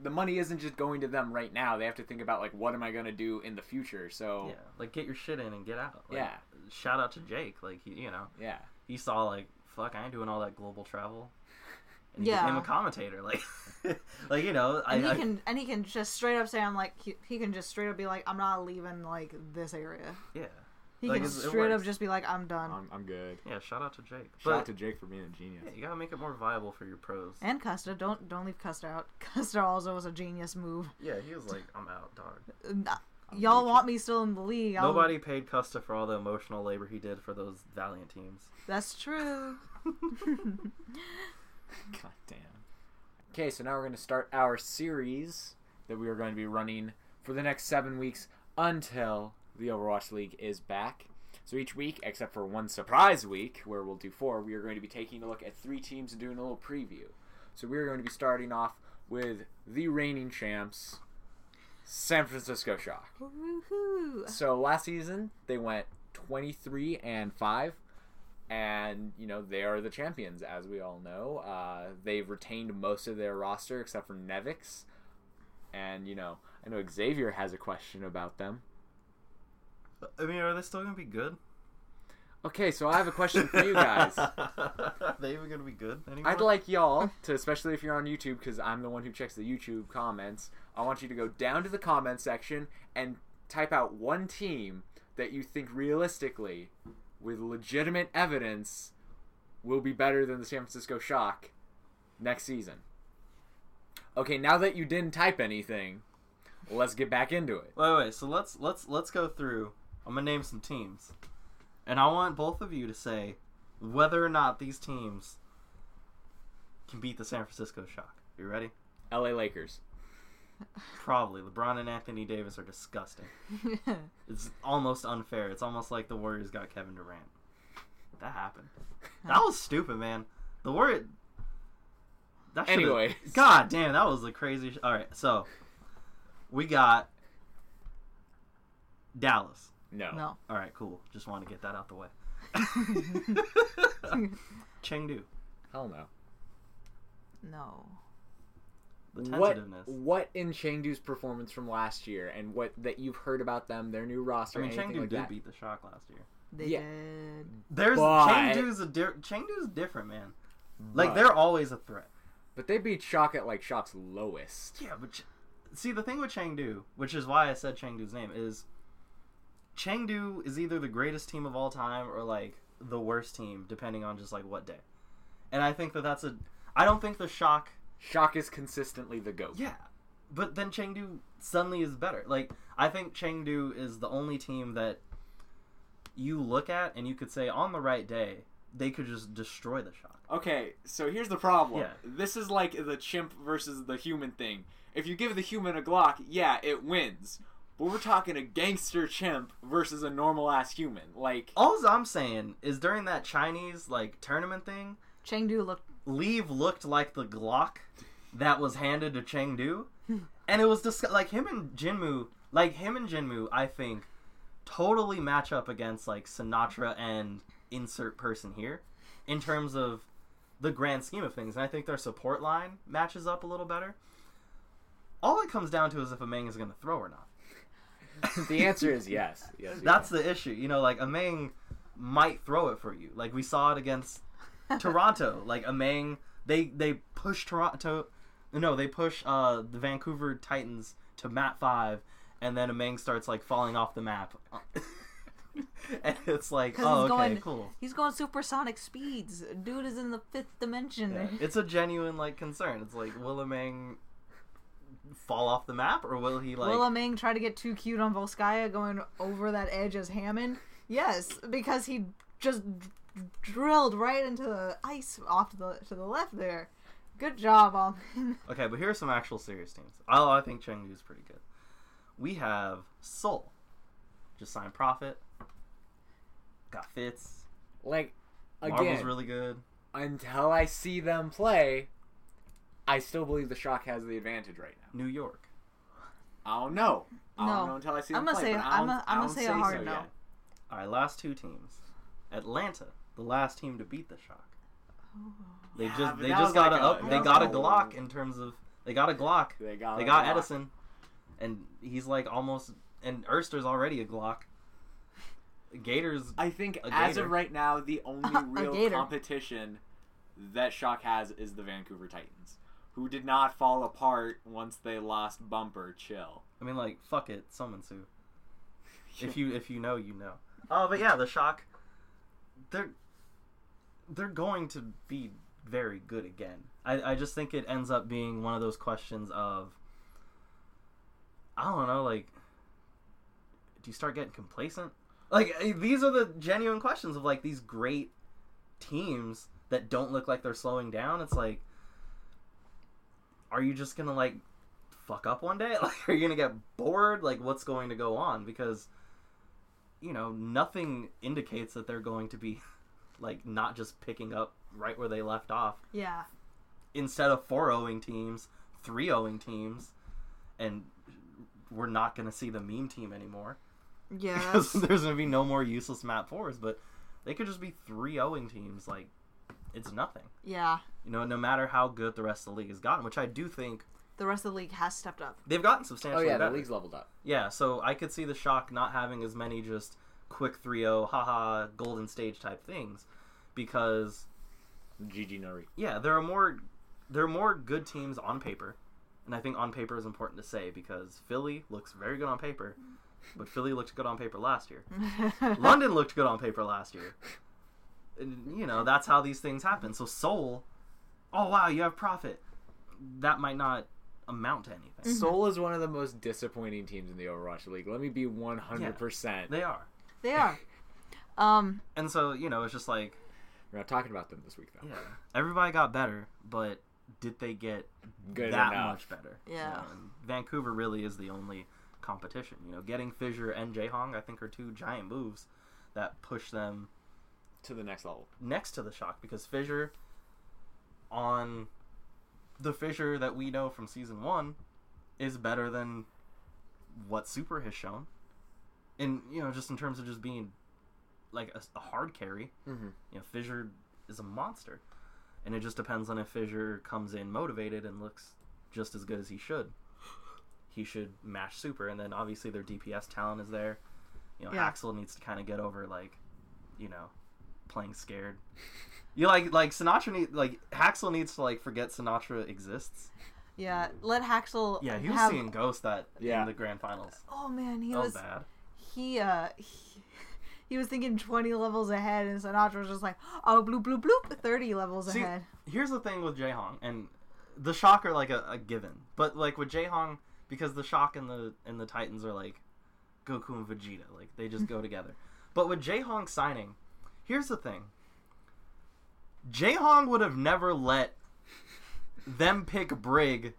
[0.00, 1.76] the money isn't just going to them right now.
[1.76, 4.10] They have to think about like, what am I going to do in the future?
[4.10, 6.04] So, Yeah, like get your shit in and get out.
[6.08, 6.34] Like, Yeah.
[6.70, 7.62] Shout out to Jake.
[7.62, 8.26] Like, he, you know.
[8.40, 8.58] yeah,
[8.88, 9.46] he saw like
[9.76, 11.30] fuck I ain't doing all that global travel
[12.16, 12.42] and he Yeah.
[12.42, 13.40] became a commentator like
[14.30, 16.60] like you know I, And he I- can and he can just straight up say,
[16.60, 19.74] "I'm like," he, he can just straight up be like, "I'm not leaving like this
[19.74, 20.46] area." yeah
[21.04, 22.70] He Like, can straight up just be like, I'm done.
[22.70, 23.38] I'm, I'm good.
[23.46, 24.30] Yeah, shout out to Jake.
[24.38, 25.62] Shout But out to Jake for being a genius.
[25.64, 27.34] yeah, you gotta make it more viable for your pros.
[27.42, 29.06] and Custa, don't don't leave Custa out.
[29.20, 30.88] Custa also was a genius move.
[31.02, 32.40] Yeah, he was like, I'm out, dog.
[32.74, 32.96] Nah, uh,
[33.30, 33.66] I'm Y'all Gucci.
[33.68, 34.76] want me still in the league?
[34.76, 38.42] I'll- Nobody paid Custa for all the emotional labor he did for those Valiant teams.
[38.66, 39.56] That's true.
[42.02, 42.38] God damn.
[43.32, 45.56] Okay, so now we're going to start our series
[45.88, 46.92] that we are going to be running
[47.22, 51.06] for the next seven weeks until the Overwatch League is back.
[51.44, 54.76] So each week, except for one surprise week where we'll do four, we are going
[54.76, 57.06] to be taking a look at three teams and doing a little preview.
[57.54, 58.72] So we are going to be starting off
[59.08, 60.96] with the reigning champs,
[61.84, 63.08] San Francisco Shock.
[63.20, 64.28] Woohoo!
[64.28, 67.74] So last season they went 23 and 5
[68.50, 71.42] and you know they are the champions as we all know.
[71.46, 74.84] Uh, they've retained most of their roster except for Nevix.
[75.72, 78.62] And you know, I know Xavier has a question about them.
[80.18, 81.36] I mean, are they still gonna be good?
[82.44, 84.18] Okay, so I have a question for you guys.
[84.18, 86.30] are they even gonna be good anymore?
[86.30, 89.34] I'd like y'all to, especially if you're on YouTube, because I'm the one who checks
[89.34, 90.50] the YouTube comments.
[90.76, 93.16] I want you to go down to the comment section and
[93.48, 94.82] type out one team
[95.16, 96.68] that you think realistically,
[97.20, 98.92] with legitimate evidence,
[99.62, 101.50] will be better than the San Francisco Shock
[102.20, 102.74] next season.
[104.16, 106.02] Okay, now that you didn't type anything,
[106.70, 107.72] let's get back into it.
[107.76, 108.14] Wait, wait.
[108.14, 109.72] So let's let's let's go through.
[110.06, 111.12] I'm gonna name some teams,
[111.86, 113.36] and I want both of you to say
[113.80, 115.36] whether or not these teams
[116.88, 118.16] can beat the San Francisco Shock.
[118.38, 118.70] You ready?
[119.10, 119.80] LA Lakers.
[120.96, 121.40] Probably.
[121.42, 123.26] LeBron and Anthony Davis are disgusting.
[124.28, 125.48] It's almost unfair.
[125.50, 127.20] It's almost like the Warriors got Kevin Durant.
[128.20, 128.68] That happened.
[129.26, 130.24] That was stupid, man.
[130.62, 131.04] The Warriors.
[132.54, 132.88] That should've-
[133.34, 134.70] God damn, that was the crazy.
[134.70, 135.44] Sh- All right, so
[136.50, 137.10] we got
[139.18, 139.70] Dallas.
[139.94, 140.10] No.
[140.12, 140.36] no.
[140.50, 141.00] All right, cool.
[141.12, 142.08] Just want to get that out the way.
[144.82, 145.22] Chengdu.
[145.72, 146.04] Hell no.
[147.50, 147.86] No.
[149.14, 149.86] The What tentativeness.
[149.86, 154.06] what in Chengdu's performance from last year and what that you've heard about them, their
[154.06, 155.28] new roster, I roster, mean, anything Chengdu like did that?
[155.28, 156.20] beat the Shock last year.
[156.52, 156.80] They Yeah.
[156.80, 157.46] did.
[157.70, 160.32] There's But- Chengdu's a di- Chengdu's different, man.
[160.94, 162.10] Like But- they're always a threat.
[162.56, 164.80] But they beat Shock at like Shock's lowest.
[164.80, 165.24] Yeah, but Ch-
[165.72, 168.64] see the thing with Chengdu, which is why I said Chengdu's name, is
[169.76, 174.04] Chengdu is either the greatest team of all time or like the worst team, depending
[174.04, 174.80] on just like what day.
[175.52, 176.36] And I think that that's a.
[176.76, 177.70] I don't think the Shock.
[177.98, 179.54] Shock is consistently the goat.
[179.56, 179.74] Yeah,
[180.32, 182.24] but then Chengdu suddenly is better.
[182.26, 184.98] Like I think Chengdu is the only team that
[186.16, 188.44] you look at and you could say on the right day
[188.76, 190.20] they could just destroy the Shock.
[190.30, 191.80] Okay, so here's the problem.
[191.80, 191.90] Yeah.
[192.02, 194.64] This is like the chimp versus the human thing.
[194.94, 197.40] If you give the human a Glock, yeah, it wins.
[197.78, 201.04] But we're talking a gangster chimp versus a normal ass human.
[201.16, 204.96] Like, All I'm saying is during that Chinese like tournament thing,
[205.26, 205.90] Chengdu looked.
[206.06, 207.76] Leave looked like the Glock
[208.32, 209.86] that was handed to Chengdu,
[210.48, 214.04] and it was dis- like him and Jinmu, like him and Jinmu, I think,
[214.66, 218.82] totally match up against like Sinatraa and insert person here,
[219.26, 220.02] in terms of
[220.60, 221.56] the grand scheme of things.
[221.56, 223.94] And I think their support line matches up a little better.
[225.22, 227.26] All it comes down to is if Ameng is going to throw or not.
[228.48, 229.44] the answer is yes.
[229.58, 229.76] Yes.
[229.82, 230.50] That's the issue.
[230.52, 231.50] You know, like Ameng
[231.96, 233.10] might throw it for you.
[233.14, 234.20] Like we saw it against
[234.78, 235.42] Toronto.
[235.44, 238.06] Like Ameng, they they push Toronto.
[238.52, 242.00] No, they push uh, the Vancouver Titans to map five,
[242.40, 244.34] and then Ameng starts like falling off the map.
[246.02, 247.70] and it's like, oh, he's okay, going- cool.
[247.80, 249.44] He's going supersonic speeds.
[249.62, 251.12] Dude is in the fifth dimension.
[251.14, 252.80] Yeah, It's a genuine like concern.
[252.82, 253.96] It's like, will Ameng
[255.12, 256.70] fall off the map, or will he like?
[256.70, 260.58] Will Ming try to get too cute on Volskaya going over that edge as Hammond?
[260.88, 262.06] Yes, because he
[262.40, 262.88] just d-
[263.42, 266.68] drilled right into the ice off to the to the left there.
[267.18, 268.36] Good job, Almond.
[268.50, 269.94] Okay, but here are some actual serious teams.
[270.08, 271.38] Oh, I think Chengdu is pretty good.
[272.18, 273.52] We have Seoul,
[274.38, 275.18] just signed Profit.
[276.70, 277.44] Got Fits.
[277.84, 278.12] like
[278.60, 279.06] Marvel's again.
[279.06, 279.56] really good.
[279.94, 281.88] until I see them play,
[282.88, 284.83] I still believe the Shock has the advantage right now.
[284.94, 285.48] New York.
[286.46, 287.06] I don't know.
[287.36, 287.52] I No.
[287.56, 288.52] don't know until I see them I'm gonna play.
[288.52, 289.92] say- but I I'm don't- a- I I'm gonna don't say a hard so no.
[289.92, 290.10] yet.
[290.70, 291.78] All right, last two teams.
[292.32, 292.86] Atlanta,
[293.16, 294.48] the last team to beat the Shock.
[295.16, 295.32] Oh.
[295.76, 297.10] They Yeah, just but they that just got like a, a- up.
[297.10, 299.50] They was got a like a- Glock in terms of they got a Glock.
[299.58, 300.28] They got, They got Glock.
[300.30, 300.70] Edison,
[301.40, 302.72] and he's like almost.
[303.02, 304.42] And Erster's already a Glock.
[305.82, 306.32] Gators.
[306.38, 307.24] I think A as gator.
[307.26, 308.94] of right now, the only A real gator.
[308.94, 309.78] competition
[310.36, 312.58] that Shock has is the Vancouver Titans,
[312.94, 315.94] who did not fall apart once they lost Bumper.
[315.98, 316.42] Chill.
[316.60, 318.06] I mean, like fuck it, summon Sue.
[319.20, 320.32] If you if you know, you know.
[320.70, 321.64] Oh, but yeah, the shock.
[322.70, 322.90] They're
[324.08, 325.30] they're going to be
[325.64, 326.64] very good again.
[326.84, 329.72] I I just think it ends up being one of those questions of
[331.56, 332.26] I don't know, like
[333.82, 334.92] do you start getting complacent?
[335.30, 338.10] Like eh, these are the genuine questions of like these great
[338.80, 341.20] teams that don't look like they're slowing down.
[341.20, 341.60] It's like
[343.54, 344.34] are you just to like
[345.06, 345.76] fuck up one day?
[345.82, 347.22] Like are you to get bored?
[347.22, 348.88] Like what's going to go on because
[350.00, 352.60] you know, nothing indicates that they're going to be
[353.20, 355.76] like not just picking up right where they left off.
[355.92, 356.22] Yeah.
[356.94, 358.48] Instead of 4-0ing teams,
[358.84, 359.92] 3-0ing teams,
[360.58, 360.82] and
[361.70, 363.56] we're not going to see the meme team anymore
[364.16, 364.36] Yeah.
[364.52, 366.56] because there's going to be no more useless map fours.
[366.58, 366.78] But
[367.24, 368.86] they could just be 3-0ing teams.
[368.86, 369.06] Like
[369.72, 370.22] it's nothing.
[370.44, 370.78] yeah.
[371.04, 373.26] You know, no matter how good the rest of the league has gotten, which I
[373.26, 373.84] do think
[374.16, 375.38] The rest of the league has stepped up.
[375.46, 376.24] they've gotten substantially.
[376.24, 377.10] Oh substantially yeah, the league's leveled up.
[377.24, 379.96] Yeah, so I could see the shock not having as many just
[380.28, 383.06] quick 3-0, haha, golden stage type things
[383.54, 384.26] because
[385.06, 385.64] GG Nori.
[385.76, 386.58] yeah, there are more
[387.10, 388.76] there are more good teams on paper.
[389.26, 392.38] And I think on paper is important to say because Philly looks very good on
[392.38, 392.76] paper,
[393.36, 394.84] but Philly looked good on paper last year.
[395.58, 397.14] London looked good on paper last year.
[398.20, 399.92] And, you know, that's how these things happen.
[399.94, 400.62] So Seoul,
[401.34, 402.40] oh wow, you have profit.
[403.20, 403.86] That might not
[404.28, 405.12] amount to anything.
[405.14, 407.86] Seoul is one of the most disappointing teams in the Overwatch League.
[407.86, 409.50] Let me be one hundred percent.
[409.50, 409.86] They are.
[410.22, 410.58] they are.
[411.36, 411.80] Um.
[411.96, 413.12] And so, you know, it's just like
[413.72, 414.86] We're not talking about them this week though.
[414.88, 414.94] Yeah,
[415.34, 416.80] everybody got better, but
[417.20, 417.88] did they get
[418.32, 418.92] Good that enough.
[418.92, 419.38] much better?
[419.50, 419.70] Yeah.
[419.70, 419.84] You know,
[420.24, 421.66] Vancouver really is the only
[422.02, 422.58] competition.
[422.64, 425.48] You know, getting Fissure and Jehong, I think, are two giant moves
[425.94, 426.86] that push them
[427.64, 428.28] To the next level.
[428.40, 429.92] next to the shock because Fissure
[431.14, 431.68] on
[432.60, 434.56] the Fissure that we know from season one
[435.18, 436.04] is better than
[437.08, 438.06] what Super has shown.
[438.98, 440.52] And you know, just in terms of just being
[441.32, 442.88] like a, a hard carry, Mm-hmm.
[443.12, 443.70] you know, Fissure
[444.08, 444.80] is a monster.
[445.46, 448.32] And it just depends on if Fissure comes in motivated and looks
[448.72, 449.70] just as good as he should.
[450.70, 453.78] He should match Super, and then obviously their DPS talent is there.
[454.40, 454.68] You know, Yeah.
[454.70, 456.16] Haksal needs to kind of get over like,
[456.78, 457.10] you know,
[457.68, 458.38] playing scared.
[459.14, 463.10] You like like Sinatraa need like Haksal needs to like forget Sinatraa exists.
[463.56, 463.88] Yeah.
[464.02, 464.80] Let Haksal.
[464.82, 466.40] Yeah, he was have, seeing Ghost that Yeah.
[466.40, 467.12] in the grand finals.
[467.30, 468.22] Oh man, he That was was.
[468.22, 468.44] bad.
[468.94, 469.48] He uh.
[469.56, 469.64] He,
[470.68, 474.36] he was thinking 20 levels ahead, and Sinatraa was just like, oh, bloop, bloop, bloop,
[474.38, 475.44] 30 levels See, ahead.
[475.70, 477.06] here's the thing with Jaehong, and
[477.56, 481.28] the shock are like a, a given, but like with Jaehong, because the shock and
[481.28, 482.56] the and the Titans are like
[483.26, 485.14] Goku and Vegeta, like they just go together.
[485.52, 486.74] But with Jaehong signing,
[487.24, 487.82] here's the thing:
[489.50, 491.12] Jaehong would have never let
[492.26, 493.54] them pick Brig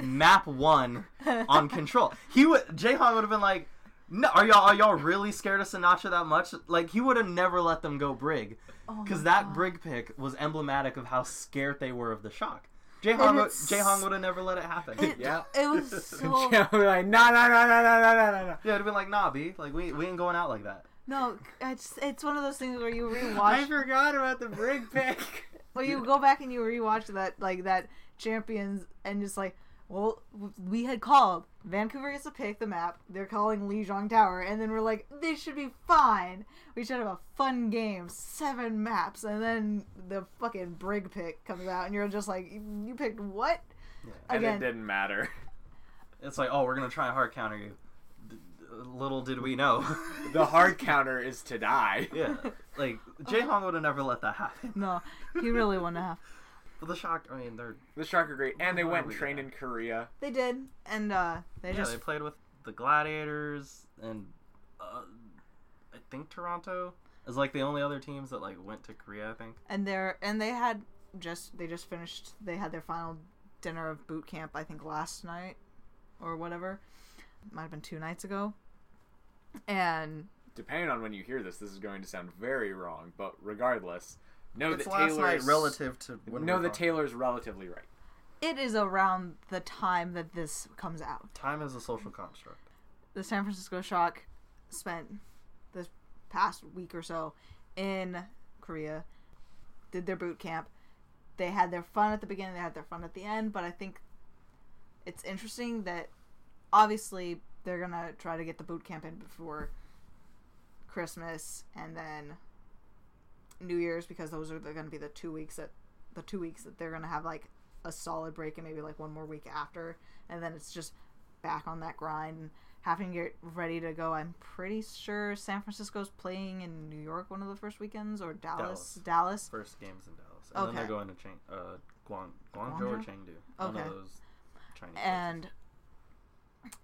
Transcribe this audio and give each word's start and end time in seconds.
map 0.00 0.46
one 0.46 1.06
on 1.24 1.68
control. 1.68 2.12
He 2.32 2.46
would 2.46 2.66
Jaehong 2.68 3.14
would 3.14 3.22
have 3.24 3.30
been 3.30 3.40
like. 3.40 3.68
No, 4.14 4.28
are 4.28 4.46
y'all 4.46 4.68
are 4.68 4.74
y'all 4.74 4.94
really 4.94 5.32
scared 5.32 5.62
of 5.62 5.66
Sinatraa 5.68 6.10
that 6.10 6.26
much? 6.26 6.54
Like 6.66 6.90
he 6.90 7.00
would 7.00 7.16
have 7.16 7.28
never 7.28 7.62
let 7.62 7.80
them 7.80 7.96
go 7.96 8.12
Brig 8.12 8.58
Oh 8.86 9.02
because 9.02 9.20
my 9.20 9.30
that 9.30 9.44
God. 9.46 9.54
brig 9.54 9.80
pick 9.80 10.12
was 10.18 10.34
emblematic 10.34 10.98
of 10.98 11.06
how 11.06 11.22
scared 11.22 11.80
they 11.80 11.92
were 11.92 12.12
of 12.12 12.22
the 12.22 12.30
shock. 12.30 12.68
And 13.04 13.18
Jaehong, 13.18 13.34
would- 13.36 13.46
it's- 13.46 13.70
Jaehong 13.70 14.02
would 14.02 14.12
have 14.12 14.20
never 14.20 14.42
let 14.42 14.58
it 14.58 14.64
happen. 14.64 15.02
It, 15.02 15.16
Yeah. 15.18 15.44
it 15.54 15.66
was 15.66 16.04
so. 16.06 16.30
like, 16.30 16.70
no, 16.70 16.70
no, 16.70 17.04
no, 17.06 17.48
no, 17.48 17.66
no, 17.66 17.82
no, 17.82 18.00
no, 18.02 18.32
no, 18.32 18.46
no. 18.48 18.56
yeah, 18.64 18.74
it'd 18.74 18.84
been 18.84 18.92
like, 18.92 19.08
nah, 19.08 19.30
B, 19.30 19.54
like 19.56 19.72
we, 19.72 19.92
we 19.94 20.06
ain't 20.06 20.18
going 20.18 20.36
out 20.36 20.50
like 20.50 20.64
that. 20.64 20.84
No, 21.06 21.38
it's 21.60 21.98
it's 22.00 22.22
one 22.24 22.36
of 22.36 22.42
those 22.42 22.58
things 22.58 22.80
where 22.80 22.90
you 22.90 23.08
rewatch. 23.14 23.40
I 23.40 23.64
forgot 23.64 24.14
about 24.14 24.40
the 24.40 24.48
brig 24.48 24.90
pick. 24.90 25.18
well, 25.74 25.84
you 25.84 26.04
go 26.04 26.18
back 26.18 26.40
and 26.40 26.52
you 26.52 26.60
rewatch 26.60 27.06
that 27.06 27.40
like 27.40 27.64
that 27.64 27.88
champions 28.18 28.84
and 29.04 29.20
just 29.20 29.36
like, 29.36 29.56
well, 29.88 30.22
we 30.68 30.84
had 30.84 31.00
called 31.00 31.44
Vancouver 31.64 32.12
gets 32.12 32.24
to 32.24 32.30
pick 32.30 32.58
the 32.58 32.66
map. 32.66 32.98
They're 33.10 33.26
calling 33.26 33.68
Lijiang 33.68 34.08
Tower, 34.08 34.40
and 34.40 34.60
then 34.60 34.70
we're 34.70 34.80
like, 34.80 35.06
they 35.20 35.34
should 35.34 35.56
be 35.56 35.70
fine. 35.86 36.44
We 36.74 36.84
should 36.84 36.96
have 36.96 37.06
a 37.06 37.18
fun 37.36 37.68
game, 37.68 38.08
seven 38.08 38.82
maps, 38.82 39.24
and 39.24 39.42
then 39.42 39.84
the 40.08 40.24
fucking 40.40 40.76
brig 40.78 41.10
pick 41.10 41.44
comes 41.44 41.68
out, 41.68 41.86
and 41.86 41.94
you're 41.94 42.08
just 42.08 42.28
like, 42.28 42.50
you 42.50 42.94
picked 42.96 43.20
what? 43.20 43.60
and 44.30 44.44
it 44.44 44.60
didn't 44.60 44.86
matter. 44.86 45.28
It's 46.22 46.38
like, 46.38 46.48
oh, 46.52 46.64
we're 46.64 46.76
gonna 46.76 46.88
try 46.88 47.06
and 47.06 47.14
hard 47.14 47.32
counter 47.32 47.58
you. 47.58 47.72
D- 48.72 48.88
little 48.88 49.22
did 49.22 49.40
we 49.40 49.56
know. 49.56 49.84
The 50.32 50.46
hard 50.46 50.78
counter 50.78 51.18
is 51.20 51.42
to 51.44 51.58
die. 51.58 52.08
yeah, 52.14 52.36
like 52.78 52.98
Jaehong 53.24 53.64
would 53.64 53.74
have 53.74 53.82
never 53.82 54.02
let 54.02 54.20
that 54.22 54.36
happen. 54.36 54.72
no, 54.74 55.00
he 55.40 55.50
really 55.50 55.78
wouldn't 55.78 55.96
have. 55.98 56.18
But 56.80 56.88
the 56.88 56.96
shock, 56.96 57.26
I 57.30 57.36
mean, 57.36 57.56
they're 57.56 57.76
The 57.96 58.04
Shark 58.04 58.30
are 58.30 58.34
great, 58.34 58.54
and 58.58 58.76
they 58.76 58.84
went 58.84 59.06
and 59.06 59.14
trained 59.14 59.38
in 59.38 59.50
Korea. 59.50 60.08
They 60.20 60.30
did, 60.30 60.56
and 60.86 61.12
uh, 61.12 61.38
they 61.60 61.70
yeah, 61.70 61.76
just 61.76 61.92
they 61.92 61.98
played 61.98 62.22
with 62.22 62.34
the 62.64 62.72
Gladiators 62.72 63.86
and 64.00 64.26
uh, 64.80 65.02
I 65.92 65.98
think 66.10 66.28
Toronto 66.30 66.94
is 67.26 67.36
like 67.36 67.52
the 67.52 67.62
only 67.62 67.82
other 67.82 67.98
teams 68.00 68.30
that 68.30 68.40
like 68.40 68.56
went 68.64 68.82
to 68.84 68.94
Korea. 68.94 69.30
I 69.30 69.34
think. 69.34 69.56
and 69.68 69.86
they're 69.86 70.18
and 70.22 70.40
they 70.40 70.48
had 70.50 70.82
just 71.18 71.56
they 71.58 71.66
just 71.66 71.88
finished 71.90 72.30
they 72.40 72.56
had 72.56 72.72
their 72.72 72.80
final 72.80 73.18
dinner 73.60 73.90
of 73.90 74.06
boot 74.06 74.26
camp 74.26 74.50
i 74.54 74.64
think 74.64 74.82
last 74.82 75.24
night 75.24 75.56
or 76.20 76.36
whatever 76.36 76.80
might 77.50 77.62
have 77.62 77.70
been 77.70 77.80
two 77.80 77.98
nights 77.98 78.24
ago 78.24 78.54
and 79.66 80.26
Depending 80.54 80.90
on 80.90 81.00
when 81.00 81.14
you 81.14 81.22
hear 81.22 81.42
this, 81.42 81.56
this 81.56 81.70
is 81.70 81.78
going 81.78 82.02
to 82.02 82.08
sound 82.08 82.30
very 82.38 82.74
wrong, 82.74 83.12
but 83.16 83.34
regardless, 83.40 84.18
know 84.54 84.72
it's 84.72 84.84
that 84.84 84.90
last 84.90 85.16
night 85.16 85.30
Taylor's 85.40 85.46
relative 85.46 85.98
to 86.00 86.20
when 86.28 86.44
know 86.44 86.56
we're 86.56 86.62
that. 86.62 86.74
Taylor's 86.74 87.14
relatively 87.14 87.68
right. 87.68 87.84
it 88.42 88.58
is 88.58 88.74
around 88.74 89.36
the 89.48 89.60
time 89.60 90.12
that 90.12 90.34
this 90.34 90.68
comes 90.76 91.00
out 91.00 91.32
Time 91.34 91.62
is 91.62 91.74
a 91.74 91.80
social 91.80 92.10
construct. 92.10 92.68
the 93.14 93.24
san 93.24 93.44
francisco 93.44 93.80
shock 93.80 94.24
spent 94.68 95.06
this 95.72 95.88
past 96.28 96.62
week 96.74 96.94
or 96.94 97.00
so 97.02 97.32
in 97.76 98.18
korea 98.60 99.04
did 99.90 100.04
their 100.04 100.16
boot 100.16 100.38
camp 100.38 100.68
they 101.38 101.48
had 101.50 101.70
their 101.70 101.82
fun 101.82 102.12
at 102.12 102.20
the 102.20 102.26
beginning 102.26 102.52
they 102.54 102.60
had 102.60 102.74
their 102.74 102.82
fun 102.82 103.04
at 103.04 103.14
the 103.14 103.22
end 103.24 103.52
but 103.54 103.64
i 103.64 103.70
think 103.70 104.00
it's 105.06 105.24
interesting 105.24 105.84
that 105.84 106.08
obviously 106.72 107.40
they're 107.64 107.80
gonna 107.80 108.12
try 108.18 108.36
to 108.36 108.44
get 108.44 108.58
the 108.58 108.64
boot 108.64 108.84
camp 108.84 109.04
in 109.04 109.14
before 109.16 109.70
christmas 110.88 111.64
and 111.74 111.96
then 111.96 112.36
new 113.60 113.76
year's 113.76 114.06
because 114.06 114.30
those 114.30 114.50
are 114.50 114.58
the, 114.58 114.72
gonna 114.72 114.90
be 114.90 114.98
the 114.98 115.08
two 115.08 115.32
weeks 115.32 115.56
that 115.56 115.70
the 116.14 116.22
two 116.22 116.40
weeks 116.40 116.64
that 116.64 116.78
they're 116.78 116.90
gonna 116.90 117.06
have 117.06 117.24
like 117.24 117.44
a 117.84 117.92
solid 117.92 118.34
break 118.34 118.58
and 118.58 118.66
maybe 118.66 118.80
like 118.80 118.98
one 118.98 119.12
more 119.12 119.26
week 119.26 119.46
after 119.52 119.96
and 120.28 120.42
then 120.42 120.52
it's 120.52 120.72
just 120.72 120.92
back 121.42 121.66
on 121.66 121.80
that 121.80 121.96
grind 121.96 122.50
having 122.82 123.12
to 123.12 123.14
get 123.14 123.36
ready 123.40 123.80
to 123.80 123.92
go. 123.92 124.12
I'm 124.12 124.34
pretty 124.40 124.82
sure 124.82 125.34
San 125.36 125.62
Francisco's 125.62 126.10
playing 126.10 126.60
in 126.60 126.90
New 126.90 127.00
York 127.00 127.30
one 127.30 127.40
of 127.40 127.48
the 127.48 127.56
first 127.56 127.80
weekends 127.80 128.20
or 128.20 128.34
Dallas. 128.34 128.98
Dallas. 129.04 129.48
First 129.48 129.80
games 129.80 130.06
in 130.06 130.14
Dallas, 130.14 130.50
and 130.54 130.68
then 130.68 130.74
they're 130.74 130.86
going 130.86 131.08
to 131.08 131.14
Chang, 131.14 131.38
uh, 131.50 131.76
Guang, 132.08 132.30
Guangzhou 132.54 132.80
or 132.80 132.96
Guangzhou? 132.98 133.04
Chengdu. 133.04 133.36
One 133.56 133.76
of 133.76 133.90
those 133.90 134.20
Chinese. 134.78 134.96
and 134.96 135.48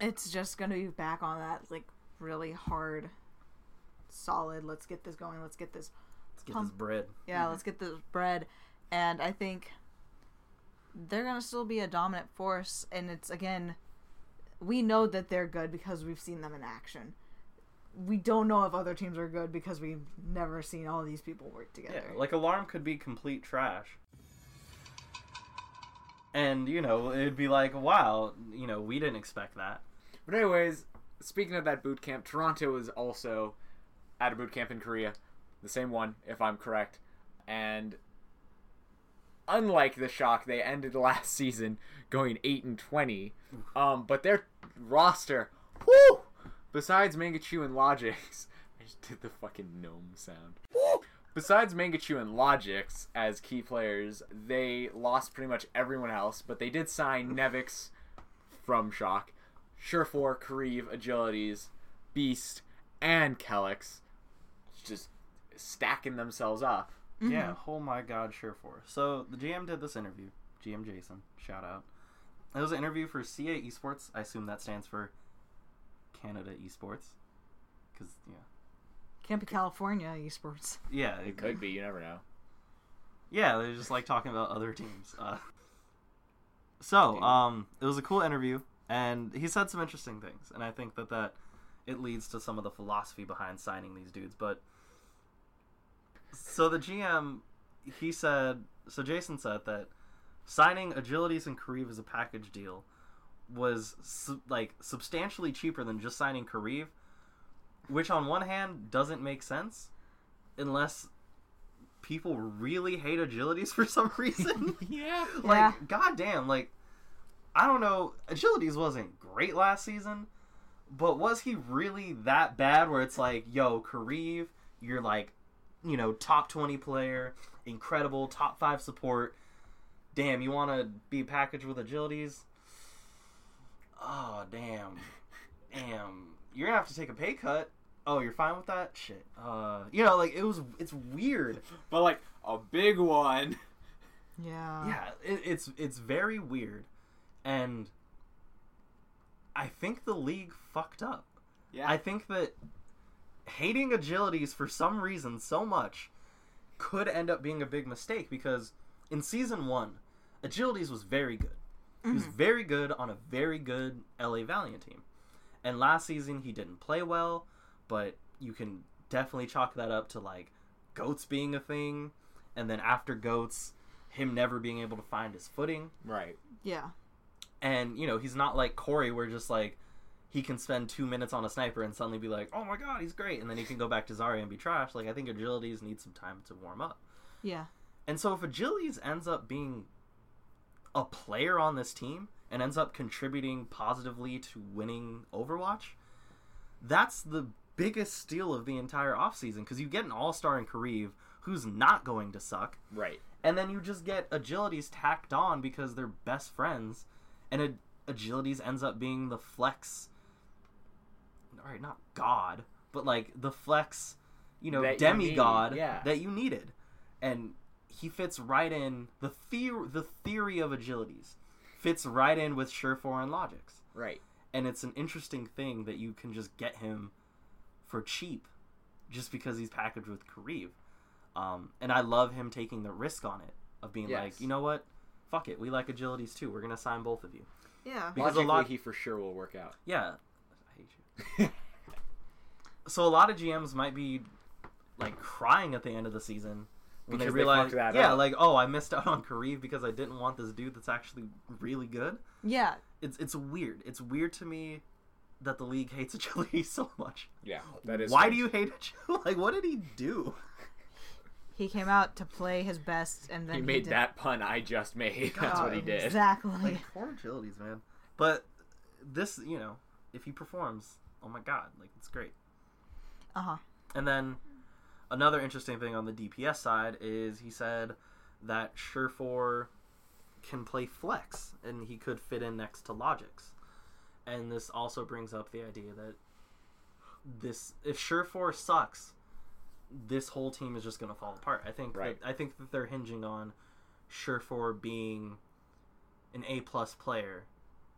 it's 0.01 0.31
just 0.31 0.59
gonna 0.59 0.74
be 0.74 0.87
back 0.87 1.22
on 1.22 1.39
that 1.39 1.62
like 1.70 1.85
really 2.18 2.53
hard 2.53 3.11
solid 4.09 4.64
let's 4.64 4.87
get 4.87 5.05
this 5.05 5.14
going 5.14 5.41
let's 5.41 5.57
get 5.57 5.72
this 5.72 5.91
Let's 6.35 6.43
get 6.45 6.53
pump- 6.55 6.68
this 6.70 6.76
bread. 6.76 7.07
yeah 7.26 7.43
mm-hmm. 7.43 7.51
let's 7.51 7.62
get 7.62 7.79
this 7.79 7.95
bread 8.12 8.47
and 8.91 9.20
i 9.22 9.31
think 9.33 9.70
they're 11.09 11.24
gonna 11.24 11.41
still 11.43 11.64
be 11.64 11.81
a 11.81 11.87
dominant 11.87 12.29
force 12.35 12.87
and 12.91 13.11
it's 13.11 13.31
again 13.31 13.74
we 14.61 14.83
know 14.83 15.07
that 15.07 15.29
they're 15.29 15.47
good 15.47 15.70
because 15.70 16.05
we've 16.05 16.18
seen 16.18 16.41
them 16.41 16.55
in 16.55 16.62
action 16.62 17.14
we 18.07 18.16
don't 18.16 18.47
know 18.49 18.64
if 18.64 18.74
other 18.74 18.95
teams 18.95 19.18
are 19.18 19.29
good 19.29 19.53
because 19.53 19.81
we've 19.81 20.03
never 20.33 20.62
seen 20.62 20.87
all 20.87 21.05
these 21.05 21.20
people 21.20 21.51
work 21.51 21.72
together 21.72 22.03
Yeah, 22.12 22.18
like 22.18 22.33
Alarm 22.33 22.66
could 22.66 22.85
be 22.85 22.97
complete 22.97 23.43
trash. 23.43 23.99
And, 26.35 26.68
you 26.68 26.83
know, 26.83 27.12
it'd 27.12 27.37
be 27.37 27.49
like, 27.49 27.74
wow, 27.74 28.35
you 28.55 28.66
know, 28.66 28.81
we 28.81 28.99
didn't 28.99 29.16
expect 29.16 29.57
that. 29.57 29.81
But 30.26 30.35
anyways, 30.35 30.85
speaking 31.20 31.55
of 31.55 31.64
that 31.64 31.83
boot 31.83 32.01
camp, 32.01 32.24
Toronto 32.24 32.76
is 32.76 32.89
also 32.91 33.55
at 34.20 34.33
a 34.33 34.37
boot 34.37 34.53
camp 34.53 34.70
in 34.70 34.81
Korea, 34.81 35.14
the 35.62 35.68
same 35.68 35.91
one, 35.91 36.16
if 36.26 36.41
I'm 36.41 36.57
correct. 36.57 36.99
And 37.47 37.97
unlike 39.49 39.97
the 39.97 40.09
shock, 40.09 40.45
they 40.45 40.62
ended 40.62 40.95
last 40.95 41.33
season 41.33 41.79
going 42.11 42.39
eight 42.45 42.64
and 42.64 42.79
twenty. 42.79 43.33
Um, 43.74 44.05
but 44.07 44.22
their 44.22 44.45
roster, 44.79 45.51
whoo! 45.87 46.20
Besides 46.72 47.16
Mangachu 47.16 47.64
and 47.64 47.74
Logix, 47.74 48.47
I 48.81 48.85
just 48.85 49.01
did 49.01 49.20
the 49.22 49.31
fucking 49.31 49.81
gnome 49.81 50.11
sound. 50.14 50.61
Besides 51.39 51.72
Mangachu 51.72 52.20
and 52.20 52.32
Logix 52.32 53.07
as 53.14 53.39
key 53.39 53.62
players, 53.62 54.24
they 54.28 54.91
lost 54.93 55.34
pretty 55.34 55.49
much 55.49 55.66
everyone 55.72 56.11
else, 56.11 56.43
but 56.43 56.59
they 56.59 56.68
did 56.68 56.91
sign 56.91 57.28
Nevix 57.36 57.91
from 58.66 58.91
Shock, 58.91 59.32
Surefour, 59.78 60.36
Kariv, 60.36 60.93
Agilities, 60.93 61.66
Beast, 62.12 62.62
and 63.01 63.39
Kellex. 63.39 64.01
Just 64.82 65.11
stacking 65.55 66.16
themselves 66.16 66.61
up. 66.61 66.91
Yeah, 67.20 67.51
mm-hmm. 67.51 67.70
oh 67.70 67.78
my 67.78 68.03
god, 68.03 68.34
Surefour. 68.34 68.82
So 68.84 69.24
the 69.30 69.36
GM 69.36 69.64
did 69.64 69.80
this 69.80 69.95
interview. 69.95 70.30
GM 70.66 70.84
Jason, 70.84 71.22
shout 71.36 71.62
out. 71.62 71.84
It 72.53 72.61
was 72.61 72.72
an 72.72 72.78
interview 72.78 73.07
for 73.07 73.22
CA 73.22 73.62
Esports. 73.62 74.11
I 74.12 74.22
assume 74.22 74.47
that 74.47 74.61
stands 74.61 74.89
for 74.89 75.12
Canada 76.20 76.51
Esports. 76.61 77.11
Because, 77.95 78.14
yeah. 78.26 78.34
Camp 79.29 79.47
California 79.47 80.09
esports. 80.18 80.79
Yeah, 80.91 81.18
It 81.20 81.37
could 81.37 81.61
be, 81.61 81.68
you 81.68 81.83
never 81.83 82.01
know. 82.01 82.20
Yeah, 83.31 83.59
they're 83.59 83.74
just 83.74 83.91
like 83.91 84.07
talking 84.07 84.31
about 84.31 84.49
other 84.49 84.72
teams. 84.72 85.14
Uh, 85.18 85.37
so, 86.81 87.20
um, 87.20 87.66
it 87.79 87.85
was 87.85 87.99
a 87.99 88.03
cool 88.03 88.22
interview, 88.22 88.61
and 88.89 89.31
he 89.35 89.47
said 89.47 89.68
some 89.68 89.83
interesting 89.83 90.22
things, 90.22 90.51
and 90.55 90.64
I 90.64 90.70
think 90.70 90.95
that 90.95 91.11
that 91.11 91.35
it 91.87 92.01
leads 92.01 92.26
to 92.29 92.41
some 92.41 92.57
of 92.57 92.64
the 92.64 92.70
philosophy 92.70 93.24
behind 93.24 93.61
signing 93.61 93.95
these 93.95 94.11
dudes. 94.11 94.35
But 94.35 94.62
so 96.33 96.70
the 96.70 96.79
GM, 96.79 97.41
he 98.01 98.12
said, 98.12 98.64
so 98.89 99.03
Jason 99.03 99.39
said 99.39 99.61
that 99.66 99.89
signing 100.47 100.93
Agilities 100.93 101.47
and 101.47 101.59
Kariv 101.59 101.91
as 101.91 101.99
a 101.99 102.03
package 102.03 102.51
deal 102.51 102.85
was 103.55 103.97
su- 104.03 104.41
like 104.49 104.74
substantially 104.81 105.53
cheaper 105.53 105.85
than 105.85 106.01
just 106.01 106.16
signing 106.16 106.47
Kariv, 106.47 106.87
which 107.89 108.11
on 108.11 108.26
one 108.26 108.43
hand 108.43 108.91
doesn't 108.91 109.22
make 109.22 109.43
sense 109.43 109.89
unless 110.57 111.09
people 112.03 112.36
really 112.36 112.97
hate 112.97 113.18
agilities 113.18 113.68
for 113.74 113.84
some 113.84 114.11
reason. 114.16 114.76
Yeah. 114.89 115.26
like, 115.43 115.59
Yeah. 115.59 115.72
goddamn, 115.86 116.49
like, 116.49 116.70
I 117.55 117.66
don't 117.66 117.80
know. 117.80 118.14
Agilities 118.28 118.76
wasn't 118.76 119.18
great 119.18 119.55
last 119.55 119.84
season, 119.84 120.26
but 120.91 121.18
was 121.18 121.41
he 121.41 121.55
really 121.55 122.12
that 122.24 122.57
bad 122.57 122.89
where 122.91 123.03
it's 123.03 123.18
like, 123.18 123.45
yo, 123.51 123.80
Kariv, 123.80 124.47
you're 124.80 125.01
like, 125.01 125.32
you 125.84 125.97
know, 125.97 126.12
top 126.12 126.49
20 126.49 126.76
player, 126.76 127.34
incredible, 127.66 128.28
top 128.28 128.59
5 128.61 128.80
support. 128.80 129.34
Damn, 130.14 130.41
you 130.43 130.51
want 130.51 130.70
to 130.70 130.89
be 131.11 131.22
packaged 131.24 131.64
with 131.64 131.76
agilities? 131.76 132.39
Oh, 134.01 134.45
damn. 134.51 134.97
Damn. 135.72 136.28
You're 136.55 136.66
going 136.68 136.74
to 136.74 136.78
have 136.78 136.89
to 136.89 136.95
take 136.95 137.09
a 137.09 137.14
pay 137.14 137.34
cut. 137.34 137.70
Oh, 138.09 138.21
you're 138.21 138.33
fine 138.33 138.57
with 138.57 138.67
that? 138.67 138.93
Shit. 138.95 139.25
Uh, 139.39 139.81
you 139.93 140.03
know, 140.05 140.17
like, 140.17 140.35
it 140.35 140.43
was, 140.43 140.63
it's 140.79 140.93
weird. 140.95 141.61
But 141.91 142.03
like 142.03 142.21
a 142.45 142.57
big 142.59 142.99
one. 142.99 143.57
Yeah. 144.45 144.87
yeah 144.89 145.09
it, 145.25 145.41
it's 145.45 145.71
it's 145.77 145.99
very 145.99 146.39
weird 146.39 146.85
and 147.45 147.91
i 149.57 149.67
think 149.67 150.05
the 150.05 150.15
league 150.15 150.53
fucked 150.73 151.03
up 151.03 151.25
Yeah. 151.73 151.91
i 151.91 151.97
think 151.97 152.29
that 152.29 152.55
hating 153.47 153.91
agilities 153.91 154.55
for 154.55 154.69
some 154.69 155.01
reason 155.01 155.41
so 155.41 155.67
much 155.67 156.11
could 156.79 157.09
end 157.09 157.31
up 157.31 157.43
being 157.43 157.63
a 157.63 157.67
big 157.67 157.89
mistake 157.89 158.31
because 158.31 158.73
in 159.11 159.23
season 159.23 159.67
one 159.67 159.95
agilities 160.45 160.89
was 160.89 161.03
very 161.03 161.37
good 161.37 161.57
he 162.05 162.13
was 162.13 162.27
very 162.27 162.63
good 162.63 162.93
on 162.93 163.11
a 163.11 163.17
very 163.29 163.59
good 163.59 164.03
la 164.21 164.45
valiant 164.45 164.83
team 164.87 165.03
and 165.65 165.81
last 165.81 166.07
season 166.07 166.43
he 166.43 166.53
didn't 166.53 166.79
play 166.79 167.03
well 167.03 167.45
but 167.89 168.16
you 168.39 168.53
can 168.53 168.84
definitely 169.11 169.47
chalk 169.47 169.74
that 169.74 169.91
up 169.91 170.09
to 170.11 170.20
like 170.20 170.53
goats 170.95 171.24
being 171.24 171.55
a 171.55 171.61
thing 171.61 172.11
and 172.55 172.68
then 172.68 172.80
after 172.80 173.14
goats 173.14 173.72
him 174.11 174.34
never 174.34 174.59
being 174.59 174.80
able 174.80 174.97
to 174.97 175.03
find 175.03 175.34
his 175.34 175.49
footing 175.49 175.91
right. 176.05 176.36
Yeah. 176.62 176.91
and 177.62 177.99
you 177.99 178.07
know 178.07 178.18
he's 178.18 178.34
not 178.36 178.57
like 178.57 178.76
Corey 178.76 179.11
where 179.11 179.26
just 179.26 179.49
like 179.51 179.78
he 180.30 180.43
can 180.43 180.59
spend 180.59 180.89
two 180.91 181.07
minutes 181.07 181.32
on 181.32 181.45
a 181.45 181.49
sniper 181.51 181.82
and 181.82 181.95
suddenly 181.95 182.18
be 182.18 182.28
like 182.28 182.49
oh 182.53 182.64
my 182.64 182.76
god 182.76 183.01
he's 183.01 183.12
great 183.14 183.41
and 183.41 183.49
then 183.49 183.57
he 183.57 183.64
can 183.64 183.78
go 183.78 183.89
back 183.89 184.07
to 184.09 184.12
Zarya 184.12 184.41
and 184.41 184.51
be 184.51 184.57
trash 184.57 184.95
like 184.95 185.09
I 185.09 185.12
think 185.12 185.28
agilities 185.28 185.82
need 185.82 186.01
some 186.01 186.12
time 186.12 186.43
to 186.49 186.55
warm 186.55 186.80
up 186.80 186.99
Yeah. 187.43 187.64
and 188.07 188.18
so 188.20 188.32
if 188.34 188.41
agilities 188.41 188.99
ends 189.07 189.26
up 189.28 189.49
being 189.49 189.84
a 190.95 191.05
player 191.05 191.59
on 191.59 191.76
this 191.76 191.93
team 191.95 192.28
and 192.51 192.61
ends 192.62 192.76
up 192.78 192.93
contributing 192.93 193.66
positively 193.66 194.39
to 194.39 194.62
winning 194.74 195.24
Overwatch 195.32 195.93
that's 196.82 197.22
the 197.22 197.47
biggest 197.79 198.12
steal 198.14 198.53
of 198.53 198.66
the 198.66 198.76
entire 198.76 199.14
offseason 199.14 199.61
because 199.61 199.81
you 199.81 199.87
get 199.89 200.05
an 200.05 200.12
all-star 200.12 200.59
in 200.59 200.66
Kariv 200.66 201.12
who's 201.43 201.64
not 201.64 202.05
going 202.05 202.33
to 202.33 202.41
suck 202.41 202.76
Right. 202.93 203.20
and 203.43 203.57
then 203.57 203.70
you 203.70 203.81
just 203.81 204.05
get 204.05 204.29
agilities 204.31 204.89
tacked 204.93 205.33
on 205.33 205.61
because 205.62 205.95
they're 205.95 206.07
best 206.09 206.55
friends 206.55 207.07
and 207.51 207.62
Ag- 207.62 207.76
agilities 208.07 208.61
ends 208.66 208.83
up 208.83 208.99
being 208.99 209.29
the 209.31 209.39
flex 209.39 210.09
all 211.64 211.70
right 211.70 211.81
not 211.81 211.99
god 212.14 212.64
but 212.93 213.05
like 213.05 213.33
the 213.41 213.51
flex 213.51 214.16
you 214.61 214.70
know 214.70 214.83
That 214.83 214.99
demigod 214.99 215.72
need, 215.72 215.79
yeah. 215.79 216.01
that 216.05 216.20
you 216.20 216.31
needed 216.31 216.72
and 217.22 217.51
he 217.87 218.09
fits 218.09 218.39
right 218.39 218.72
in 218.72 219.09
the 219.20 219.29
theory 219.29 219.89
the 219.93 220.03
theory 220.03 220.59
of 220.59 220.70
agilities 220.70 221.37
fits 221.79 222.05
right 222.05 222.37
in 222.37 222.57
with 222.57 222.70
Surefour 222.72 223.20
and 223.22 223.31
Logix. 223.31 223.83
Right. 223.95 224.20
and 224.53 224.66
it's 224.66 224.83
an 224.83 224.93
interesting 224.97 225.47
thing 225.47 225.85
that 225.85 225.97
you 225.97 226.12
can 226.12 226.33
just 226.33 226.57
get 226.57 226.76
him 226.76 227.12
for 227.89 228.01
cheap 228.03 228.47
just 229.11 229.32
because 229.32 229.59
he's 229.59 229.70
packaged 229.70 230.07
with 230.07 230.20
Kariv. 230.26 230.68
Um, 231.34 231.70
and 231.80 231.91
I 231.91 232.01
love 232.01 232.34
him 232.34 232.51
taking 232.51 232.82
the 232.84 232.93
risk 232.93 233.24
on 233.24 233.41
it 233.41 233.55
of 233.82 233.93
being 233.93 234.09
Yes. 234.09 234.22
like, 234.22 234.41
you 234.41 234.47
know 234.49 234.61
what? 234.61 234.84
Fuck 235.30 235.49
it. 235.49 235.59
We 235.59 235.70
like 235.70 235.89
agilities 235.89 236.34
too. 236.36 236.51
We're 236.51 236.61
going 236.61 236.70
to 236.74 236.76
sign 236.76 237.03
both 237.03 237.24
of 237.24 237.34
you. 237.34 237.45
Yeah. 237.84 238.11
Because 238.14 238.34
a 238.36 238.41
Logically, 238.41 238.45
lot- 238.47 238.66
he 238.68 238.76
for 238.76 238.93
sure 238.93 239.16
will 239.16 239.32
work 239.34 239.55
out. 239.55 239.74
Yeah. 239.86 240.12
I 240.16 240.76
hate 240.76 240.89
you. 241.39 241.49
So 242.86 243.05
a 243.05 243.09
lot 243.09 243.28
of 243.30 243.36
GMs 243.36 243.74
might 243.74 243.95
be 243.95 244.22
like 244.99 245.18
crying 245.18 245.74
at 245.74 245.82
the 245.82 245.91
end 245.91 246.07
of 246.07 246.12
the 246.14 246.20
season 246.20 246.66
when 247.07 247.18
Because 247.18 247.20
they 247.20 247.24
they 247.26 247.30
realize, 247.30 247.64
fucked 247.64 247.74
that 247.74 247.95
yeah, 247.95 248.12
up. 248.12 248.18
like, 248.18 248.34
oh, 248.39 248.57
I 248.57 248.64
missed 248.66 248.95
out 248.95 249.07
on 249.07 249.22
Kariv 249.22 249.61
because 249.61 249.84
I 249.84 249.91
didn't 249.91 250.18
want 250.18 250.36
this 250.39 250.53
dude 250.53 250.74
that's 250.74 250.89
actually 250.89 251.24
really 251.61 251.86
good. 251.86 252.16
Yeah. 252.43 252.74
It's 253.03 253.18
it's 253.18 253.34
weird. 253.34 253.82
It's 253.84 254.01
weird 254.01 254.32
to 254.34 254.47
me 254.47 254.80
that 255.41 255.59
the 255.59 255.64
league 255.64 255.93
hates 255.93 256.14
agility 256.14 256.62
so 256.62 256.91
much. 256.99 257.28
yeah, 257.45 257.61
that 257.84 258.01
is. 258.01 258.11
Why 258.11 258.22
strange. 258.22 258.34
do 258.34 258.39
you 258.41 258.49
hate 258.49 258.72
agility? 258.74 259.22
Like, 259.24 259.36
what 259.36 259.55
did 259.55 259.64
he 259.64 259.76
do? 259.97 260.34
He 261.55 261.68
came 261.68 261.89
out 261.89 262.14
to 262.16 262.24
play 262.24 262.62
his 262.62 262.78
best, 262.78 263.28
and 263.30 263.49
then 263.49 263.57
He 263.57 263.62
made 263.62 263.84
did- 263.84 263.93
that 263.93 264.16
pun 264.16 264.43
I 264.43 264.61
just 264.61 264.95
made. 264.95 265.32
That's 265.41 265.59
what 265.61 265.72
he 265.72 265.78
Oh, 265.80 265.82
did. 265.82 266.05
Exactly. 266.05 266.53
Like, 266.62 266.78
poor 266.95 267.09
agilities, 267.12 267.59
man. 267.59 267.80
But 268.16 268.47
this, 269.03 269.41
you 269.45 269.59
know, 269.59 269.76
if 270.12 270.24
he 270.24 270.30
performs, 270.32 270.99
oh 271.22 271.28
my 271.28 271.41
god, 271.41 271.66
like 271.80 271.91
it's 271.97 272.09
great. 272.09 272.32
Uh 273.34 273.41
huh. 273.43 273.57
And 273.95 274.07
then 274.07 274.36
another 275.11 275.41
interesting 275.41 275.80
thing 275.80 275.95
on 275.97 276.05
the 276.05 276.12
DPS 276.12 276.57
side 276.57 276.97
is 277.01 277.41
he 277.41 277.51
said 277.51 277.93
that 278.43 278.72
Surefour 278.76 279.68
can 280.49 280.64
play 280.64 280.86
flex 280.86 281.53
and 281.64 281.84
he 281.89 281.97
could 281.97 282.20
fit 282.20 282.43
in 282.43 282.57
next 282.57 282.82
to 282.82 282.93
Logix. 282.95 283.51
And 284.29 284.51
this 284.53 284.70
also 284.70 285.05
brings 285.05 285.33
up 285.35 285.51
the 285.53 285.62
idea 285.64 285.93
that 285.97 286.14
this 287.41 287.74
if 287.85 287.99
Surefour 287.99 288.53
sucks, 288.53 289.12
this 290.09 290.29
whole 290.29 290.51
team 290.51 290.76
is 290.76 290.85
just 290.85 290.99
going 290.99 291.12
to 291.12 291.18
fall 291.18 291.35
apart. 291.41 291.64
I 291.66 291.70
think 291.72 291.97
Right. 291.97 292.20
that, 292.20 292.29
I 292.29 292.33
think 292.33 292.57
that 292.59 292.70
they're 292.70 292.87
hinging 292.87 293.24
on 293.24 293.53
Surefour 294.09 294.72
being 294.72 295.37
an 296.35 296.45
A 296.47 296.61
plus 296.61 296.95
player 296.95 297.45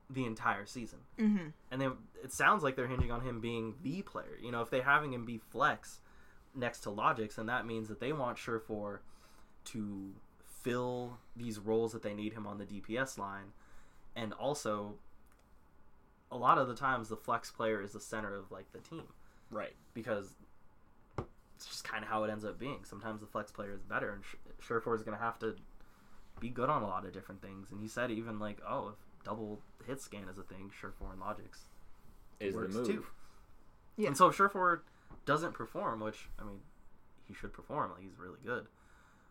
the 0.08 0.24
entire 0.24 0.66
season, 0.66 0.98
Mm-hmm. 1.18 1.48
and 1.70 1.80
they 1.80 1.86
it 2.24 2.32
sounds 2.32 2.64
like 2.64 2.74
they're 2.74 2.88
hinging 2.88 3.12
on 3.12 3.20
him 3.20 3.40
being 3.40 3.74
the 3.82 4.02
player. 4.02 4.36
You 4.42 4.50
know, 4.50 4.60
if 4.62 4.70
they're 4.70 4.82
having 4.82 5.12
him 5.12 5.24
be 5.24 5.38
flex 5.38 6.00
next 6.54 6.80
to 6.80 6.88
Logix, 6.90 7.38
and 7.38 7.48
that 7.48 7.64
means 7.64 7.86
that 7.88 8.00
they 8.00 8.12
want 8.12 8.36
Surefour 8.36 9.02
to 9.66 10.10
fill 10.44 11.18
these 11.36 11.58
roles 11.60 11.92
that 11.92 12.02
they 12.02 12.12
need 12.12 12.32
him 12.32 12.44
on 12.46 12.58
the 12.58 12.64
DPS 12.66 13.18
line, 13.18 13.52
and 14.16 14.32
also 14.32 14.94
a 16.32 16.36
lot 16.36 16.58
of 16.58 16.68
the 16.68 16.74
times 16.74 17.08
the 17.08 17.16
flex 17.16 17.50
player 17.50 17.82
is 17.82 17.92
the 17.92 18.00
center 18.00 18.34
of 18.34 18.50
like 18.52 18.70
the 18.72 18.78
team 18.78 19.04
Right. 19.50 19.74
because 19.94 20.34
it's 21.56 21.66
just 21.66 21.84
kind 21.84 22.02
of 22.04 22.08
how 22.10 22.24
it 22.24 22.30
ends 22.30 22.44
up 22.44 22.58
being. 22.58 22.84
Sometimes 22.84 23.20
the 23.20 23.26
flex 23.26 23.50
player 23.52 23.72
is 23.72 23.82
better, 23.82 24.12
and 24.12 24.24
Sh- 24.24 24.36
Surefour 24.66 24.94
is 24.94 25.02
going 25.02 25.16
to 25.16 25.22
have 25.22 25.38
to 25.40 25.56
be 26.40 26.48
good 26.48 26.70
on 26.70 26.82
a 26.82 26.86
lot 26.86 27.04
of 27.04 27.12
different 27.12 27.42
things. 27.42 27.70
And 27.70 27.80
he 27.80 27.88
said 27.88 28.10
even 28.10 28.38
like, 28.38 28.58
oh, 28.66 28.88
if 28.90 29.24
double 29.24 29.60
hit 29.86 30.00
scan 30.00 30.28
is 30.30 30.38
a 30.38 30.42
thing, 30.42 30.70
Surefour 30.80 31.12
and 31.12 31.20
Logix 31.20 31.64
Is 32.38 32.54
the 32.54 32.60
works 32.60 32.74
move. 32.76 32.86
too. 32.86 33.06
Yeah. 33.98 34.06
And 34.06 34.16
so 34.16 34.28
if 34.28 34.36
Surefour 34.36 34.82
doesn't 35.26 35.52
perform, 35.52 36.00
which 36.00 36.28
I 36.38 36.44
mean, 36.44 36.60
he 37.26 37.34
should 37.34 37.52
perform, 37.52 37.90
like 37.90 38.02
he's 38.02 38.18
really 38.18 38.38
good. 38.44 38.66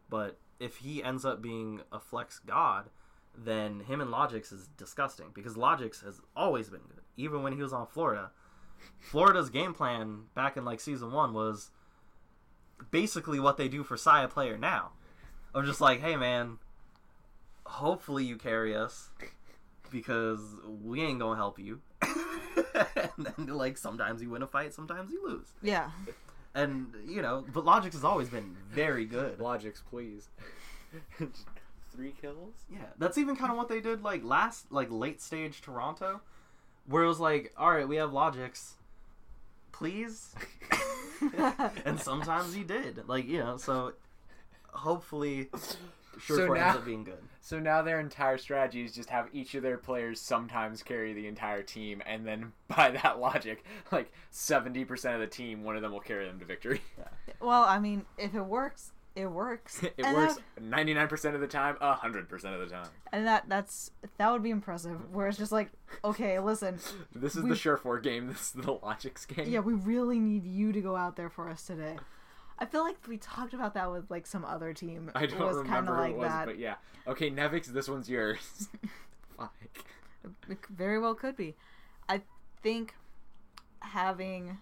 But 0.10 0.38
if 0.60 0.78
he 0.78 1.04
ends 1.04 1.26
up 1.26 1.42
being 1.42 1.82
a 1.92 2.00
flex 2.00 2.40
god, 2.46 2.90
then 3.38 3.82
him 3.82 4.02
and 4.02 4.12
Logix 4.12 4.52
is 4.52 4.68
disgusting 4.78 5.28
because 5.34 5.56
Logix 5.56 6.04
has 6.04 6.22
always 6.36 6.70
been 6.70 6.82
good, 6.82 7.04
even 7.18 7.44
when 7.44 7.54
he 7.54 7.62
was 7.62 7.74
on 7.74 7.88
Florida. 7.88 8.32
Florida's 9.00 9.50
game 9.50 9.74
plan 9.74 10.24
back 10.36 10.58
in 10.58 10.66
like 10.66 10.80
season 10.80 11.12
one 11.12 11.34
was 11.34 11.72
basically 12.92 13.40
what 13.40 13.58
they 13.58 13.68
do 13.68 13.84
for 13.84 13.96
Sayaplayer 13.96 14.60
now. 14.60 14.92
Of 15.54 15.66
just 15.66 15.82
like, 15.82 16.02
hey 16.02 16.16
man, 16.16 16.60
hopefully 17.66 18.24
you 18.24 18.36
carry 18.36 18.76
us 18.76 19.10
because 19.92 20.40
we 20.84 21.02
ain't 21.02 21.20
gonna 21.20 21.36
help 21.36 21.60
you. 21.60 21.82
and 22.02 23.28
then 23.38 23.48
like 23.48 23.78
sometimes 23.78 24.22
you 24.22 24.30
win 24.30 24.44
a 24.44 24.48
fight, 24.48 24.74
sometimes 24.74 25.12
you 25.12 25.26
lose. 25.28 25.48
Yeah. 25.62 25.90
And 26.54 26.94
you 27.08 27.22
know, 27.22 27.46
but 27.52 27.66
Logix 27.66 27.94
has 27.94 28.04
always 28.04 28.30
been 28.30 28.56
very 28.72 29.06
good. 29.06 29.40
Logix, 29.40 29.82
please. 29.90 30.30
Three 31.96 32.14
kills. 32.22 32.54
Yeah, 32.72 32.86
that's 32.98 33.18
even 33.18 33.36
kind 33.36 33.52
of 33.52 33.58
what 33.58 33.70
they 33.70 33.82
did 33.82 34.04
like 34.04 34.24
last 34.24 34.72
like 34.72 34.90
late 34.92 35.22
stage 35.22 35.62
Toronto, 35.62 36.22
where 36.86 37.04
it 37.04 37.08
was 37.08 37.20
like, 37.20 37.54
all 37.58 37.72
right, 37.72 37.88
we 37.88 37.98
have 37.98 38.12
Logix, 38.12 38.74
please. 39.72 40.36
and 41.86 42.00
sometimes 42.00 42.54
he 42.54 42.64
did, 42.64 43.08
like 43.08 43.28
you 43.28 43.40
know, 43.40 43.58
so 43.58 43.94
hopefully, 44.72 45.50
sure 46.20 46.48
So 46.48 46.54
ends 46.54 46.78
up 46.78 46.86
being 46.86 47.04
good. 47.04 47.20
So 47.42 47.60
now 47.60 47.82
their 47.82 48.00
entire 48.00 48.38
strategy 48.38 48.84
is 48.84 48.94
just 48.94 49.10
have 49.10 49.28
each 49.34 49.56
of 49.56 49.64
their 49.64 49.78
players 49.78 50.22
sometimes 50.22 50.84
carry 50.84 51.14
the 51.14 51.28
entire 51.28 51.64
team, 51.64 52.02
and 52.06 52.26
then 52.26 52.54
by 52.68 52.92
that 52.92 53.20
logic, 53.20 53.64
like 53.92 54.12
seventy 54.32 54.86
percent 54.86 55.16
of 55.16 55.22
the 55.22 55.28
team, 55.28 55.64
one 55.64 55.76
of 55.76 55.82
them 55.82 55.92
will 55.92 56.00
carry 56.00 56.26
them 56.28 56.40
to 56.40 56.46
victory. 56.46 56.82
Well, 57.42 57.64
I 57.64 57.80
mean, 57.80 58.06
if 58.18 58.36
it 58.36 58.42
works, 58.42 58.92
it 59.16 59.26
works. 59.28 59.84
it 59.84 59.94
And 59.98 60.16
works 60.16 60.38
ninety 60.62 60.94
nine 60.94 61.08
percent 61.08 61.36
of 61.36 61.42
the 61.42 61.48
time, 61.48 61.76
hundred 61.82 62.30
percent 62.30 62.54
of 62.56 62.62
the 62.62 62.74
time. 62.74 62.88
and 63.12 63.26
that 63.28 63.46
that's 63.48 63.92
that 64.18 64.32
would 64.32 64.44
be 64.44 64.50
impressive. 64.52 65.14
Where 65.14 65.28
it's 65.28 65.38
just 65.38 65.52
like, 65.52 65.70
okay, 66.04 66.40
listen, 66.40 66.80
This 67.16 67.36
is 67.36 67.44
We- 67.44 67.50
the 67.50 67.56
Surefour 67.56 68.00
game. 68.00 68.28
This 68.28 68.40
is 68.42 68.52
the 68.52 68.62
Logix 68.76 69.28
game. 69.28 69.50
yeah, 69.50 69.60
we 69.60 69.74
really 69.74 70.20
need 70.20 70.46
you 70.46 70.72
to 70.72 70.82
go 70.82 70.96
out 70.96 71.16
there 71.16 71.30
for 71.30 71.50
us 71.50 71.64
today. 71.66 71.98
I 72.62 72.66
feel 72.66 72.84
like 72.84 72.98
we 73.08 73.18
talked 73.18 73.54
about 73.54 73.74
that 73.76 73.90
with 73.92 74.12
like 74.12 74.28
some 74.28 74.44
other 74.44 74.74
team. 74.74 75.12
I 75.16 75.26
don't 75.26 75.40
was 75.40 75.58
remember 75.58 75.96
who 75.96 76.02
like 76.02 76.12
it 76.12 76.18
was, 76.18 76.28
that. 76.28 76.46
but 76.46 76.60
yeah. 76.60 76.76
Okay, 77.08 77.32
Nevix, 77.32 77.68
this 77.68 77.88
one's 77.88 78.10
yours. 78.10 78.68
Fuck. 79.38 79.54
It 80.50 80.58
very 80.70 81.00
well 81.00 81.16
could 81.16 81.38
be. 81.38 81.56
I 82.10 82.22
think 82.62 82.96
having 83.80 84.58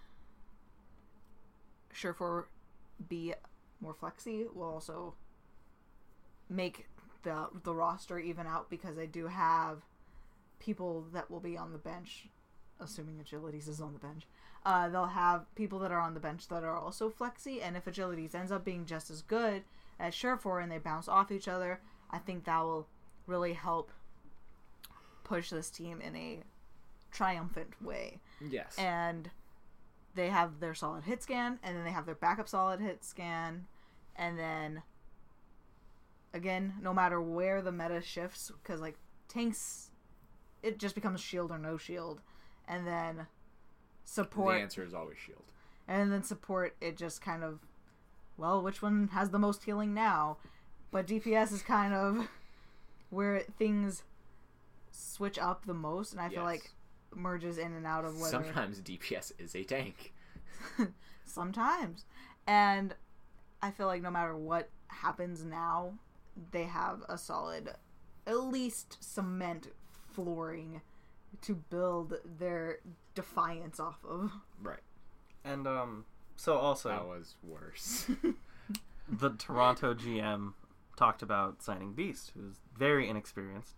Surefour 1.92 2.48
be 3.08 3.34
more 3.80 3.94
flexy 3.94 4.46
will 4.52 4.68
also 4.68 5.14
make 6.48 6.86
the 7.22 7.48
the 7.62 7.74
roster 7.74 8.18
even 8.18 8.46
out 8.46 8.70
because 8.70 8.98
I 8.98 9.06
do 9.06 9.26
have 9.26 9.82
people 10.58 11.06
that 11.12 11.30
will 11.30 11.40
be 11.40 11.56
on 11.56 11.72
the 11.72 11.78
bench, 11.78 12.28
assuming 12.80 13.22
Agilities 13.22 13.68
is 13.68 13.80
on 13.80 13.92
the 13.92 13.98
bench. 13.98 14.26
Uh, 14.64 14.88
they'll 14.88 15.06
have 15.06 15.52
people 15.54 15.78
that 15.78 15.92
are 15.92 16.00
on 16.00 16.14
the 16.14 16.20
bench 16.20 16.48
that 16.48 16.64
are 16.64 16.76
also 16.76 17.08
flexy, 17.08 17.62
and 17.62 17.76
if 17.76 17.84
Agilities 17.84 18.34
ends 18.34 18.52
up 18.52 18.64
being 18.64 18.84
just 18.84 19.10
as 19.10 19.22
good 19.22 19.62
as 19.98 20.14
Surefour 20.14 20.60
and 20.60 20.70
they 20.70 20.78
bounce 20.78 21.08
off 21.08 21.30
each 21.30 21.48
other, 21.48 21.80
I 22.10 22.18
think 22.18 22.44
that 22.44 22.62
will 22.62 22.88
really 23.26 23.52
help 23.52 23.90
push 25.24 25.50
this 25.50 25.70
team 25.70 26.00
in 26.00 26.16
a 26.16 26.40
triumphant 27.10 27.80
way. 27.82 28.20
Yes. 28.40 28.76
And 28.78 29.30
they 30.18 30.28
have 30.30 30.58
their 30.60 30.74
solid 30.74 31.04
hit 31.04 31.22
scan, 31.22 31.58
and 31.62 31.76
then 31.76 31.84
they 31.84 31.92
have 31.92 32.04
their 32.06 32.14
backup 32.16 32.48
solid 32.48 32.80
hit 32.80 33.04
scan, 33.04 33.66
and 34.16 34.38
then 34.38 34.82
again, 36.34 36.74
no 36.82 36.92
matter 36.92 37.20
where 37.20 37.62
the 37.62 37.72
meta 37.72 38.02
shifts, 38.02 38.50
because 38.62 38.80
like 38.80 38.96
tanks, 39.28 39.90
it 40.62 40.78
just 40.78 40.94
becomes 40.94 41.20
shield 41.20 41.50
or 41.50 41.58
no 41.58 41.76
shield, 41.76 42.20
and 42.66 42.86
then 42.86 43.26
support. 44.04 44.56
the 44.56 44.62
answer 44.62 44.84
is 44.84 44.92
always 44.94 45.18
shield. 45.18 45.44
and 45.86 46.12
then 46.12 46.22
support, 46.22 46.74
it 46.80 46.96
just 46.96 47.20
kind 47.22 47.44
of, 47.44 47.60
well, 48.36 48.62
which 48.62 48.82
one 48.82 49.08
has 49.12 49.30
the 49.30 49.38
most 49.38 49.64
healing 49.64 49.94
now? 49.94 50.36
But 50.90 51.06
DPS 51.06 51.52
is 51.52 51.62
kind 51.62 51.94
of 51.94 52.28
where 53.10 53.40
things 53.58 54.02
switch 54.90 55.38
up 55.38 55.64
the 55.66 55.74
most, 55.74 56.12
and 56.12 56.20
I 56.20 56.28
feel 56.28 56.38
Yes. 56.42 56.44
like 56.44 56.70
merges 57.14 57.58
in 57.58 57.72
and 57.72 57.86
out 57.86 58.04
of 58.04 58.14
whether 58.14 58.30
Sometimes 58.30 58.80
DPS 58.80 59.32
is 59.38 59.54
a 59.54 59.64
tank. 59.64 60.12
sometimes 61.24 62.04
and 62.46 62.94
i 63.62 63.70
feel 63.70 63.86
like 63.86 64.02
no 64.02 64.10
matter 64.10 64.36
what 64.36 64.68
happens 64.88 65.44
now 65.44 65.92
they 66.50 66.64
have 66.64 67.02
a 67.08 67.16
solid 67.16 67.70
at 68.26 68.40
least 68.40 68.96
cement 69.00 69.68
flooring 70.10 70.80
to 71.42 71.54
build 71.54 72.14
their 72.38 72.78
defiance 73.14 73.78
off 73.78 73.98
of 74.08 74.32
Right. 74.62 74.80
And 75.44 75.66
um, 75.66 76.04
so 76.36 76.56
also 76.56 76.88
That 76.88 77.06
was 77.06 77.36
worse. 77.42 78.10
the 79.08 79.30
Toronto 79.30 79.94
GM 79.94 80.54
talked 80.96 81.22
about 81.22 81.62
signing 81.62 81.92
Beast, 81.92 82.32
who's 82.34 82.56
very 82.76 83.08
inexperienced, 83.08 83.74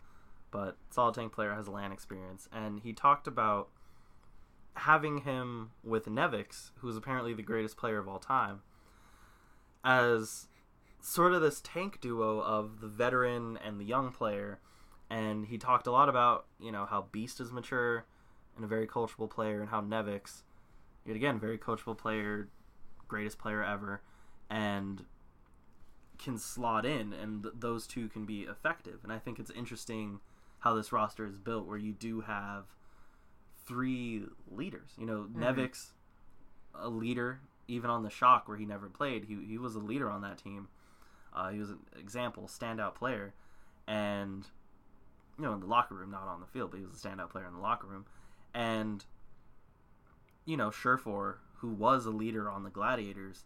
but 0.50 0.76
solid 0.90 1.14
tank 1.14 1.32
player 1.32 1.54
has 1.54 1.68
LAN 1.68 1.92
experience, 1.92 2.48
and 2.52 2.80
he 2.80 2.92
talked 2.92 3.26
about 3.26 3.68
having 4.74 5.18
him 5.18 5.70
with 5.82 6.06
Nevix, 6.06 6.70
who's 6.78 6.96
apparently 6.96 7.34
the 7.34 7.42
greatest 7.42 7.76
player 7.76 7.98
of 7.98 8.08
all 8.08 8.18
time, 8.18 8.62
as 9.84 10.46
sort 11.00 11.32
of 11.32 11.40
this 11.40 11.60
tank 11.60 12.00
duo 12.00 12.40
of 12.40 12.80
the 12.80 12.86
veteran 12.86 13.58
and 13.64 13.80
the 13.80 13.84
young 13.84 14.12
player. 14.12 14.60
And 15.08 15.46
he 15.46 15.58
talked 15.58 15.86
a 15.86 15.90
lot 15.90 16.08
about, 16.08 16.46
you 16.60 16.70
know, 16.70 16.86
how 16.86 17.06
Beast 17.10 17.40
is 17.40 17.50
mature 17.50 18.04
and 18.54 18.64
a 18.64 18.68
very 18.68 18.86
coachable 18.86 19.28
player, 19.28 19.60
and 19.60 19.70
how 19.70 19.80
Nevix, 19.80 20.42
yet 21.04 21.16
again, 21.16 21.40
very 21.40 21.58
coachable 21.58 21.96
player, 21.96 22.48
greatest 23.08 23.38
player 23.38 23.64
ever, 23.64 24.02
and 24.48 25.04
can 26.18 26.36
slot 26.36 26.84
in, 26.84 27.12
and 27.12 27.42
th- 27.42 27.54
those 27.58 27.86
two 27.86 28.08
can 28.08 28.26
be 28.26 28.42
effective. 28.42 29.00
And 29.02 29.12
I 29.12 29.18
think 29.18 29.38
it's 29.38 29.50
interesting 29.50 30.20
how 30.60 30.74
this 30.74 30.92
roster 30.92 31.26
is 31.26 31.38
built, 31.38 31.66
where 31.66 31.78
you 31.78 31.92
do 31.92 32.22
have 32.22 32.64
three 33.66 34.24
leaders. 34.50 34.90
You 34.98 35.06
know, 35.06 35.26
Nevix, 35.36 35.88
a 36.74 36.88
leader, 36.88 37.40
even 37.68 37.90
on 37.90 38.02
the 38.02 38.10
shock 38.10 38.48
where 38.48 38.56
he 38.56 38.64
never 38.64 38.88
played, 38.88 39.24
he 39.24 39.38
he 39.46 39.58
was 39.58 39.74
a 39.74 39.80
leader 39.80 40.10
on 40.10 40.22
that 40.22 40.38
team. 40.38 40.68
Uh, 41.34 41.50
he 41.50 41.58
was 41.58 41.70
an 41.70 41.78
example, 41.98 42.48
standout 42.48 42.94
player, 42.94 43.34
and 43.86 44.46
you 45.38 45.44
know, 45.44 45.54
in 45.54 45.60
the 45.60 45.66
locker 45.66 45.94
room, 45.94 46.10
not 46.10 46.26
on 46.26 46.40
the 46.40 46.46
field, 46.46 46.70
but 46.70 46.80
he 46.80 46.86
was 46.86 47.02
a 47.02 47.08
standout 47.08 47.30
player 47.30 47.46
in 47.46 47.54
the 47.54 47.60
locker 47.60 47.86
room. 47.86 48.04
And 48.54 49.04
you 50.44 50.56
know, 50.56 50.70
Surefour, 50.70 51.38
who 51.58 51.68
was 51.68 52.06
a 52.06 52.10
leader 52.10 52.50
on 52.50 52.64
the 52.64 52.70
Gladiators, 52.70 53.44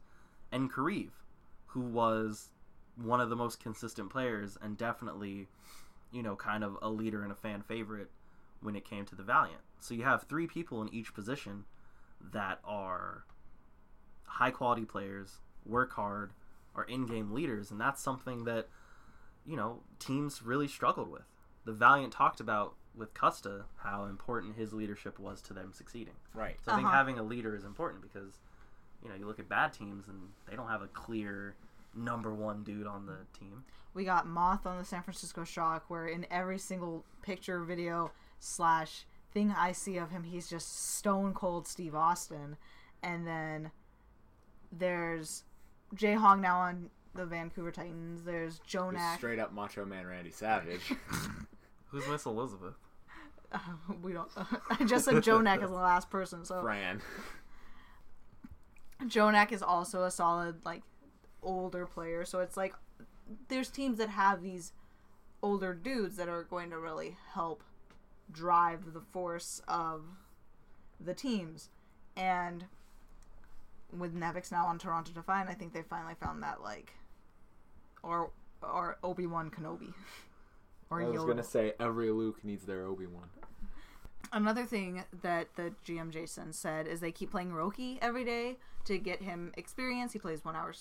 and 0.51 0.73
Kariv, 0.73 1.11
who 1.67 1.81
was 1.81 2.49
one 2.97 3.21
of 3.21 3.29
the 3.29 3.37
most 3.37 3.61
consistent 3.61 4.11
players 4.11 4.57
and 4.63 4.79
definitely, 4.79 5.49
you 6.15 6.23
know, 6.23 6.37
kind 6.37 6.63
of 6.63 6.79
a 6.81 6.89
leader 6.89 7.23
and 7.25 7.33
a 7.33 7.35
fan 7.35 7.61
favorite 7.63 8.11
when 8.61 8.77
it 8.77 8.85
came 8.89 9.05
to 9.07 9.15
the 9.15 9.23
Valiant. 9.23 9.61
So 9.81 9.93
you 9.95 10.05
have 10.05 10.23
three 10.23 10.47
people 10.47 10.81
in 10.81 10.95
each 10.95 11.13
position 11.13 11.65
that 12.33 12.61
are 12.65 13.25
high 14.25 14.51
quality 14.53 14.85
players, 14.85 15.41
work 15.67 15.93
hard, 15.93 16.31
are 16.75 16.85
in 16.85 17.07
game 17.07 17.33
leaders, 17.33 17.71
and 17.71 17.81
that's 17.81 18.01
something 18.03 18.45
that, 18.45 18.69
you 19.45 19.57
know, 19.57 19.81
teams 19.99 20.43
really 20.43 20.69
struggled 20.69 21.11
with. 21.11 21.25
The 21.65 21.73
Valiant 21.73 22.13
talked 22.13 22.41
about 22.41 22.75
with 22.97 23.13
Custa 23.13 23.65
how 23.79 24.05
important 24.05 24.57
his 24.57 24.73
leadership 24.73 25.19
was 25.19 25.43
to 25.43 25.53
them 25.53 25.73
succeeding. 25.73 26.15
Right. 26.33 26.57
So 26.65 26.73
I 26.73 26.77
think 26.77 26.87
Uh-huh. 26.87 26.97
having 26.97 27.19
a 27.19 27.23
leader 27.23 27.57
is 27.57 27.65
important 27.65 28.03
because 28.03 28.39
you 29.03 29.09
know 29.09 29.17
you 29.17 29.27
look 29.27 29.39
at 29.41 29.49
bad 29.49 29.73
teams 29.73 30.07
and 30.09 30.29
they 30.49 30.55
don't 30.57 30.69
have 30.69 30.81
a 30.83 30.87
clear 30.89 31.57
number 31.97 32.33
one 32.35 32.63
dude 32.63 32.87
on 32.87 33.07
the 33.07 33.19
team. 33.39 33.65
We 33.95 34.05
got 34.05 34.27
Moth 34.27 34.67
on 34.67 34.79
the 34.79 34.85
San 34.85 35.03
Francisco 35.03 35.45
Shock, 35.45 35.85
where 35.89 36.07
in 36.07 36.27
every 36.31 36.59
single 36.59 37.05
picture, 37.23 37.63
video, 37.63 38.11
slash 38.41 39.05
thing 39.33 39.55
I 39.57 39.73
see 39.73 39.97
of 39.99 40.11
him, 40.11 40.25
he's 40.25 40.49
just 40.49 40.97
stone 40.97 41.33
cold 41.33 41.67
Steve 41.69 41.95
Austin. 41.95 42.57
And 43.03 43.27
then 43.27 43.71
there's 44.73 45.45
Jay 45.95 46.15
Hong 46.15 46.41
now 46.41 46.59
on 46.59 46.91
the 47.15 47.27
Vancouver 47.27 47.71
Titans. 47.71 48.25
There's 48.25 48.59
Just 48.61 48.77
Jonak. 48.77 49.17
straight 49.17 49.39
up 49.39 49.53
Macho 49.53 49.85
Man 49.85 50.07
Randy 50.07 50.31
Savage. 50.31 50.93
Who's 51.89 52.07
Miss 52.09 52.27
Elizabeth? 52.27 52.75
we 54.03 54.13
don't. 54.13 54.29
I 54.71 54.85
just 54.85 55.05
said 55.05 55.15
Jonak 55.17 55.63
is 55.63 55.71
the 55.71 55.77
last 55.77 56.11
person, 56.11 56.45
so 56.45 56.61
Fran. 56.61 57.01
Jonak 59.05 59.53
is 59.53 59.63
also 59.63 60.05
a 60.05 60.11
solid 60.11 60.65
like 60.65 60.83
older 61.45 61.87
player. 61.87 62.25
So 62.25 62.41
it's 62.41 62.57
like 62.57 62.75
there's 63.49 63.71
teams 63.71 63.99
that 63.99 64.09
have 64.11 64.43
these 64.43 64.73
older 65.43 65.75
dudes 65.75 66.17
that 66.17 66.29
are 66.29 66.45
going 66.45 66.71
to 66.71 66.79
really 66.79 67.17
help 67.33 67.63
drive 68.33 68.93
the 68.93 69.01
force 69.01 69.61
of 69.69 70.03
the 71.01 71.15
teams. 71.15 71.69
And 72.17 72.65
with 73.97 74.15
Nevix 74.15 74.51
now 74.51 74.67
on 74.67 74.79
Toronto 74.79 75.13
Defiant, 75.13 75.49
I 75.51 75.55
think 75.55 75.73
they 75.73 75.83
finally 75.83 76.15
found 76.21 76.43
that 76.43 76.63
like 76.63 76.95
or 78.03 78.31
or 78.63 78.99
Obi 79.03 79.27
Wan 79.27 79.51
Kenobi. 79.51 79.93
or 80.91 81.03
I 81.03 81.09
was 81.09 81.21
Yoda. 81.21 81.29
gonna 81.29 81.43
say 81.43 81.73
every 81.79 82.11
Luke 82.11 82.45
needs 82.45 82.65
their 82.65 82.85
Obi 82.85 83.07
Wan. 83.07 83.29
Another 84.33 84.65
thing 84.65 85.05
that 85.23 85.55
the 85.55 85.75
GM 85.87 86.11
Jason 86.11 86.53
said 86.53 86.89
is 86.89 87.01
they 87.01 87.13
keep 87.13 87.31
playing 87.31 87.53
Roki 87.53 87.99
every 88.01 88.25
day 88.25 88.57
to 88.85 88.99
get 88.99 89.23
him 89.23 89.53
experience. 89.57 90.13
He 90.13 90.19
plays 90.19 90.45
one 90.45 90.57
hour 90.57 90.73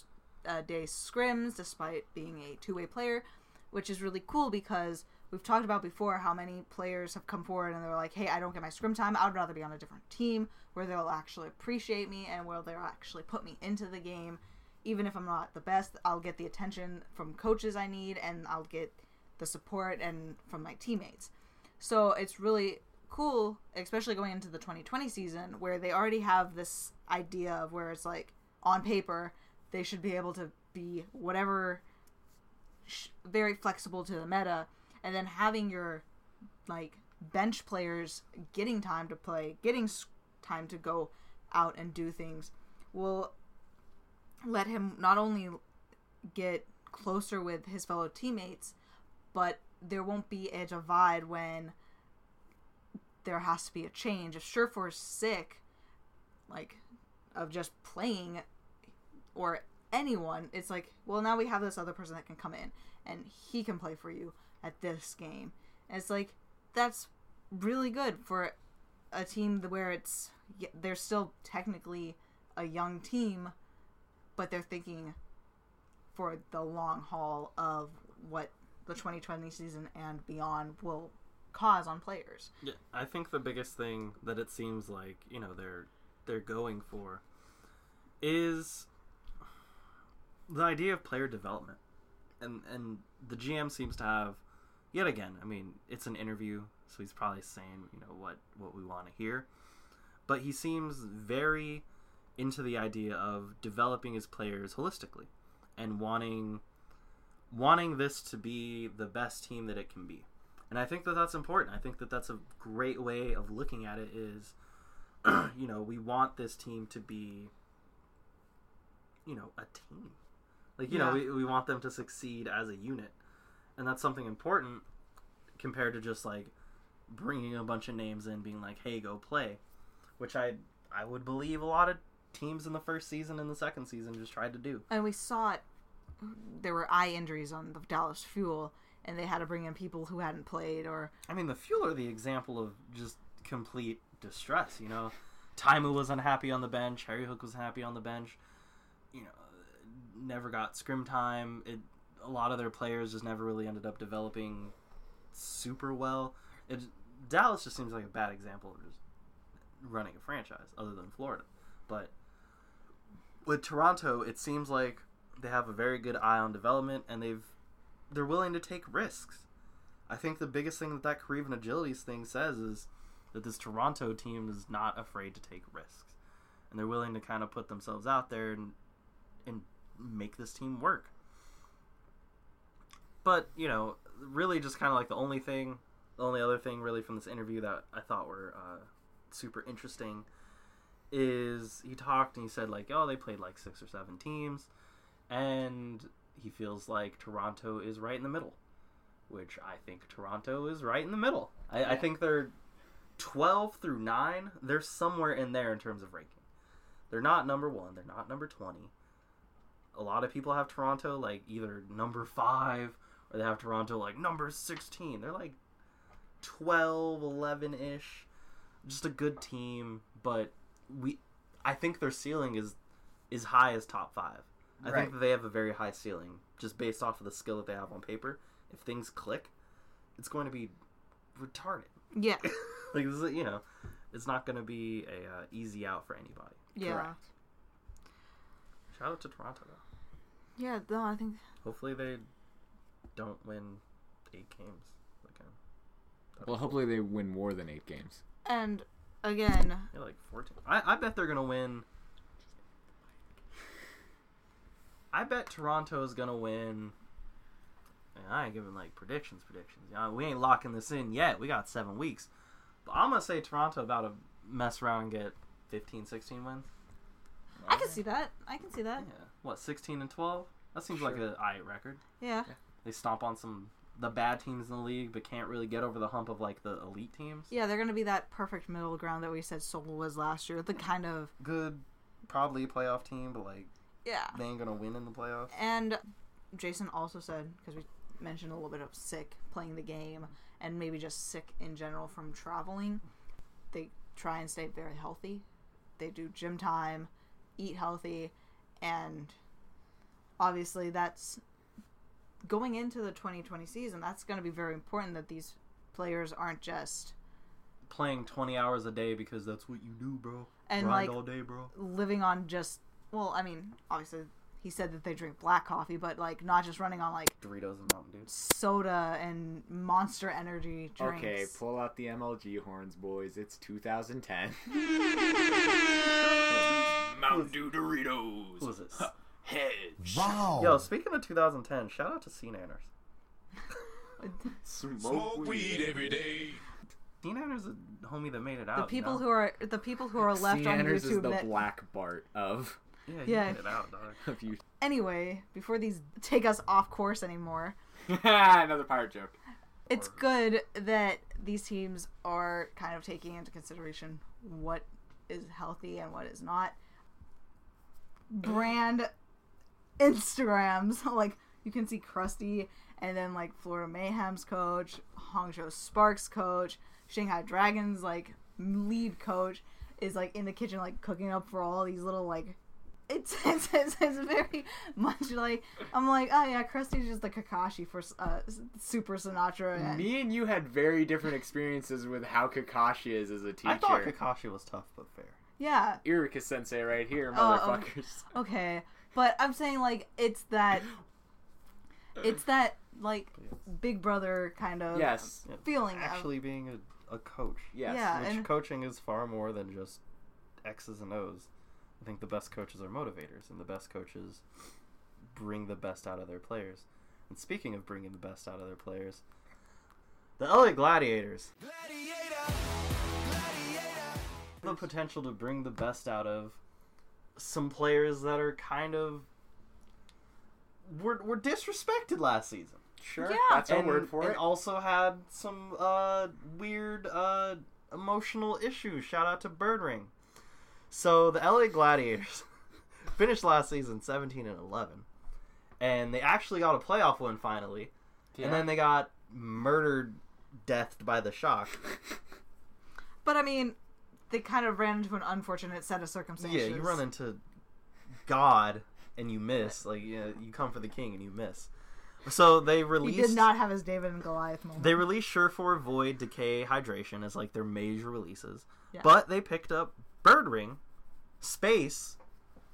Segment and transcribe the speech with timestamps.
[0.47, 3.23] Uh, a day scrims despite being a two way player,
[3.71, 7.73] which is really cool because we've talked about before how many players have come forward
[7.73, 9.17] and they're like, hey, I don't get my scrim time.
[9.19, 12.77] I'd rather be on a different team where they'll actually appreciate me and where they'll
[12.77, 14.37] actually put me into the game.
[14.83, 18.45] Even if I'm not the best, I'll get the attention from coaches I need and
[18.47, 18.93] I'll get
[19.37, 21.31] the support and from my teammates.
[21.79, 22.79] So it's really
[23.09, 27.91] cool, especially going into the 2020 season where they already have this idea of where
[27.91, 28.33] it's like
[28.63, 29.33] on paper
[29.73, 31.81] they should be able to be whatever
[32.85, 34.67] sh- very flexible to the meta
[35.03, 36.03] and then having your
[36.67, 38.21] like bench players
[38.53, 39.89] getting time to play, getting
[40.41, 41.09] time to go
[41.53, 42.51] out and do things
[42.93, 43.31] will
[44.45, 45.49] let him not only
[46.33, 48.75] get closer with his fellow teammates,
[49.33, 51.71] but there won't be a divide when
[53.23, 54.35] there has to be a change.
[54.35, 55.61] If Surefour's sick,
[56.47, 56.77] like
[57.35, 58.41] of just playing
[59.35, 62.71] or anyone, it's like, well, now we have this other person that can come in
[63.05, 65.51] and he can play for you at this game.
[65.89, 66.33] And it's like
[66.73, 67.07] that's
[67.51, 68.53] really good for
[69.11, 70.31] a team where it's
[70.79, 72.15] they're still technically
[72.57, 73.51] a young team,
[74.35, 75.13] but they're thinking
[76.13, 77.89] for the long haul of
[78.29, 78.49] what
[78.85, 81.09] the 2020 season and beyond will
[81.53, 82.51] cause on players.
[82.61, 85.87] Yeah, I think the biggest thing that it seems like you know they're
[86.25, 87.21] they're going for
[88.21, 88.87] is
[90.49, 91.77] the idea of player development,
[92.41, 94.35] and and the GM seems to have
[94.91, 95.33] yet again.
[95.41, 99.07] I mean, it's an interview, so he's probably saying you know what what we want
[99.07, 99.45] to hear,
[100.27, 101.83] but he seems very
[102.37, 105.27] into the idea of developing his players holistically
[105.77, 106.59] and wanting
[107.55, 110.25] wanting this to be the best team that it can be.
[110.71, 111.75] And I think that that's important.
[111.75, 114.55] I think that that's a great way of looking at it is
[115.57, 117.49] you know, we want this team to be
[119.25, 120.11] you know, a team.
[120.77, 123.11] Like, you know, we, we want them to succeed as a unit.
[123.77, 124.81] And that's something important
[125.57, 126.47] compared to just like
[127.09, 129.57] bringing a bunch of names in being like, "Hey, go play."
[130.17, 130.53] Which I
[130.95, 131.97] I would believe a lot of
[132.33, 134.81] teams in the first season and the second season just tried to do.
[134.89, 135.61] And we saw it.
[136.61, 138.73] There were eye injuries on the Dallas Fuel,
[139.05, 141.85] and they had to bring in people who hadn't played or I mean, the Fuel
[141.85, 144.79] are the example of just complete distress.
[144.81, 145.11] You know,
[145.57, 147.05] Taimou was unhappy on the bench.
[147.07, 148.37] HarryHook was happy on the bench.
[149.13, 149.27] You know,
[150.25, 151.63] never got scrim time.
[151.65, 151.79] It
[152.25, 154.71] a lot of their players just never really ended up developing
[155.33, 156.33] super well.
[156.69, 156.79] It
[157.29, 158.97] Dallas just seems like a bad example of just
[159.81, 161.43] running a franchise, other than Florida.
[161.87, 162.09] But
[163.45, 165.01] with Toronto, it seems like
[165.41, 167.45] they have a very good eye on development, and they've
[168.11, 169.39] they're willing to take risks.
[170.09, 172.87] I think the biggest thing that that Kariv and Agilities thing says is
[173.33, 176.13] that this Toronto team is not afraid to take risks,
[176.69, 178.71] and they're willing to kind of put themselves out there and
[179.45, 179.61] and
[180.11, 181.09] make this team work.
[183.23, 185.77] But you know, really, just kind of like the only thing,
[186.17, 188.83] the only other thing really from this interview that I thought were uh,
[189.31, 190.25] super interesting
[191.11, 194.67] is he talked and he said like, oh, they played like six or seven teams,
[195.29, 196.09] and
[196.41, 198.55] he feels like Toronto is right in the middle,
[199.29, 201.51] which I think Toronto is right in the middle.
[201.69, 202.49] I, I think they're
[203.17, 204.51] twelve through nine.
[204.61, 206.31] They're somewhere in there in terms of ranking.
[207.09, 207.95] They're not number one.
[207.95, 208.89] They're not number twenty.
[209.97, 212.97] A lot of people have Toronto like either number five
[213.31, 215.21] or they have Toronto like number 16.
[215.21, 215.53] They're like
[216.41, 218.25] 12, 11 ish.
[218.87, 220.51] Just a good team, but
[220.99, 221.17] we
[221.63, 222.75] I think their ceiling is
[223.31, 224.25] is high as top 5.
[224.85, 224.99] I Right.
[225.01, 227.65] think that they have a very high ceiling just based off of the skill that
[227.65, 228.39] they have on paper.
[228.73, 229.49] If things click,
[230.17, 230.69] it's going to be
[231.41, 231.85] retarded.
[232.15, 232.35] Yeah.
[232.93, 233.61] like this is you know,
[234.11, 236.55] it's not going to be a uh, easy out for anybody.
[236.75, 236.93] Yeah.
[236.93, 237.27] Correct.
[238.99, 239.73] Shout out to Toronto though.
[240.57, 242.17] Yeah, no, I think Hopefully they
[243.15, 243.77] don't win
[244.33, 244.83] eight games
[245.23, 245.47] again.
[246.47, 248.21] Well, hopefully they win more than eight games.
[248.45, 248.81] and
[249.23, 250.57] again, They're like fourteen.
[250.67, 251.83] I, I bet they're gonna win.
[255.13, 256.91] I bet Toronto is gonna win.
[258.15, 259.85] Man, I ain't giving like predictions, predictions.
[259.89, 261.39] You know, we ain't locking this in yet.
[261.39, 262.29] We got seven weeks.
[262.85, 264.11] But I'm gonna say Toronto about to
[264.49, 265.31] mess around and get
[265.69, 266.65] 15, 16 wins.
[267.67, 268.31] I can see that.
[268.47, 269.01] I can see that.
[269.07, 269.25] Yeah.
[269.43, 270.47] What, 16 and 12?
[270.73, 271.27] That seems like Sure.
[271.27, 271.97] a eye record.
[272.19, 272.43] Yeah.
[272.83, 273.69] They stomp on some
[273.99, 276.63] the bad teams in the league, but can't really get over the hump of like
[276.63, 277.45] the elite teams.
[277.51, 280.63] Yeah, they're gonna be that perfect middle ground that we said Seoul was last year.
[280.63, 281.79] The kind of Good,
[282.27, 283.67] probably playoff team, but like
[284.03, 284.27] yeah.
[284.37, 285.51] they ain't gonna win in the playoffs.
[285.59, 285.99] And
[286.55, 287.83] Jason also said because we
[288.19, 290.25] mentioned a little bit of sick playing the game
[290.59, 292.99] and maybe just sick in general from traveling.
[293.73, 295.43] They try and stay very healthy.
[295.99, 297.09] They do gym time,
[297.57, 298.31] eat healthy,
[298.83, 299.27] and
[300.39, 301.39] obviously that's
[302.47, 304.01] going into the 2020 season.
[304.01, 305.53] That's going to be very important that these
[305.93, 307.13] players aren't just
[307.89, 310.47] Playing 20 hours a day because that's what you do, bro.
[310.67, 311.69] And, Grind like, all day, bro.
[311.77, 312.79] living on just
[313.11, 314.21] well, I mean, obviously
[314.63, 317.79] he said that they drink black coffee, but like not just running on like Doritos
[317.79, 318.23] and Mountain Dew.
[318.25, 321.23] soda and monster energy drinks.
[321.23, 323.37] Okay, pull out the MLG horns, boys.
[323.37, 324.49] It's 2010.
[327.29, 328.59] Mountain Dew Doritos.
[328.59, 329.01] Who is this?
[329.43, 330.15] Hedge.
[330.17, 330.59] Wow.
[330.63, 332.83] Yo, speaking of 2010, shout out to SeaNanners.
[334.63, 335.85] Smoke weed.
[335.87, 336.51] every day.
[337.23, 338.77] SeaNanners a homie that made it out.
[338.77, 339.25] the people you know?
[339.25, 342.25] who are the people who are left on Sieners is YouTube the that black Bart
[342.35, 343.51] of Yeah, he Yeah.
[343.51, 344.37] made it out, dog.
[344.41, 344.57] you.
[344.81, 347.75] anyway, before these take us off course anymore,
[348.23, 349.33] Another pirate joke.
[349.89, 354.83] it's good that these teams are kind of taking into consideration what
[355.29, 356.73] is healthy and what is not.
[358.33, 359.09] Brand
[359.99, 362.67] Instagrams, like you can see Crusty
[363.01, 364.99] and then like Florida Mayhem's coach,
[365.33, 369.63] Hangzhou Sparks coach, Shanghai Dragons like lead coach
[370.01, 372.55] is like in the kitchen like cooking up for all these little like
[373.09, 374.65] it's it's, it's, it's very
[374.95, 375.63] much like
[375.93, 378.39] I'm like oh yeah Crusty's just the Kakashi for uh,
[378.79, 383.43] Super Sinatraa and Me and you had very different experiences with how Kakashi is as
[383.43, 383.73] a teacher.
[383.73, 385.25] I thought Kakashi was tough but fair.
[385.59, 388.23] Yeah Iruka Sensei right here, Oh, oh motherfuckers.
[388.35, 388.83] okay
[389.15, 390.81] but I'm saying like it's that
[392.23, 393.27] it's that like
[393.81, 396.69] big brother kind of yes, feeling of- Actually, being
[397.11, 397.95] a, a coach, yes.
[397.95, 398.19] Yeah.
[398.21, 399.99] which and- coaching is far more than just
[400.65, 401.47] X's and O's.
[402.01, 404.41] I think the best coaches are motivators, and the best coaches
[405.35, 406.81] bring the best out of their players.
[407.29, 409.21] And speaking of bringing the best out of their players,
[410.37, 411.51] the LA Gladiators
[414.63, 416.51] the potential to bring the best out of
[417.37, 419.21] some players that are kind of
[421.01, 422.77] were, were disrespected last season.
[423.01, 423.37] Sure, Yeah.
[423.51, 424.37] that's our and, word for and it.
[424.37, 427.55] also had some uh, weird uh,
[427.91, 429.03] emotional issues.
[429.03, 430.05] Shout out to Birdring.
[430.89, 432.43] So the LA Gladiators
[433.17, 435.03] finished last season 17 and 11,
[435.81, 437.89] and they actually got a playoff win finally.
[438.37, 438.45] Yeah.
[438.45, 440.15] And then they got murdered,
[440.65, 441.67] deathed by the shock.
[443.25, 443.73] but I mean
[444.33, 447.37] they kind of ran into an unfortunate set of circumstances Yeah, you run into
[448.25, 448.81] God
[449.17, 449.85] and you miss.
[449.85, 451.69] Like you, know, you come for the king and you miss.
[452.29, 453.17] So they released.
[453.17, 457.23] he did not have his David and Goliath moment They released Surefour, Void, Decay, Hydration
[457.23, 459.01] as like their major releases, Yeah.
[459.03, 460.77] but they picked up Birdring,
[461.41, 462.15] Space,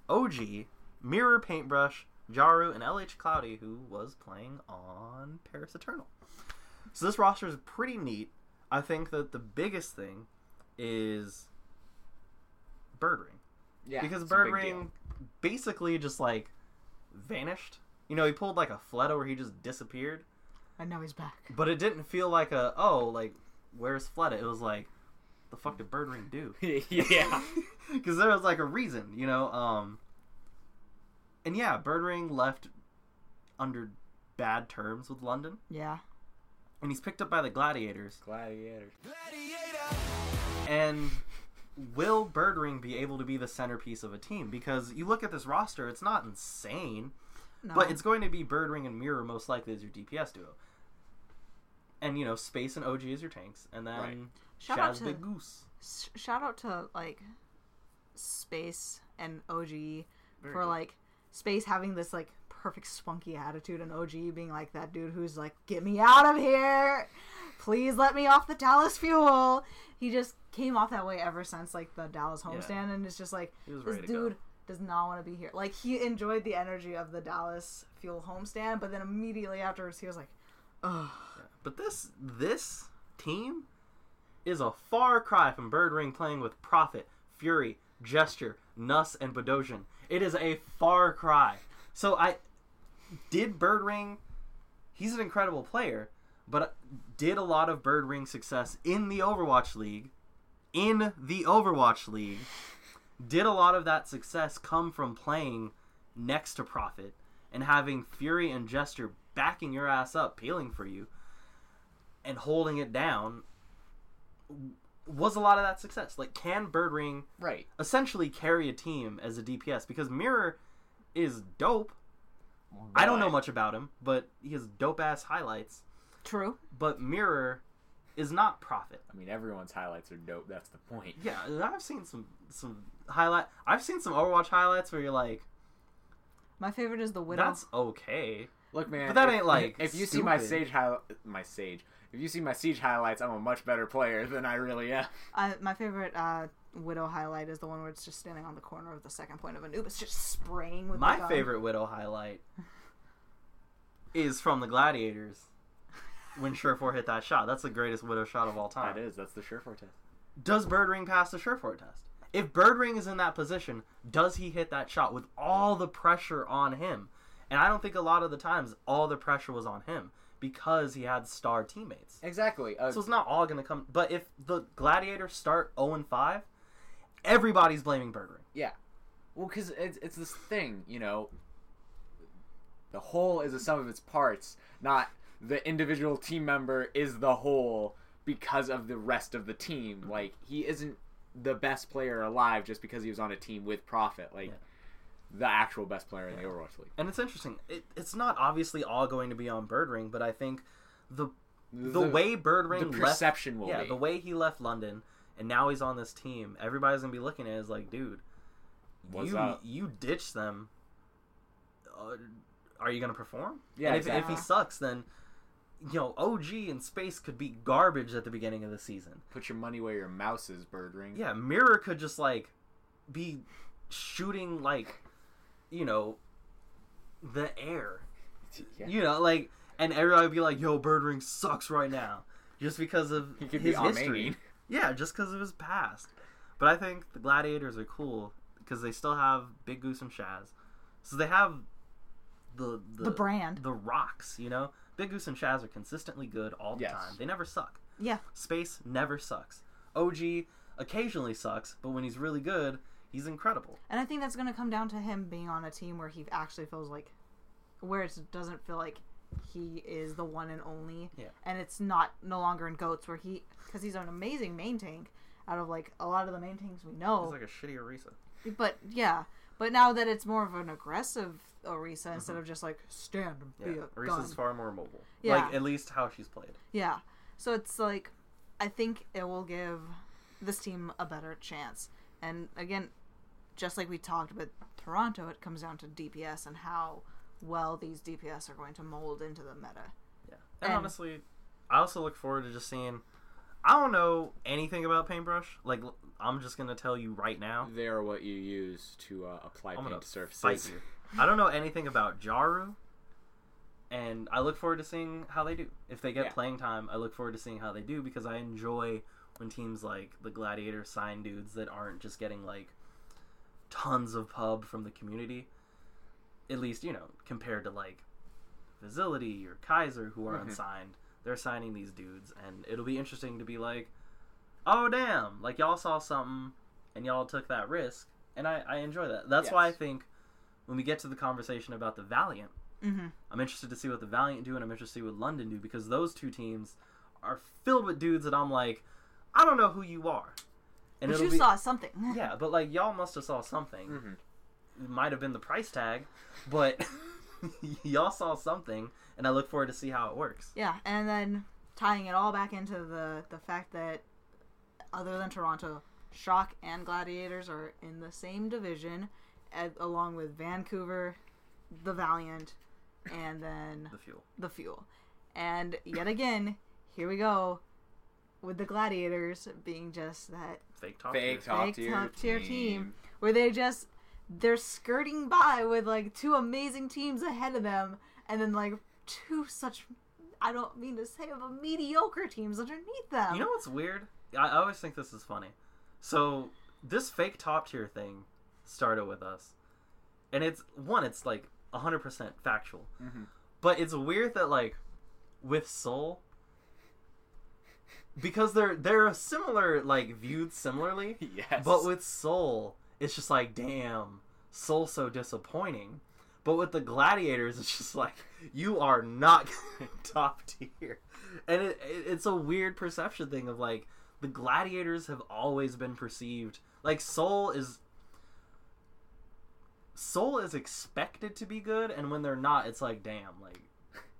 [0.07, 0.65] OG,
[1.03, 6.07] Mirror Paintbrush, Jaru, and LhCloudy, who was playing on Paris Eternal.
[6.93, 8.31] So this roster is pretty neat.
[8.71, 10.27] I think that the biggest thing
[10.77, 11.48] is
[12.99, 13.37] Birdring
[13.87, 14.91] yeah, because it's a Bird big Ring deal.
[15.41, 16.49] basically just like
[17.13, 17.79] vanished.
[18.07, 20.23] You know, he pulled like a Fleta where he just disappeared.
[20.79, 23.33] and now he's back But it didn't feel like a oh like
[23.77, 24.33] where's Fleta?
[24.39, 24.87] It was like
[25.49, 26.55] the fuck did Birdring do?
[26.89, 27.41] yeah.
[27.91, 29.51] Because there was like a reason, you know.
[29.51, 29.97] Um,
[31.43, 32.67] and yeah, Birdring left
[33.57, 33.89] under
[34.37, 35.97] bad terms with London, yeah
[36.81, 38.21] and he's picked up by the gladiators.
[38.23, 38.93] Gladiators.
[39.03, 39.97] Gladiators.
[40.67, 41.11] And
[41.95, 44.49] will Birdring be able to be the centerpiece of a team?
[44.49, 47.11] Because you look at this roster, it's not insane,
[47.63, 47.73] no.
[47.73, 50.55] but it's going to be Birdring and Mirror most likely as your DPS duo.
[52.01, 54.17] And you know, Space and OG as your tanks, and then Right.
[54.59, 55.65] Shout out to- Big Goose.
[56.15, 57.21] Shout out to like
[58.15, 60.05] space and og Very
[60.41, 60.67] for good.
[60.67, 60.95] like
[61.31, 65.55] space having this like perfect spunky attitude and og being like that dude who's like
[65.65, 67.07] get me out of here
[67.59, 69.63] please let me off the Dallas fuel.
[69.99, 73.33] He just came off that way ever since like the Dallas homestand, and it's just
[73.33, 74.07] like this to go.
[74.07, 74.35] dude
[74.67, 75.51] does not want to be here.
[75.53, 80.07] Like he enjoyed the energy of the Dallas fuel homestand, but then immediately afterwards he
[80.07, 80.29] was like,
[80.83, 81.09] "Ugh."
[81.63, 82.85] But this this
[83.17, 83.63] team
[84.45, 87.07] is a far cry from Birdring playing with Profit,
[87.37, 89.81] Fury, Gesture, NUS, and Bdosin.
[90.07, 91.57] It is a far cry.
[91.93, 92.37] So I
[93.29, 94.17] did Birdring.
[94.93, 96.09] He's an incredible player,
[96.49, 96.75] but
[97.17, 100.09] did a lot of Birdring success in the Overwatch League.
[100.73, 102.39] In the Overwatch League,
[103.25, 105.71] did a lot of that success come from playing
[106.15, 107.13] next to Profit
[107.51, 111.07] and having Fury and Gesture backing your ass up, peeling for you,
[112.23, 113.43] and holding it down?
[115.07, 116.19] Was a lot of that success?
[116.19, 117.65] Like, can Birdring Right.
[117.79, 119.87] essentially carry a team as a DPS?
[119.87, 120.59] Because Mirror
[121.15, 121.91] is dope.
[122.95, 125.81] I don't know much about him, but he has dope ass highlights.
[126.23, 126.57] True.
[126.77, 127.61] But Mirror
[128.17, 129.01] is not Profit.
[129.11, 130.47] I mean, everyone's highlights are dope.
[130.47, 131.15] That's the point.
[131.23, 133.45] Yeah, I've seen some some highlight.
[133.65, 135.41] I've seen some Overwatch highlights where you're like,
[136.59, 137.43] My favorite is the Widow.
[137.43, 138.47] that's okay.
[138.73, 139.07] Look, man.
[139.07, 140.49] But that if- ain't, like, If you see my stupid.
[140.49, 141.83] sage high, my sage.
[142.11, 145.05] If you see my siege highlights, I'm a much better player than I really am.
[145.33, 148.61] I, my favorite uh, Widow highlight is the one where it's just standing on the
[148.61, 151.29] corner of the second point of Anubis, just spraying with the My gun.
[151.29, 152.41] favorite Widow highlight
[154.13, 155.37] is from the Gladiators
[156.39, 157.47] when Surefour hit that shot.
[157.47, 158.95] That's the greatest Widow shot of all time.
[158.95, 159.15] That is.
[159.15, 159.91] That's the Surefour test.
[160.41, 162.01] Does Birdring pass the Surefour test?
[162.31, 166.45] If Birdring is in that position, does he hit that shot with all the pressure
[166.47, 167.09] on him?
[167.49, 170.11] And I don't think a lot of the times all the pressure was on him
[170.39, 172.19] because he had star teammates.
[172.21, 172.77] Exactly.
[172.77, 173.87] Uh, So it's not all going to come.
[173.91, 176.41] But if the Gladiators start 0 and 5,
[177.25, 178.43] everybody's blaming Birdring.
[178.53, 178.71] Yeah.
[179.35, 181.29] Well, because it's, it's this thing, you know.
[182.91, 185.09] The whole is a sum of its parts, not
[185.41, 190.05] the individual team member is the whole because of the rest of the team.
[190.09, 190.97] Like, he isn't
[191.41, 194.31] the best player alive just because he was on a team with Profit.
[194.33, 194.53] Like, Yeah.
[195.39, 196.91] the actual best player in the Overwatch League.
[196.97, 197.57] And it's interesting.
[197.69, 200.61] It, it's not obviously all going to be on Birdring, but I think
[201.09, 201.29] the
[201.71, 203.87] the, way Bird the Ring left perception will yeah, be.
[203.87, 205.03] the way he left London
[205.37, 208.19] and now he's on this team, everybody's gonna be looking at it as like, dude,
[209.11, 209.61] What's you up?
[209.63, 210.69] you ditched them.
[211.87, 212.17] Uh,
[212.79, 213.59] are you gonna perform?
[213.77, 215.03] Yeah, And if, if he sucks, then
[215.91, 219.21] you know OG and Space could be garbage at the beginning of the season.
[219.29, 221.17] Put your money where your mouse is, Birdring.
[221.17, 222.49] Yeah, Mirror could just like
[223.11, 223.39] be
[223.89, 225.01] shooting like
[225.69, 226.17] you know
[227.21, 228.01] the air.
[228.77, 228.87] Yeah.
[228.87, 232.23] You know, like and everybody would be like, "Yo, Birdring sucks right now,"
[232.61, 234.35] just because of He could his be history.
[234.67, 236.09] Yeah, just because of his past.
[236.59, 240.49] But I think the Gladiators are cool because they still have Big Goose and Shaz,
[241.03, 241.55] so they have
[242.55, 243.59] the the, The brand.
[243.59, 244.35] the rocks.
[244.37, 246.91] You know, Big Goose and Shaz are consistently good all the Yes.
[246.91, 247.13] time.
[247.17, 247.79] They never suck.
[247.97, 248.17] Yeah.
[248.33, 249.63] Space never sucks.
[249.95, 250.45] OG
[250.77, 252.79] occasionally sucks, but when he's really good,
[253.09, 253.79] he's incredible.
[253.89, 256.09] And I think that's going to come down to him being on a team where
[256.09, 257.13] he actually feels like,
[257.79, 258.97] where it doesn't feel like
[259.53, 261.09] he is the one and only.
[261.15, 261.27] Yeah.
[261.45, 265.13] And it's not no longer in goats where he, because he's an amazing main tank
[265.47, 267.23] out of like a lot of the main tanks we know.
[267.23, 268.11] He's like a shitty Orisa.
[268.57, 269.23] but yeah,
[269.59, 271.35] but now that it's more of an aggressive
[271.65, 273.75] Orisa instead of just like stand and Mm-hmm.
[273.81, 275.03] Yeah, be a Orisa's far more mobile.
[275.21, 275.35] Yeah.
[275.35, 276.53] Like at least how she's played.
[276.71, 276.99] Yeah.
[277.37, 278.09] So it's like
[278.59, 279.81] I think it will give
[280.41, 281.89] this team a better chance.
[282.21, 282.89] And again,
[283.55, 287.01] just like we talked about Toronto, it comes down to DPS and how
[287.41, 289.91] well these DPS are going to mold into the meta.
[290.29, 290.35] Yeah.
[290.61, 291.19] And, And- honestly,
[291.69, 293.01] I also look forward to just seeing.
[293.63, 295.57] I don't know anything about Paintbrush.
[295.65, 295.81] Like
[296.19, 297.67] I'm just gonna tell you right now.
[297.73, 300.71] They are what you use to uh, apply I'm paint to surfaces.
[301.17, 302.75] I don't know anything about Jaru,
[303.89, 305.67] and I look forward to seeing how they do.
[305.89, 306.31] If they get Yeah.
[306.31, 309.01] playing time, I look forward to seeing how they do because I enjoy
[309.37, 312.73] when teams like the Gladiator sign dudes that aren't just getting like
[313.69, 315.47] tons of pub from the community.
[316.49, 318.03] At least you know compared to like
[318.81, 320.43] Facility or Kaiser who are Mhm.
[320.43, 323.89] unsigned, they're signing these dudes, and it'll be interesting to be like,
[324.65, 326.53] oh damn, like y'all saw something
[326.95, 329.29] and y'all took that risk, and I, I enjoy that.
[329.29, 330.03] That's why I think
[330.65, 332.51] when we get to the conversation about the Valiant,
[332.83, 333.07] Mm-hmm.
[333.29, 335.49] I'm interested to see what the Valiant do, and I'm interested to see what London
[335.49, 336.75] do because those two teams
[337.21, 338.83] are filled with dudes that I'm like,
[339.35, 340.33] I don't know who you are,
[341.01, 341.89] and But you be saw something.
[342.15, 343.85] yeah, but like y'all must have saw something.
[343.87, 346.03] hmm It might have been the price tag,
[346.49, 346.79] but
[347.83, 350.51] y'all saw something, and I look forward to see how it works.
[350.55, 351.43] Yeah, and then
[351.75, 354.03] tying it all back into the the fact that
[354.93, 359.09] other than Toronto, Shock and Gladiators are in the same division,
[359.55, 361.15] a- along with Vancouver,
[361.83, 362.53] the Valiant,
[363.11, 364.23] and then The fuel.
[364.37, 364.83] the Fuel.
[365.35, 366.57] And yet again,
[366.95, 367.59] here we go
[368.41, 371.13] with the gladiators being just that Fake top.
[371.13, 371.53] Fake tier.
[371.53, 372.47] top Fake tier, top tier team.
[372.47, 372.93] team.
[373.19, 373.87] where they just
[374.29, 377.97] they're skirting by with like two amazing teams ahead of them
[378.27, 378.73] and then like
[379.05, 379.85] two such
[380.41, 383.33] I don't mean to say but mediocre teams underneath them.
[383.35, 384.07] You know what's weird?
[384.37, 385.49] I, always think this is funny.
[386.01, 386.49] So
[386.83, 388.23] this fake top tier thing
[388.63, 389.55] started with us,
[390.31, 391.03] and it's one.
[391.03, 393.27] It's like hundred percent factual, Mhm.
[393.61, 394.75] but it's weird that like
[395.43, 396.21] with Seoul,
[398.21, 401.63] because they're they're similar, like viewed similarly, Yes.
[401.63, 406.01] but with Seoul, it's just like damn, Seoul so disappointing.
[406.45, 408.15] But with the gladiators, it's just like
[408.53, 409.49] you are not
[410.03, 410.99] top tier,
[411.47, 413.87] and it, it, it's a weird perception thing of like
[414.21, 417.79] the gladiators have always been perceived like Seoul is
[419.95, 423.59] Seoul is expected to be good, and when they're not, it's like damn, like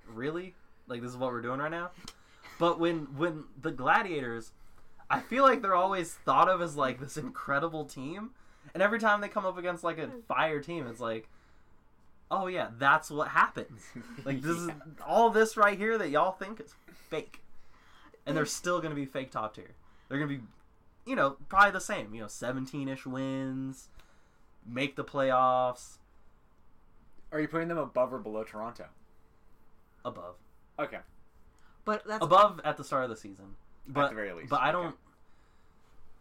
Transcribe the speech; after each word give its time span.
really, 0.08 0.56
like 0.88 1.02
this 1.02 1.12
is 1.12 1.18
what 1.18 1.32
we're 1.32 1.42
doing 1.42 1.60
right 1.60 1.72
now. 1.72 1.92
But 2.58 2.80
when 2.80 3.16
when 3.18 3.46
the 3.62 3.72
gladiators, 3.72 4.52
I 5.10 5.22
feel 5.22 5.44
like 5.44 5.62
they're 5.62 5.76
always 5.76 6.14
thought 6.14 6.50
of 6.50 6.62
as 6.62 6.76
like 6.76 7.00
this 7.00 7.16
incredible 7.16 7.86
team, 7.86 8.32
and 8.74 8.84
every 8.84 9.00
time 9.00 9.22
they 9.22 9.30
come 9.30 9.46
up 9.46 9.58
against 9.58 9.84
like 9.84 9.98
a 9.98 10.08
hmm. 10.08 10.20
fire 10.28 10.60
team, 10.60 10.86
it's 10.86 11.00
like, 11.00 11.30
oh 12.30 12.48
yeah, 12.48 12.70
that's 12.78 13.10
what 13.10 13.30
happens. 13.30 13.82
Like 14.26 14.42
this 14.42 14.58
is 14.58 14.70
all 15.08 15.30
this 15.30 15.56
right 15.56 15.78
here 15.78 15.98
that 15.98 16.10
y'all 16.10 16.34
think 16.34 16.60
is 16.60 16.74
fake, 17.10 17.40
and 18.26 18.36
they're 18.36 18.46
still 18.46 18.82
gonna 18.82 18.96
be 18.96 19.06
fake 19.06 19.32
top 19.32 19.56
tier. 19.56 19.76
They're 20.10 20.18
gonna 20.20 20.38
be, 20.38 20.42
you 21.06 21.16
know, 21.16 21.38
probably 21.48 21.72
the 21.72 21.80
same. 21.82 22.14
You 22.14 22.22
know, 22.22 22.28
seventeen 22.28 22.90
ish 22.90 23.06
wins, 23.06 23.90
make 24.66 24.96
the 24.96 25.04
playoffs, 25.06 25.98
Are 27.32 27.40
you 27.40 27.48
putting 27.48 27.68
them 27.68 27.78
above 27.78 28.12
or 28.14 28.20
below 28.20 28.44
Toronto? 28.44 28.86
above, 30.06 30.36
Okay. 30.80 31.00
but 31.86 32.04
that's 32.06 32.24
above 32.24 32.60
at 32.64 32.78
the 32.78 32.84
start 32.84 33.04
of 33.04 33.10
the 33.10 33.16
season. 33.18 33.56
But 33.88 34.10
the 34.10 34.16
very 34.16 34.34
least, 34.34 34.50
but 34.50 34.62
I 34.62 34.72
don't. 34.72 34.96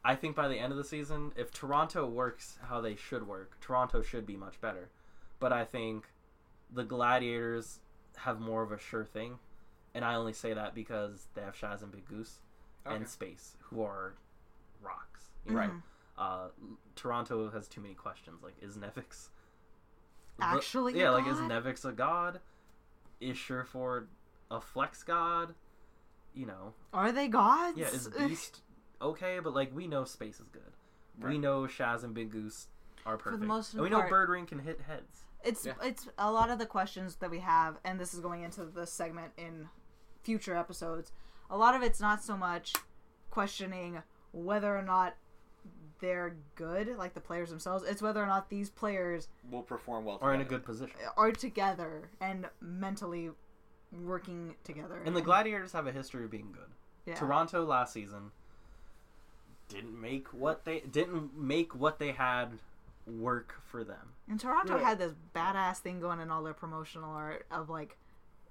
I 0.04 0.14
think 0.14 0.36
by 0.36 0.48
the 0.48 0.58
end 0.58 0.72
of 0.72 0.78
the 0.78 0.84
season, 0.84 1.32
if 1.36 1.50
Toronto 1.52 2.06
works 2.06 2.58
how 2.68 2.80
they 2.80 2.94
should 2.96 3.26
work, 3.26 3.58
Toronto 3.60 4.00
should 4.02 4.26
be 4.26 4.36
much 4.36 4.60
better. 4.60 4.88
But 5.40 5.52
I 5.52 5.64
think 5.64 6.06
the 6.72 6.84
Gladiators 6.84 7.80
have 8.18 8.40
more 8.40 8.62
of 8.62 8.72
a 8.72 8.78
sure 8.78 9.04
thing, 9.04 9.38
and 9.94 10.04
I 10.04 10.14
only 10.14 10.32
say 10.32 10.52
that 10.54 10.74
because 10.74 11.26
they 11.34 11.42
have 11.42 11.54
Shaz 11.56 11.82
and 11.82 11.92
Big 11.92 12.06
Goose 12.08 12.38
Okay. 12.86 12.96
and 12.96 13.08
Space, 13.08 13.56
who 13.60 13.82
are 13.82 14.14
rocks. 14.82 15.30
you 15.46 15.52
Mm-hmm. 15.52 15.60
know? 15.60 15.72
Right. 15.72 15.82
Uh, 16.16 16.48
Toronto 16.96 17.48
has 17.50 17.68
too 17.68 17.80
many 17.80 17.94
questions. 17.94 18.42
Like, 18.42 18.54
is 18.60 18.76
Nevix 18.76 19.28
Actually 20.40 20.94
a 20.94 21.04
Yeah, 21.04 21.10
like 21.10 21.26
is 21.26 21.38
god? 21.38 21.50
Nevix 21.50 21.84
a 21.84 21.92
god? 21.92 22.40
Is 23.20 23.36
Sherford 23.36 24.08
a 24.50 24.60
flex 24.60 25.02
god? 25.02 25.54
You 26.34 26.46
know, 26.46 26.74
Are 26.92 27.10
they 27.12 27.28
gods? 27.28 27.76
yeah, 27.78 27.88
is 27.88 28.08
Beast 28.18 28.60
okay? 29.02 29.38
But 29.42 29.54
like, 29.54 29.74
we 29.74 29.86
know 29.86 30.04
Space 30.04 30.38
is 30.40 30.48
good. 30.48 30.62
We 31.20 31.36
know 31.38 31.62
Shaz 31.62 32.04
and 32.04 32.14
Big 32.14 32.30
Goose 32.30 32.68
are 33.04 33.16
the 33.16 33.22
perfect. 33.22 33.42
most 33.44 33.72
and 33.74 33.82
we 33.82 33.88
know 33.88 33.98
part- 34.00 34.12
Birdring 34.12 34.46
can 34.46 34.60
hit 34.60 34.80
heads. 34.82 35.24
It's 35.44 35.66
Yeah. 35.66 35.72
it's 35.82 36.08
a 36.18 36.30
lot 36.30 36.50
of 36.50 36.58
the 36.58 36.66
questions 36.66 37.16
that 37.16 37.30
we 37.30 37.40
have, 37.40 37.78
and 37.84 37.98
this 37.98 38.14
is 38.14 38.20
going 38.20 38.42
into 38.42 38.64
the 38.64 38.86
segment 38.86 39.32
in 39.36 39.68
future 40.22 40.54
episodes. 40.56 41.10
A 41.50 41.56
lot 41.56 41.74
of 41.74 41.82
it's 41.82 42.00
not 42.00 42.22
so 42.22 42.36
much 42.36 42.74
questioning 43.30 44.02
whether 44.32 44.76
or 44.76 44.82
not 44.82 45.16
they're 46.00 46.36
good, 46.54 46.96
like 46.96 47.14
the 47.14 47.20
players 47.20 47.50
themselves. 47.50 47.84
It's 47.84 48.00
whether 48.02 48.22
or 48.22 48.26
not 48.26 48.50
these 48.50 48.70
players 48.70 49.28
Will 49.50 49.62
perform 49.62 50.04
well. 50.04 50.18
Are 50.20 50.32
in 50.34 50.40
a 50.40 50.44
good 50.44 50.64
position. 50.64 50.94
are 51.16 51.32
together 51.32 52.10
and 52.20 52.46
mentally 52.60 53.30
working 53.92 54.54
together. 54.64 55.00
And 55.04 55.16
the 55.16 55.22
Gladiators 55.22 55.72
have 55.72 55.86
a 55.86 55.92
history 55.92 56.24
of 56.24 56.30
being 56.30 56.52
good. 56.52 56.70
yeah. 57.06 57.14
Toronto 57.14 57.64
last 57.64 57.92
season 57.92 58.30
didn't 59.68 59.98
make 60.00 60.28
what 60.32 60.64
they 60.64 60.80
didn't 60.80 61.36
make 61.36 61.74
what 61.74 61.98
they 61.98 62.12
had 62.12 62.58
work 63.06 63.54
for 63.66 63.84
them. 63.84 64.12
And 64.28 64.38
Toronto 64.38 64.74
Right. 64.74 64.82
had 64.84 64.98
this 64.98 65.14
badass 65.34 65.78
thing 65.78 66.00
going 66.00 66.20
in 66.20 66.30
all 66.30 66.42
their 66.42 66.54
promotional 66.54 67.10
art 67.10 67.46
of 67.50 67.68
like, 67.70 67.96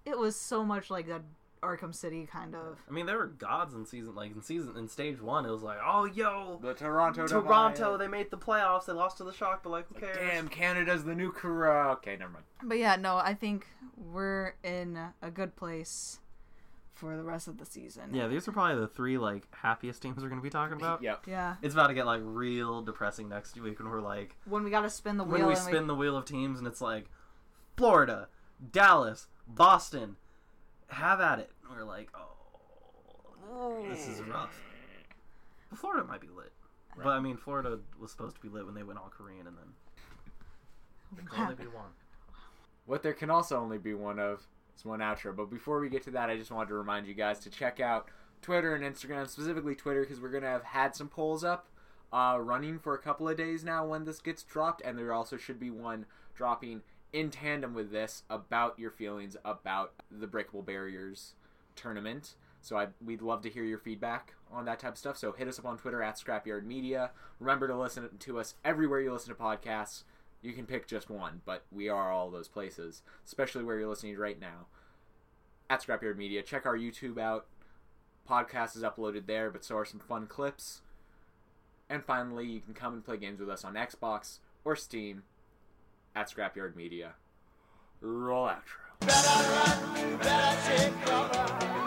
it 0.05 0.17
was 0.17 0.35
so 0.35 0.63
much 0.65 0.89
like 0.89 1.07
the 1.07 1.21
Arkham 1.61 1.93
City 1.93 2.27
kind 2.31 2.55
of. 2.55 2.79
I 2.89 2.91
mean, 2.91 3.05
there 3.05 3.17
were 3.17 3.27
gods 3.27 3.73
in 3.73 3.85
season 3.85 4.15
like 4.15 4.31
in 4.35 4.41
season 4.41 4.75
in 4.77 4.87
stage 4.87 5.21
one. 5.21 5.45
It 5.45 5.51
was 5.51 5.63
like, 5.63 5.77
oh 5.85 6.05
yo, 6.05 6.59
The 6.61 6.73
Toronto. 6.73 7.27
Toronto, 7.27 7.93
Divide. 7.93 7.99
they 7.99 8.07
made 8.07 8.31
the 8.31 8.37
playoffs. 8.37 8.85
They 8.85 8.93
lost 8.93 9.17
to 9.17 9.23
the 9.23 9.33
Shock, 9.33 9.63
but 9.63 9.69
like, 9.69 9.87
who 9.87 9.99
cares? 9.99 10.17
Damn, 10.17 10.47
Canada's 10.47 11.03
the 11.03 11.15
new 11.15 11.31
Kura. 11.31 11.91
Okay, 11.93 12.15
never 12.17 12.31
mind. 12.31 12.45
But 12.63 12.77
yeah, 12.77 12.95
no, 12.95 13.17
I 13.17 13.33
think 13.33 13.67
we're 13.95 14.53
in 14.63 14.97
a 15.21 15.31
good 15.31 15.55
place 15.55 16.19
for 16.93 17.15
the 17.15 17.23
rest 17.23 17.47
of 17.47 17.59
the 17.59 17.65
season. 17.65 18.11
Yeah, 18.11 18.27
these 18.27 18.47
are 18.47 18.51
probably 18.51 18.79
the 18.81 18.87
three 18.87 19.17
like 19.19 19.43
happiest 19.55 20.01
teams 20.01 20.21
we're 20.23 20.29
gonna 20.29 20.41
be 20.41 20.49
talking 20.49 20.77
about. 20.77 21.01
Yep. 21.03 21.25
Yeah. 21.27 21.55
It's 21.61 21.75
about 21.75 21.87
to 21.87 21.93
get 21.93 22.05
like 22.07 22.21
real 22.23 22.81
depressing 22.81 23.29
next 23.29 23.59
week 23.59 23.77
when 23.79 23.89
we're 23.89 24.01
like 24.01 24.35
When 24.45 24.63
we 24.63 24.71
got 24.71 24.81
to 24.81 24.89
spin 24.89 25.17
the 25.17 25.23
wheel. 25.23 25.33
when 25.33 25.45
we 25.47 25.53
and 25.53 25.61
spin 25.61 25.85
the 25.87 25.93
wheel 25.95 26.17
of 26.17 26.25
teams 26.25 26.57
and 26.57 26.67
it's 26.67 26.81
like 26.81 27.05
Florida, 27.75 28.29
Dallas, 28.71 29.27
Boston, 29.47 30.15
have 30.87 31.21
at 31.21 31.39
it. 31.39 31.51
We're 31.69 31.83
like, 31.83 32.09
oh, 32.15 33.85
this 33.89 34.07
is 34.07 34.21
rough. 34.21 34.61
But 35.69 35.79
Florida 35.79 36.05
might 36.07 36.21
be 36.21 36.29
lit, 36.29 36.51
but 36.95 37.07
I 37.07 37.19
mean, 37.19 37.37
Florida 37.37 37.79
was 37.99 38.11
supposed 38.11 38.35
to 38.35 38.41
be 38.41 38.49
lit 38.49 38.65
when 38.65 38.75
they 38.75 38.83
went 38.83 38.99
all 38.99 39.11
Korean 39.15 39.47
and 39.47 39.57
then 39.57 41.25
can 41.25 41.43
only 41.43 41.55
be 41.55 41.65
one. 41.65 41.91
What 42.85 43.03
there 43.03 43.13
can 43.13 43.29
also 43.29 43.59
only 43.59 43.77
be 43.77 43.93
one 43.93 44.19
of 44.19 44.47
is 44.77 44.85
one 44.85 44.99
outro. 44.99 45.35
But 45.35 45.49
before 45.49 45.79
we 45.79 45.89
get 45.89 46.03
to 46.03 46.11
that, 46.11 46.29
I 46.29 46.37
just 46.37 46.51
wanted 46.51 46.69
to 46.69 46.75
remind 46.75 47.07
you 47.07 47.13
guys 47.13 47.39
to 47.39 47.49
check 47.49 47.79
out 47.79 48.07
Twitter 48.41 48.75
and 48.75 48.83
Instagram, 48.83 49.27
specifically 49.27 49.75
Twitter, 49.75 50.01
because 50.01 50.21
we're 50.21 50.31
gonna 50.31 50.47
have 50.47 50.63
had 50.63 50.95
some 50.95 51.09
polls 51.09 51.43
up, 51.43 51.67
uh, 52.13 52.37
running 52.39 52.79
for 52.79 52.93
a 52.93 52.99
couple 52.99 53.27
of 53.27 53.35
days 53.35 53.63
now 53.63 53.85
when 53.85 54.05
this 54.05 54.19
gets 54.19 54.43
dropped, 54.43 54.81
and 54.81 54.97
there 54.97 55.11
also 55.13 55.37
should 55.37 55.59
be 55.59 55.69
one 55.69 56.05
dropping 56.35 56.81
in 57.13 57.29
tandem 57.29 57.73
with 57.73 57.91
this 57.91 58.23
about 58.29 58.77
your 58.77 58.91
feelings 58.91 59.37
about 59.45 59.93
the 60.11 60.27
Breakable 60.27 60.61
Barriers 60.61 61.33
tournament. 61.75 62.35
So 62.61 62.77
I, 62.77 62.87
we'd 63.03 63.21
love 63.21 63.41
to 63.43 63.49
hear 63.49 63.63
your 63.63 63.77
feedback 63.77 64.33
on 64.51 64.65
that 64.65 64.79
type 64.79 64.93
of 64.93 64.97
stuff. 64.97 65.17
So 65.17 65.31
hit 65.31 65.47
us 65.47 65.59
up 65.59 65.65
on 65.65 65.77
Twitter 65.77 66.03
at 66.03 66.17
Scrapyard 66.17 66.65
Media. 66.65 67.11
Remember 67.39 67.67
to 67.67 67.77
listen 67.77 68.09
to 68.19 68.39
us 68.39 68.55
everywhere 68.65 68.99
you 68.99 69.13
listen 69.13 69.33
to 69.33 69.41
podcasts. 69.41 70.03
You 70.41 70.53
can 70.53 70.65
pick 70.65 70.87
just 70.87 71.09
one, 71.09 71.41
but 71.45 71.63
we 71.71 71.89
are 71.89 72.11
all 72.11 72.29
those 72.29 72.47
places, 72.47 73.01
especially 73.25 73.63
where 73.63 73.79
you're 73.79 73.89
listening 73.89 74.17
right 74.17 74.39
now. 74.39 74.67
At 75.69 75.83
Scrapyard 75.83 76.17
Media, 76.17 76.41
check 76.41 76.65
our 76.65 76.77
YouTube 76.77 77.17
out. 77.19 77.47
Podcast 78.29 78.75
is 78.75 78.83
uploaded 78.83 79.25
there, 79.25 79.49
but 79.49 79.63
so 79.63 79.77
are 79.77 79.85
some 79.85 79.99
fun 79.99 80.27
clips. 80.27 80.81
And 81.89 82.03
finally, 82.03 82.45
you 82.45 82.59
can 82.59 82.73
come 82.73 82.93
and 82.93 83.03
play 83.03 83.17
games 83.17 83.39
with 83.39 83.49
us 83.49 83.63
on 83.63 83.75
Xbox 83.75 84.39
or 84.65 84.75
Steam 84.75 85.23
at 86.17 86.31
Scrapyard 86.31 86.75
Media. 86.75 87.13
Roll 88.01 88.47
outro. 88.47 88.61
Better 89.01 89.51
run, 89.53 90.17
better. 90.17 91.86